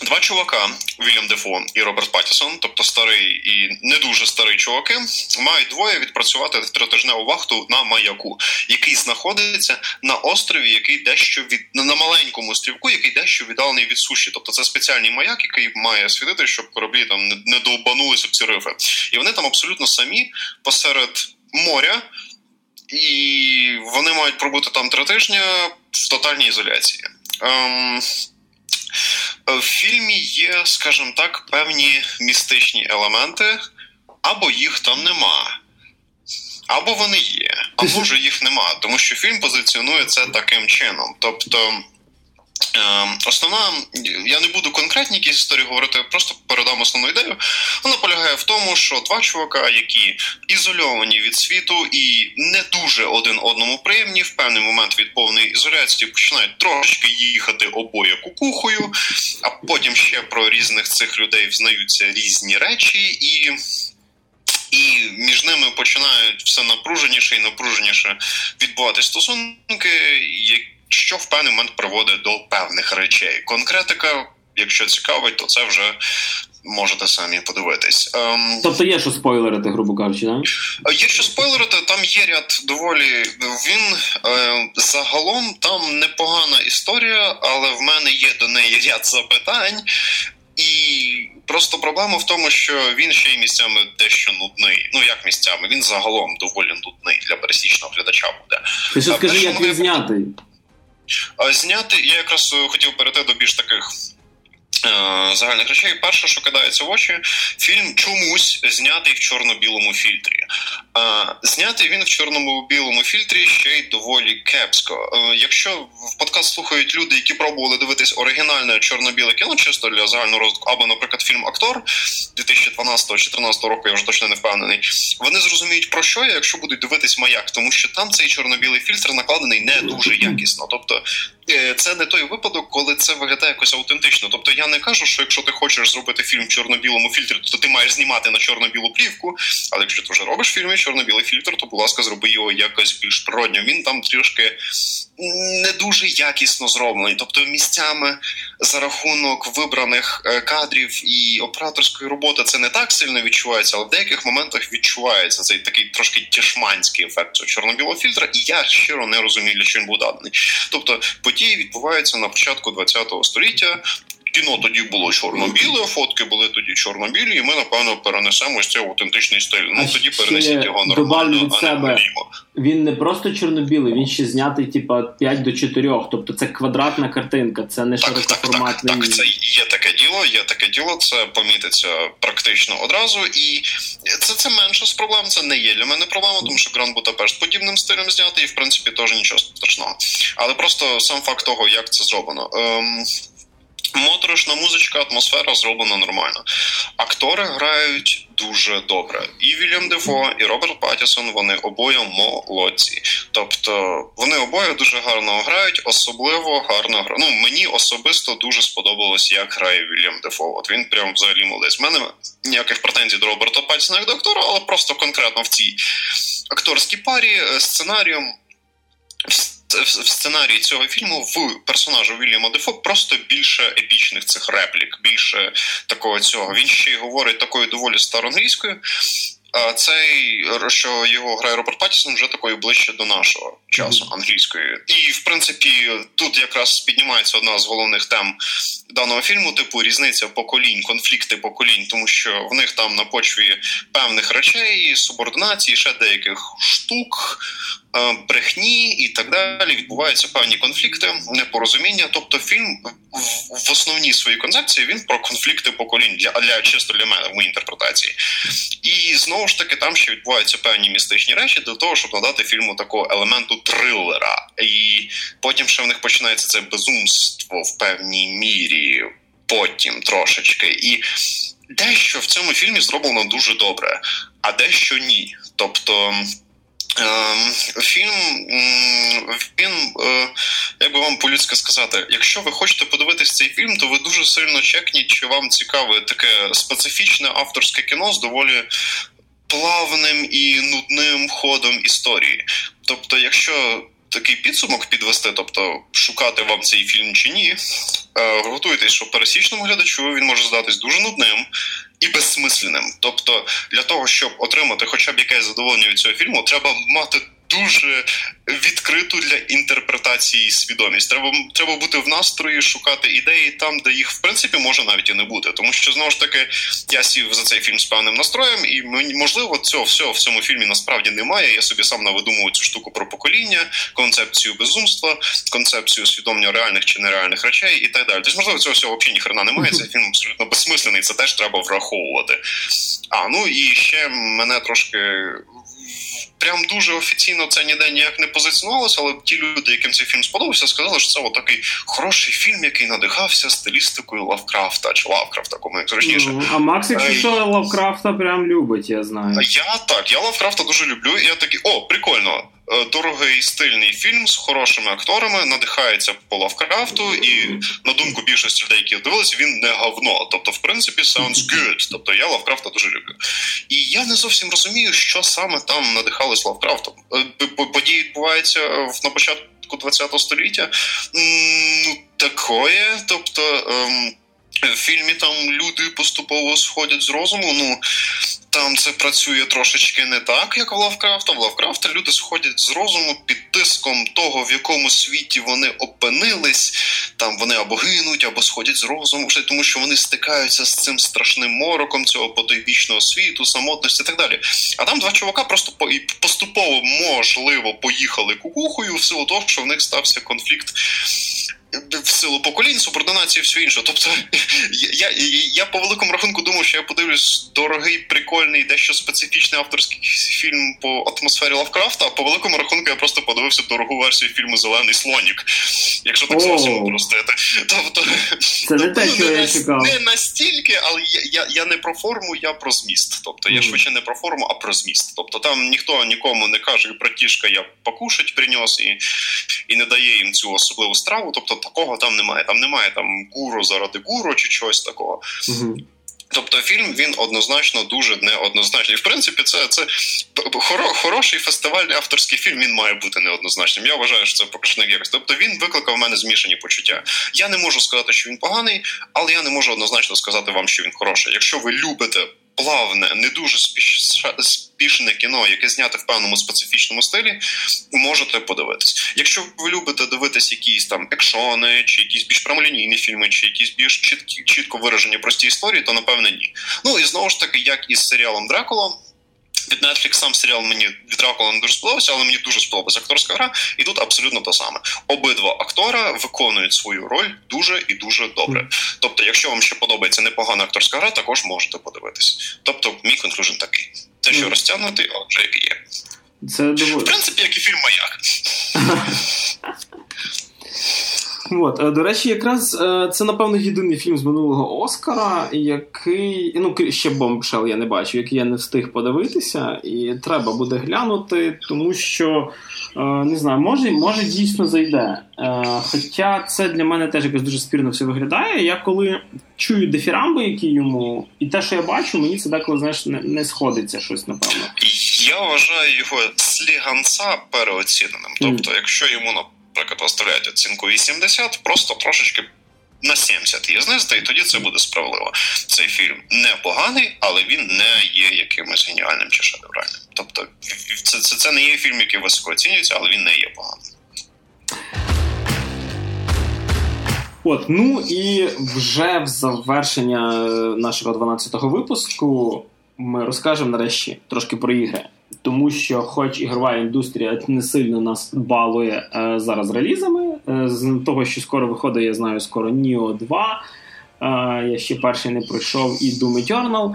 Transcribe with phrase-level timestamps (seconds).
[0.01, 0.71] Два чувака,
[1.01, 4.95] Вільям Дефон і Роберт Паттісон, тобто старий і не дуже старий чуваки,
[5.39, 8.39] мають двоє відпрацювати тритижневу вахту на маяку,
[8.69, 14.31] який знаходиться на острові, який дещо від на маленькому острівку, який дещо віддалений від суші.
[14.35, 18.71] Тобто це спеціальний маяк, який має світити, щоб кораблі там не довбанулися в ці рифи.
[19.13, 20.33] І вони там абсолютно самі
[20.63, 22.03] посеред моря,
[22.89, 25.39] і вони мають пробути там три тижні
[25.91, 27.05] в тотальній ізоляції.
[27.43, 28.01] Ем,
[29.47, 33.59] в фільмі є, скажімо так, певні містичні елементи,
[34.23, 35.61] або їх там нема,
[36.67, 41.15] або вони є, або ж їх нема, тому що фільм позиціонує це таким чином.
[41.19, 41.83] Тобто.
[42.75, 43.73] Ем, основна,
[44.27, 47.37] я не буду конкретні якісь історії говорити, просто передам основну ідею.
[47.85, 50.17] Вона полягає в тому, що два чувака, які
[50.49, 56.11] ізольовані від світу і не дуже один одному приємні, в певний момент від повної ізоляції
[56.11, 58.93] починають трошки їхати обоє кукухою,
[59.43, 63.53] а потім ще про різних цих людей взнаються різні речі і.
[64.71, 68.17] І між ними починають все напруженіше і напруженіше
[68.63, 69.89] відбуватися стосунки,
[70.41, 73.43] які що в певний момент приводить до певних речей.
[73.45, 74.27] Конкретика,
[74.57, 75.95] якщо цікавить, то це вже.
[76.69, 78.11] Можете самі подивитись.
[78.15, 80.43] Ем, тобто є що спойлерити, грубо кажучи, да?
[80.93, 83.23] Є що спойлерити, там є ряд доволі.
[83.69, 89.83] Він е, загалом там непогана історія, але в мене є до неї ряд запитань.
[90.57, 90.71] І
[91.47, 94.91] просто проблема в тому, що він ще й місцями дещо нудний.
[94.95, 98.61] Ну як місцями, він загалом доволі нудний для пересічного глядача буде.
[98.95, 100.19] Ти що скажи, як він знятий?
[101.53, 104.16] Зняти я якраз хотів перейти до більш таких Е,
[105.35, 107.19] загальних речей, перше, що кидається в очі,
[107.59, 110.37] фільм чомусь знятий в чорно-білому фільтрі.
[110.99, 115.11] Е, знятий він в чорному білому фільтрі ще й доволі кепсько.
[115.13, 120.39] Е, якщо в подкаст слухають люди, які пробували дивитись оригінальне чорно-біле кіно, чисто для загального
[120.39, 121.83] розвитку, або, наприклад, фільм Актор
[122.37, 124.81] 2012-2014 року, я вже точно не впевнений.
[125.21, 129.13] Вони зрозуміють про що я, якщо будуть дивитись маяк, тому що там цей чорно-білий фільтр
[129.13, 130.67] накладений не дуже якісно.
[130.71, 131.03] Тобто
[131.77, 134.29] це не той випадок, коли це виглядає якось автентично.
[134.33, 137.69] Тобто я не кажу, що якщо ти хочеш зробити фільм в чорно-білому фільтрі, то ти
[137.69, 139.37] маєш знімати на чорно-білу плівку.
[139.73, 143.21] Але якщо ти вже робиш фільм чорно-білий фільтр, то будь ласка, зроби його якось більш
[143.21, 143.63] природньо.
[143.63, 144.59] Він там трішки
[145.19, 147.15] не дуже якісно зроблений.
[147.19, 148.19] Тобто місцями
[148.61, 153.91] за рахунок вибраних е, кадрів і операторської роботи це не так сильно відчувається, але в
[153.91, 158.29] деяких моментах відчувається цей такий трошки тішманський ефект цього чорно-білого фільтра.
[158.35, 160.33] І я щиро не розумію, для чого він був даний.
[160.71, 163.83] Тобто події відбуваються на початку ХХ століття.
[164.37, 169.41] Кіно тоді було чорно-біле, фотки були тоді чорно-білі, і ми, напевно, перенесемо ось цей автентичний
[169.41, 169.69] стиль.
[169.71, 171.99] Ну тоді перенесіть його нормально, від себе.
[172.57, 175.91] Він не просто чорно-білий, він ще знятий, типа 5 до 4.
[176.11, 178.95] Тобто це квадратна картинка, це не широкоформатний.
[178.95, 181.89] Так, так, так, це є таке діло, є таке діло, це помітиться
[182.21, 183.19] практично одразу.
[183.27, 183.63] І
[184.21, 185.25] це це менше з проблем.
[185.29, 188.55] Це не є для мене проблема, тому що Гранд Будапешт подібним стилем знятий, і в
[188.55, 189.97] принципі теж нічого страшного.
[190.37, 192.51] Але просто сам факт того, як це зроблено.
[192.53, 193.05] Ем,
[193.97, 196.45] Моторошна музичка, атмосфера зроблена нормально.
[196.97, 199.29] Актори грають дуже добре.
[199.41, 203.03] І Вільям Дефо, і Роберт Паттісон, вони обоє молодці.
[203.31, 207.19] Тобто вони обоє дуже гарно грають, особливо гарно грають.
[207.19, 210.55] Ну, мені особисто дуже сподобалось, як грає Вільям Дефо.
[210.59, 211.81] От він прям взагалі молодець.
[211.81, 212.01] У мене
[212.45, 215.77] ніяких претензій до Роберта Паттісона як до актора, але просто конкретно в цій
[216.51, 218.35] акторській парі е, сценарієм
[219.69, 225.53] в сценарії цього фільму в персонажу Вільяма Дефо просто більше епічних цих реплік, більше
[225.87, 226.55] такого цього.
[226.55, 228.81] Він ще й говорить такою доволі староанглійською.
[229.53, 234.79] А цей, що його грає Роберт Паттісон, вже такою ближче до нашого часу англійської.
[234.87, 238.37] І в принципі, тут якраз піднімається одна з головних тем
[238.91, 243.59] даного фільму, типу різниця поколінь, конфлікти поколінь, тому що в них там на почві
[243.93, 247.39] певних речей, субординації, ще деяких штук,
[248.29, 249.77] брехні і так далі.
[249.77, 252.09] Відбуваються певні конфлікти, непорозуміння.
[252.11, 252.79] Тобто, фільм
[253.67, 257.49] в основній своїй концепції він про конфлікти поколінь для для чисто для мене в моїй
[257.49, 258.15] інтерпретації.
[258.83, 262.75] І знову ж таки, там ще відбуваються певні містичні речі для того, щоб надати фільму
[262.75, 264.49] такого елементу трилера.
[264.63, 265.01] І
[265.41, 269.05] потім ще в них починається це безумство в певній мірі,
[269.47, 270.67] потім трошечки.
[270.67, 271.03] І
[271.69, 274.01] дещо в цьому фільмі зроблено дуже добре,
[274.41, 275.37] а дещо ні.
[275.57, 276.15] Тобто.
[276.99, 278.47] Ем, фільм
[279.59, 280.29] він, е,
[280.81, 284.61] як би вам по-людськи сказати, якщо ви хочете подивитись цей фільм, то ви дуже сильно
[284.61, 288.65] чекніть, чи вам цікаве таке специфічне авторське кіно з доволі
[289.47, 292.45] плавним і нудним ходом історії.
[292.87, 297.57] Тобто, якщо такий підсумок підвести, тобто шукати вам цей фільм чи ні,
[298.19, 301.47] е, готуйтесь, що пересічному глядачу він може здатись дуже нудним
[302.01, 302.85] і безсмисленним.
[303.01, 307.21] Тобто, для того, щоб отримати хоча б якесь задоволення від цього фільму, треба мати
[307.51, 308.05] дуже
[308.49, 311.11] відкриту для інтерпретації свідомість.
[311.11, 315.15] Треба треба бути в настрої, шукати ідеї там, де їх в принципі може навіть і
[315.15, 315.53] не бути.
[315.53, 316.49] Тому що знову ж таки
[316.91, 318.83] я сів за цей фільм з певним настроєм, і
[319.17, 321.55] можливо цього всього в цьому фільмі насправді немає.
[321.55, 325.17] Я собі сам навидумував цю штуку про покоління, концепцію безумства,
[325.53, 328.21] концепцію усвідомлення реальних чи нереальних речей і так далі.
[328.25, 329.73] Тобто, можливо, цього всього взагалі ніхрена немає.
[329.73, 331.01] Цей фільм абсолютно безсмислений.
[331.01, 332.39] Це теж треба враховувати.
[333.09, 334.99] А ну і ще мене трошки
[336.39, 340.67] прям дуже офіційно це ніде ніяк не позиціонувалося, але ті люди, яким цей фільм сподобався,
[340.67, 346.31] сказали, що це такий хороший фільм, який надихався стилістикою Лавкрафта чи Лавкрафта, кому як зручніше.
[346.33, 349.41] Ну, а Макс, якщо що Лавкрафта прям любить, я знаю.
[349.41, 352.45] Я так, я Лавкрафта дуже люблю, і я такий, о, прикольно.
[352.73, 358.79] Е, дорогий стильний фільм з хорошими акторами, надихається по Лавкрафту, і на думку більшості людей,
[358.79, 360.29] які дивилися, він не говно.
[360.31, 361.89] Тобто, в принципі, sounds good.
[361.91, 363.15] Тобто я Лавкрафта дуже люблю.
[363.69, 366.95] І я не зовсім розумію, що саме там надихалось Лавкрафтом.
[367.15, 368.69] Е, події відбуваються
[369.05, 370.71] на початку ХХ століття.
[371.15, 373.43] Ну, такое, тобто.
[373.71, 374.17] Ем,
[374.63, 377.53] в фільмі там люди поступово сходять з розуму.
[377.53, 377.81] Ну
[378.51, 381.33] там це працює трошечки не так, як в Лавкрафта.
[381.33, 386.73] В Лавкрафта люди сходять з розуму під тиском того, в якому світі вони опинились.
[387.17, 391.51] Там вони або гинуть, або сходять з розуму, тому що вони стикаються з цим страшним
[391.51, 394.41] мороком цього потойбічного світу, самотності і так далі.
[394.79, 395.73] А там два чувака просто
[396.21, 400.73] поступово можливо поїхали кукухою в силу того, що в них стався конфлікт
[402.05, 403.83] в силу поколінь, субординації і все інше.
[403.85, 404.11] Тобто
[404.93, 410.01] я я, я по великому рахунку думав, що я подивлюсь дорогий, прикольний, дещо специфічний авторський
[410.41, 414.95] фільм по атмосфері Лавкрафта, а по великому рахунку я просто подивився дорогу версію фільму Зелений
[414.95, 415.45] слонік.
[416.05, 417.35] Якщо так зовсім простити.
[417.69, 418.11] Тобто,
[418.69, 419.83] Це не те, що я чекав.
[419.83, 423.21] Не настільки, але я я, я не про форму, я про зміст.
[423.25, 425.13] Тобто я швидше не про форму, а про зміст.
[425.17, 428.99] Тобто там ніхто нікому не каже, братішка, я покушать принес і,
[429.69, 431.33] і не дає їм цю особливу страву.
[431.35, 432.45] Тобто такого там немає.
[432.45, 435.21] Там немає там гуру заради гуру чи чогось такого.
[435.49, 435.77] Угу.
[436.29, 438.97] Тобто фільм він однозначно дуже неоднозначний.
[438.97, 439.87] В принципі, це це
[440.53, 442.59] хоро, хороший фестивальний авторський фільм.
[442.59, 443.87] Він має бути неоднозначним.
[443.87, 445.09] Я вважаю, що це показник якось.
[445.09, 447.03] Тобто він викликав в мене змішані почуття.
[447.35, 450.83] Я не можу сказати, що він поганий, але я не можу однозначно сказати вам, що
[450.83, 451.33] він хороший.
[451.33, 453.59] Якщо ви любите плавне, не дуже
[454.39, 457.41] спішне кіно, яке знято в певному специфічному стилі,
[457.93, 459.13] можете подивитись.
[459.17, 464.01] Якщо ви любите дивитись якісь там екшони, чи якісь більш прямолінійні фільми, чи якісь більш
[464.01, 466.55] чіткі, чітко виражені прості історії, то напевне ні.
[466.85, 468.97] Ну і знову ж таки, як із серіалом Дракула.
[469.73, 473.35] Від Netflix сам серіал мені від Дракула не дуже сподобався, але мені дуже сподобалася акторська
[473.35, 474.81] гра, і тут абсолютно те саме.
[475.07, 478.69] Обидва актора виконують свою роль дуже і дуже добре.
[479.01, 482.59] Тобто, якщо вам ще подобається непогана акторська гра, також можете подивитись.
[482.63, 483.93] Тобто, мій конклюжн такий:
[484.27, 485.83] те, що розтягнутий, а вже як є.
[486.49, 486.63] Це.
[486.97, 488.19] В принципі, як і фільм Маяк.
[491.51, 496.75] От, е, До речі, якраз е, це, напевно, єдиний фільм з минулого Оскара, який ну
[496.91, 501.95] ще бомбшел я не бачу, який я не встиг подивитися, і треба буде глянути, тому
[501.95, 502.53] що
[502.97, 505.19] е, не знаю, може може дійсно зайде.
[505.83, 508.65] Хоча це для мене теж якось дуже спірно все виглядає.
[508.65, 509.21] Я коли
[509.57, 513.45] чую дефірамби, які йому, і те, що я бачу, мені це деколи знаєш, не, не
[513.45, 514.65] сходиться щось, напевно.
[515.29, 518.33] Я вважаю його сліганца переоціненим.
[518.41, 519.33] Тобто, якщо йому
[519.77, 522.45] наприклад, виставляють оцінку 80, просто трошечки
[523.03, 525.33] на 70 її знести, і тоді це буде справедливо.
[525.67, 530.01] Цей фільм непоганий, але він не є якимось геніальним чи шедевральним.
[530.15, 530.47] Тобто,
[531.05, 533.83] це, це, це не є фільм, який високо оцінюється, але він не є поганим.
[537.45, 540.33] От, ну і вже в завершення
[540.77, 542.65] нашого 12-го випуску
[542.99, 545.09] ми розкажемо нарешті трошки про ігри.
[545.47, 551.25] Тому що, хоч ігрова індустрія не сильно нас балує е, зараз релізами, е, з того,
[551.25, 553.63] що скоро виходить, я знаю, скоро Ніо 2.
[554.21, 554.27] Е,
[554.69, 556.95] я ще перший не пройшов і Doom Eternal.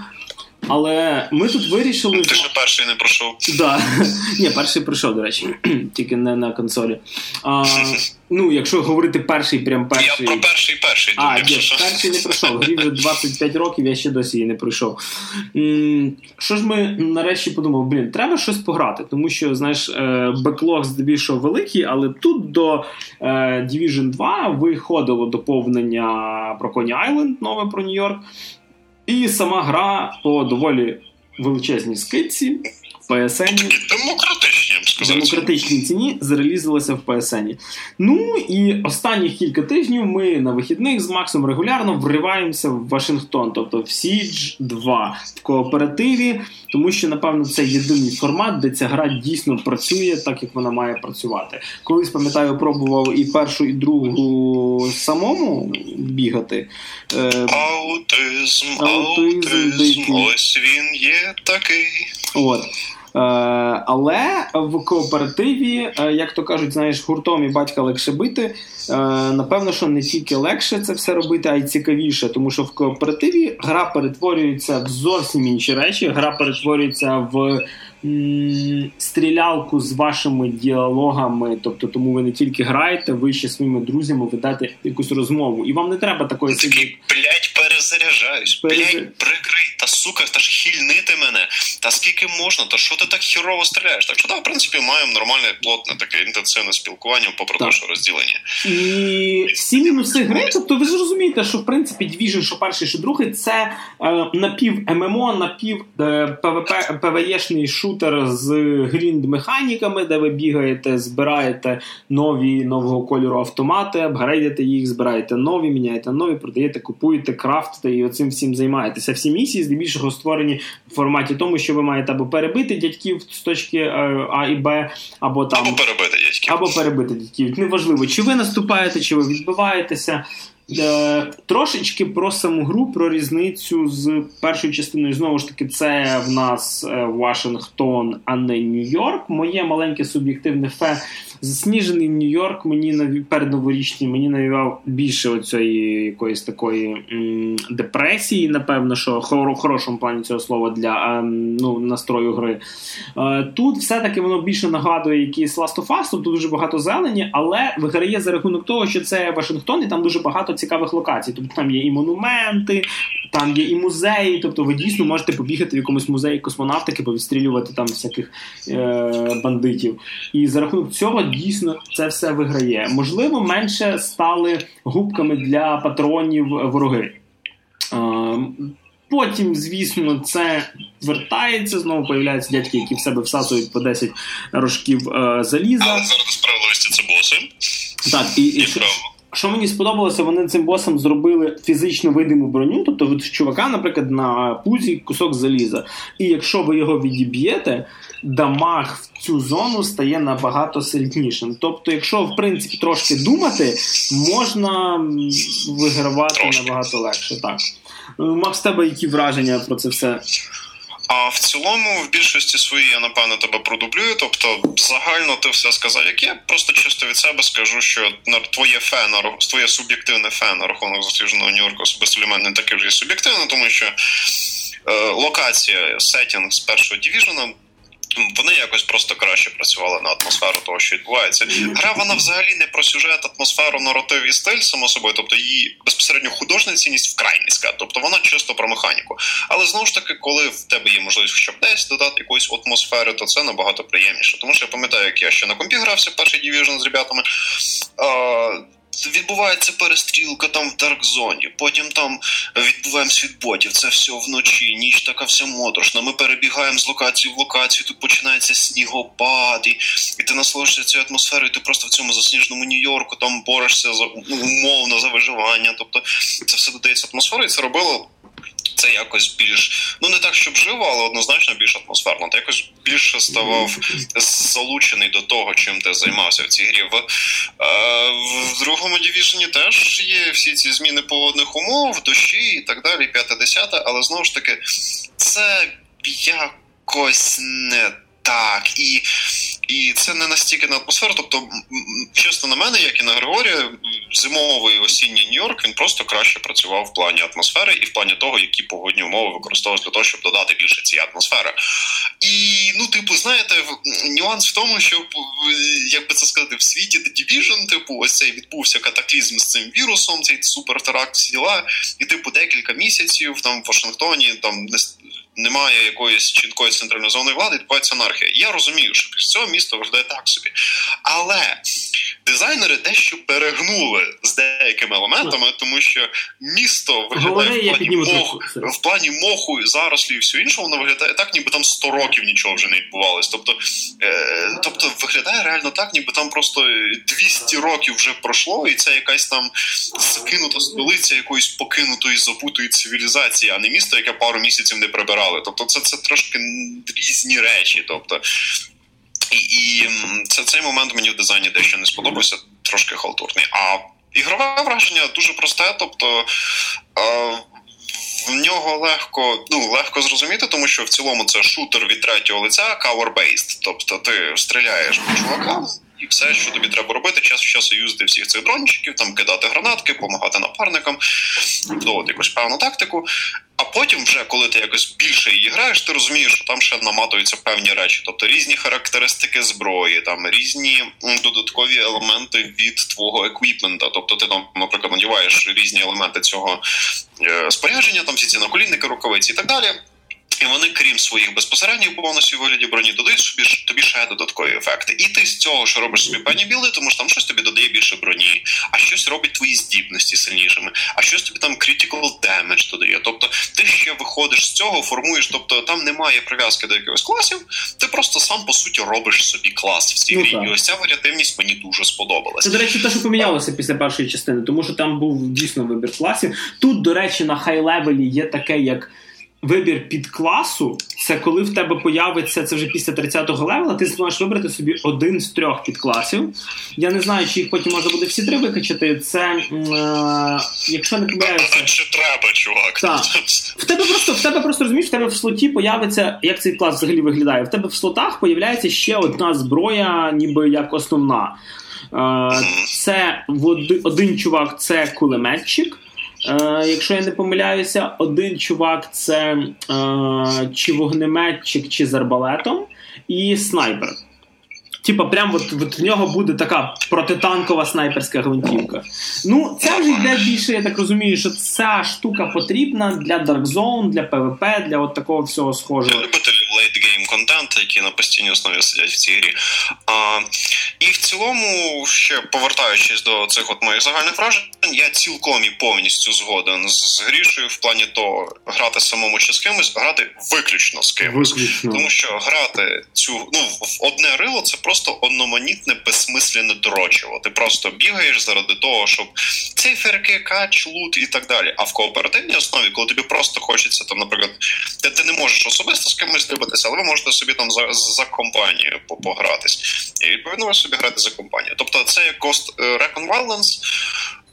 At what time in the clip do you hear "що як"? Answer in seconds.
304.80-306.08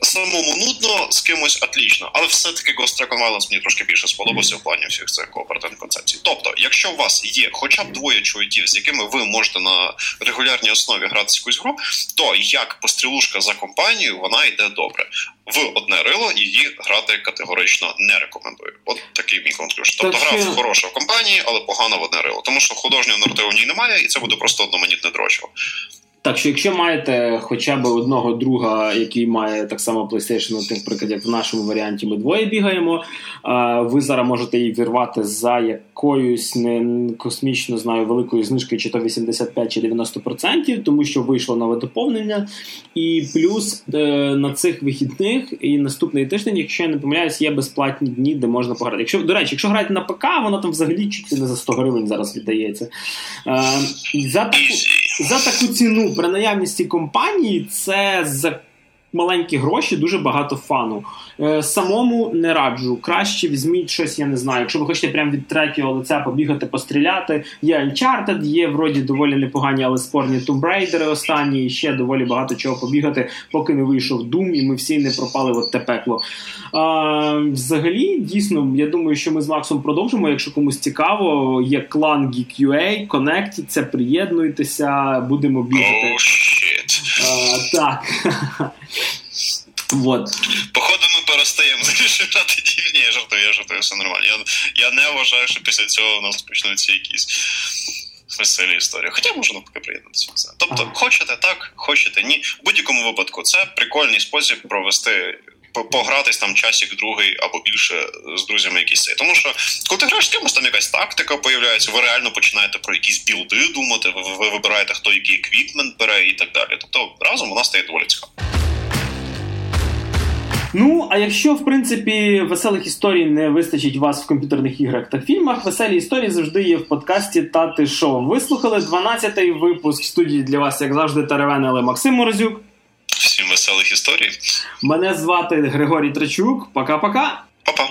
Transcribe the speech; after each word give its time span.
Самому 0.01 0.57
нудно 0.57 1.09
з 1.11 1.21
кимось 1.21 1.63
отлічно, 1.63 2.11
але 2.15 2.27
все-таки 2.27 2.73
Ghost 2.73 3.03
Recon 3.03 3.19
Violence 3.19 3.51
мені 3.51 3.63
трошки 3.63 3.85
більше 3.85 4.09
сподобався 4.09 4.57
в 4.57 4.63
плані 4.63 4.87
всіх 4.87 5.07
цих 5.07 5.31
кооперативних 5.31 5.79
концепцій. 5.79 6.19
Тобто, 6.23 6.55
якщо 6.57 6.91
у 6.91 6.97
вас 6.97 7.25
є 7.25 7.49
хоча 7.53 7.85
б 7.85 7.93
двоє 7.93 8.21
чоловіків, 8.21 8.69
з 8.69 8.77
якими 8.77 9.05
ви 9.05 9.25
можете 9.25 9.61
на 9.61 9.95
регулярній 10.21 10.71
основі 10.71 11.07
грати 11.07 11.33
якусь 11.41 11.61
гру, 11.61 11.77
то 12.17 12.35
як 12.37 12.81
пострілушка 12.81 13.41
за 13.41 13.55
компанію 13.55 14.19
вона 14.19 14.45
йде 14.45 14.69
добре. 14.69 15.07
В 15.47 15.73
одне 15.75 16.03
рило 16.03 16.33
її 16.37 16.77
грати 16.79 17.19
категорично 17.19 17.95
не 17.99 18.19
рекомендую. 18.19 18.73
От 18.85 19.03
такий 19.13 19.45
мій 19.45 19.51
конклюш. 19.51 19.97
Тобто 19.97 20.19
гра 20.19 20.45
хороша 20.55 20.87
в 20.87 20.93
компанії, 20.93 21.43
але 21.47 21.61
погана 21.61 21.97
в 21.97 22.03
одне 22.03 22.23
рило. 22.23 22.43
Тому 22.45 22.61
що 22.61 22.75
художнього 22.75 23.19
наративу 23.19 23.51
в 23.51 23.53
ній 23.53 23.67
немає, 23.67 24.05
і 24.05 24.07
це 24.07 24.21
буде 24.21 24.37
просто 24.37 24.65
одноманітне 24.65 25.11
дрочево. 25.11 25.49
Так 26.29 26.39
що, 26.39 26.49
якщо 26.49 26.77
маєте 26.77 27.39
хоча 27.43 27.77
б 27.77 27.87
одного 27.87 28.33
друга, 28.33 28.95
який 28.95 29.27
має 29.27 29.67
так 29.67 29.81
само 29.81 30.09
PlayStation, 30.13 30.77
наприклад, 30.77 31.11
як 31.11 31.27
в 31.27 31.29
нашому 31.31 31.63
варіанті, 31.63 32.07
ми 32.07 32.17
двоє 32.17 32.45
бігаємо, 32.45 33.05
ви 33.81 34.01
зараз 34.01 34.29
можете 34.29 34.59
її 34.59 34.73
вірвати 34.73 35.25
за 35.25 35.59
якоюсь 35.59 36.57
не 36.57 37.09
космічно 37.19 37.79
знаю 37.79 38.07
великою 38.07 38.45
знижкою, 38.45 38.81
чи 38.81 38.91
то 38.91 39.01
85 39.01 39.73
чи 39.73 39.81
90%, 39.81 40.83
тому 40.83 41.05
що 41.05 41.23
вийшло 41.23 41.57
нове 41.57 41.77
доповнення. 41.77 42.49
І 42.95 43.25
плюс 43.35 43.85
е, 43.95 43.99
на 44.37 44.53
цих 44.53 44.83
вихідних 44.83 45.55
і 45.61 45.79
наступний 45.79 46.27
тиждень, 46.27 46.57
якщо 46.57 46.83
я 46.83 46.89
не 46.89 46.97
помиляюсь, 46.97 47.43
є 47.43 47.51
безплатні 47.51 48.09
дні, 48.09 48.35
де 48.35 48.47
можна 48.47 48.75
пограти. 48.75 48.99
Якщо 48.99 49.23
до 49.23 49.35
речі, 49.35 49.49
якщо 49.51 49.69
граєте 49.69 49.93
на 49.93 50.01
ПК, 50.01 50.25
воно 50.45 50.59
там 50.59 50.71
взагалі 50.71 51.09
чуть 51.09 51.33
не 51.33 51.47
за 51.47 51.57
100 51.57 51.73
гривень 51.73 52.07
зараз 52.07 52.37
віддається. 52.37 52.89
За 54.15 54.45
таку, 54.45 54.75
за 55.21 55.39
таку 55.39 55.73
ціну 55.73 56.15
при 56.15 56.29
наявності 56.29 56.85
компанії 56.85 57.69
це 57.71 58.25
за 58.27 58.61
маленькі 59.13 59.57
гроші, 59.57 59.97
дуже 59.97 60.19
багато 60.19 60.57
фану. 60.57 61.05
Е, 61.41 61.63
самому 61.63 62.31
не 62.35 62.55
раджу. 62.55 62.99
Краще 63.03 63.49
візьміть 63.49 63.91
щось, 63.91 64.19
я 64.19 64.27
не 64.27 64.37
знаю. 64.37 64.61
Якщо 64.61 64.79
ви 64.79 64.87
хочете 64.87 65.09
прямо 65.09 65.31
від 65.31 65.47
третього 65.47 65.93
лиця 65.93 66.21
побігати, 66.21 66.67
постріляти. 66.67 67.45
Є 67.63 67.79
Uncharted, 67.79 68.45
є 68.45 68.69
вроді 68.69 69.01
доволі 69.01 69.37
непогані, 69.37 69.85
але 69.85 69.99
спорні 69.99 70.39
Tomb 70.39 70.61
Raider 70.61 71.11
останні, 71.11 71.65
і 71.67 71.71
ще 71.71 71.93
доволі 71.93 72.25
багато 72.25 72.55
чого 72.55 72.81
побігати, 72.81 73.29
поки 73.53 73.75
не 73.75 73.83
вийшов 73.83 74.21
Doom, 74.21 74.51
і 74.51 74.69
ми 74.69 74.75
всі 74.75 74.99
не 74.99 75.11
пропали 75.11 75.53
в 75.53 75.71
те 75.71 75.79
пекло. 75.79 76.21
А, 76.73 77.43
Взагалі, 77.53 78.21
дійсно, 78.21 78.73
я 78.77 78.87
думаю, 78.87 79.17
що 79.17 79.33
ми 79.33 79.43
з 79.43 79.49
Максом 79.49 79.83
продовжимо. 79.83 80.29
Якщо 80.29 80.55
комусь 80.55 80.79
цікаво, 80.79 81.63
є 81.67 81.81
клан 81.81 82.27
GeekUA, 82.27 83.07
конектіться, 83.07 83.83
приєднуйтеся, 83.83 85.21
будемо 85.21 85.63
бігати. 85.63 86.15
Oh, 86.15 86.19
shit. 86.19 87.01
А, 87.25 87.77
Так. 87.77 88.03
Вот. 89.93 90.29
Походу, 90.75 91.07
ми 91.17 91.23
перестаємо 91.27 91.83
грати 92.33 92.63
дівні, 92.63 93.01
я 93.01 93.13
жартую, 93.13 93.43
я 93.43 93.53
жартую, 93.53 93.81
все 93.81 93.97
нормально. 93.97 94.27
Я 94.27 94.39
я 94.75 94.91
не 94.91 95.11
вважаю, 95.11 95.49
що 95.49 95.61
після 95.61 95.87
цього 95.87 96.19
у 96.19 96.21
нас 96.21 96.43
почнуться 96.43 96.93
якісь 96.93 97.27
веселі 98.39 98.77
історії. 98.77 99.11
Хоча 99.15 99.33
можна 99.33 99.55
навпаки 99.55 99.81
приєднатися. 99.81 100.53
Тобто, 100.59 100.83
ага. 100.83 100.93
хочете 100.95 101.37
так, 101.37 101.73
хочете 101.77 102.23
ні. 102.23 102.43
В 102.63 102.65
будь-якому 102.65 103.05
випадку 103.05 103.43
це 103.43 103.67
прикольний 103.77 104.21
спосіб 104.21 104.69
провести. 104.69 105.39
Погратись 105.93 106.39
там 106.39 106.55
часик 106.55 106.97
другий 106.97 107.37
або 107.41 107.63
більше 107.65 108.07
з 108.37 108.47
друзями 108.47 108.79
якісь 108.79 109.03
цей. 109.03 109.15
Тому 109.15 109.35
що 109.35 109.55
коли 109.89 109.99
ти 109.99 110.07
граєш 110.07 110.27
з 110.27 110.29
кимось, 110.29 110.53
там 110.53 110.65
якась 110.65 110.89
тактика 110.89 111.37
появляється, 111.37 111.93
ви 111.93 112.01
реально 112.01 112.33
починаєте 112.33 112.79
про 112.79 112.95
якісь 112.95 113.25
білди 113.25 113.69
думати, 113.69 114.13
ви, 114.17 114.23
ви 114.23 114.51
вибираєте, 114.51 114.95
хто 114.95 115.13
який 115.13 115.37
еквіпмент 115.37 115.99
бере 115.99 116.27
і 116.27 116.33
так 116.33 116.53
далі. 116.53 116.79
Тобто 116.81 117.15
разом 117.21 117.49
вона 117.49 117.65
стає 117.65 117.85
доволі 117.85 118.05
цікаво. 118.07 118.33
Ну, 120.73 121.09
а 121.11 121.19
якщо, 121.19 121.55
в 121.55 121.65
принципі, 121.65 122.41
веселих 122.41 122.87
історій 122.87 123.27
не 123.27 123.49
вистачить 123.49 123.97
вас 123.97 124.25
в 124.25 124.27
комп'ютерних 124.27 124.81
іграх 124.81 125.11
та 125.11 125.21
фільмах, 125.21 125.65
веселі 125.65 125.97
історії 125.97 126.31
завжди 126.31 126.63
є 126.63 126.77
в 126.77 126.89
подкасті 126.89 127.43
Тати 127.43 127.87
Шоу. 127.87 128.27
Вислухали 128.27 128.79
12-й 128.79 129.51
випуск 129.51 130.05
студії 130.05 130.43
для 130.43 130.59
вас, 130.59 130.81
як 130.81 130.95
завжди, 130.95 131.23
теревенили 131.23 131.83
Максим 131.83 132.15
Морозюк. 132.15 132.61
Всім 133.07 133.49
веселих 133.51 133.93
історій. 133.93 134.31
Мене 134.83 135.15
звати 135.15 135.57
Григорій 135.57 136.11
Трачук. 136.11 136.69
Пока-пока. 136.73 137.41
Па-па. 137.65 137.89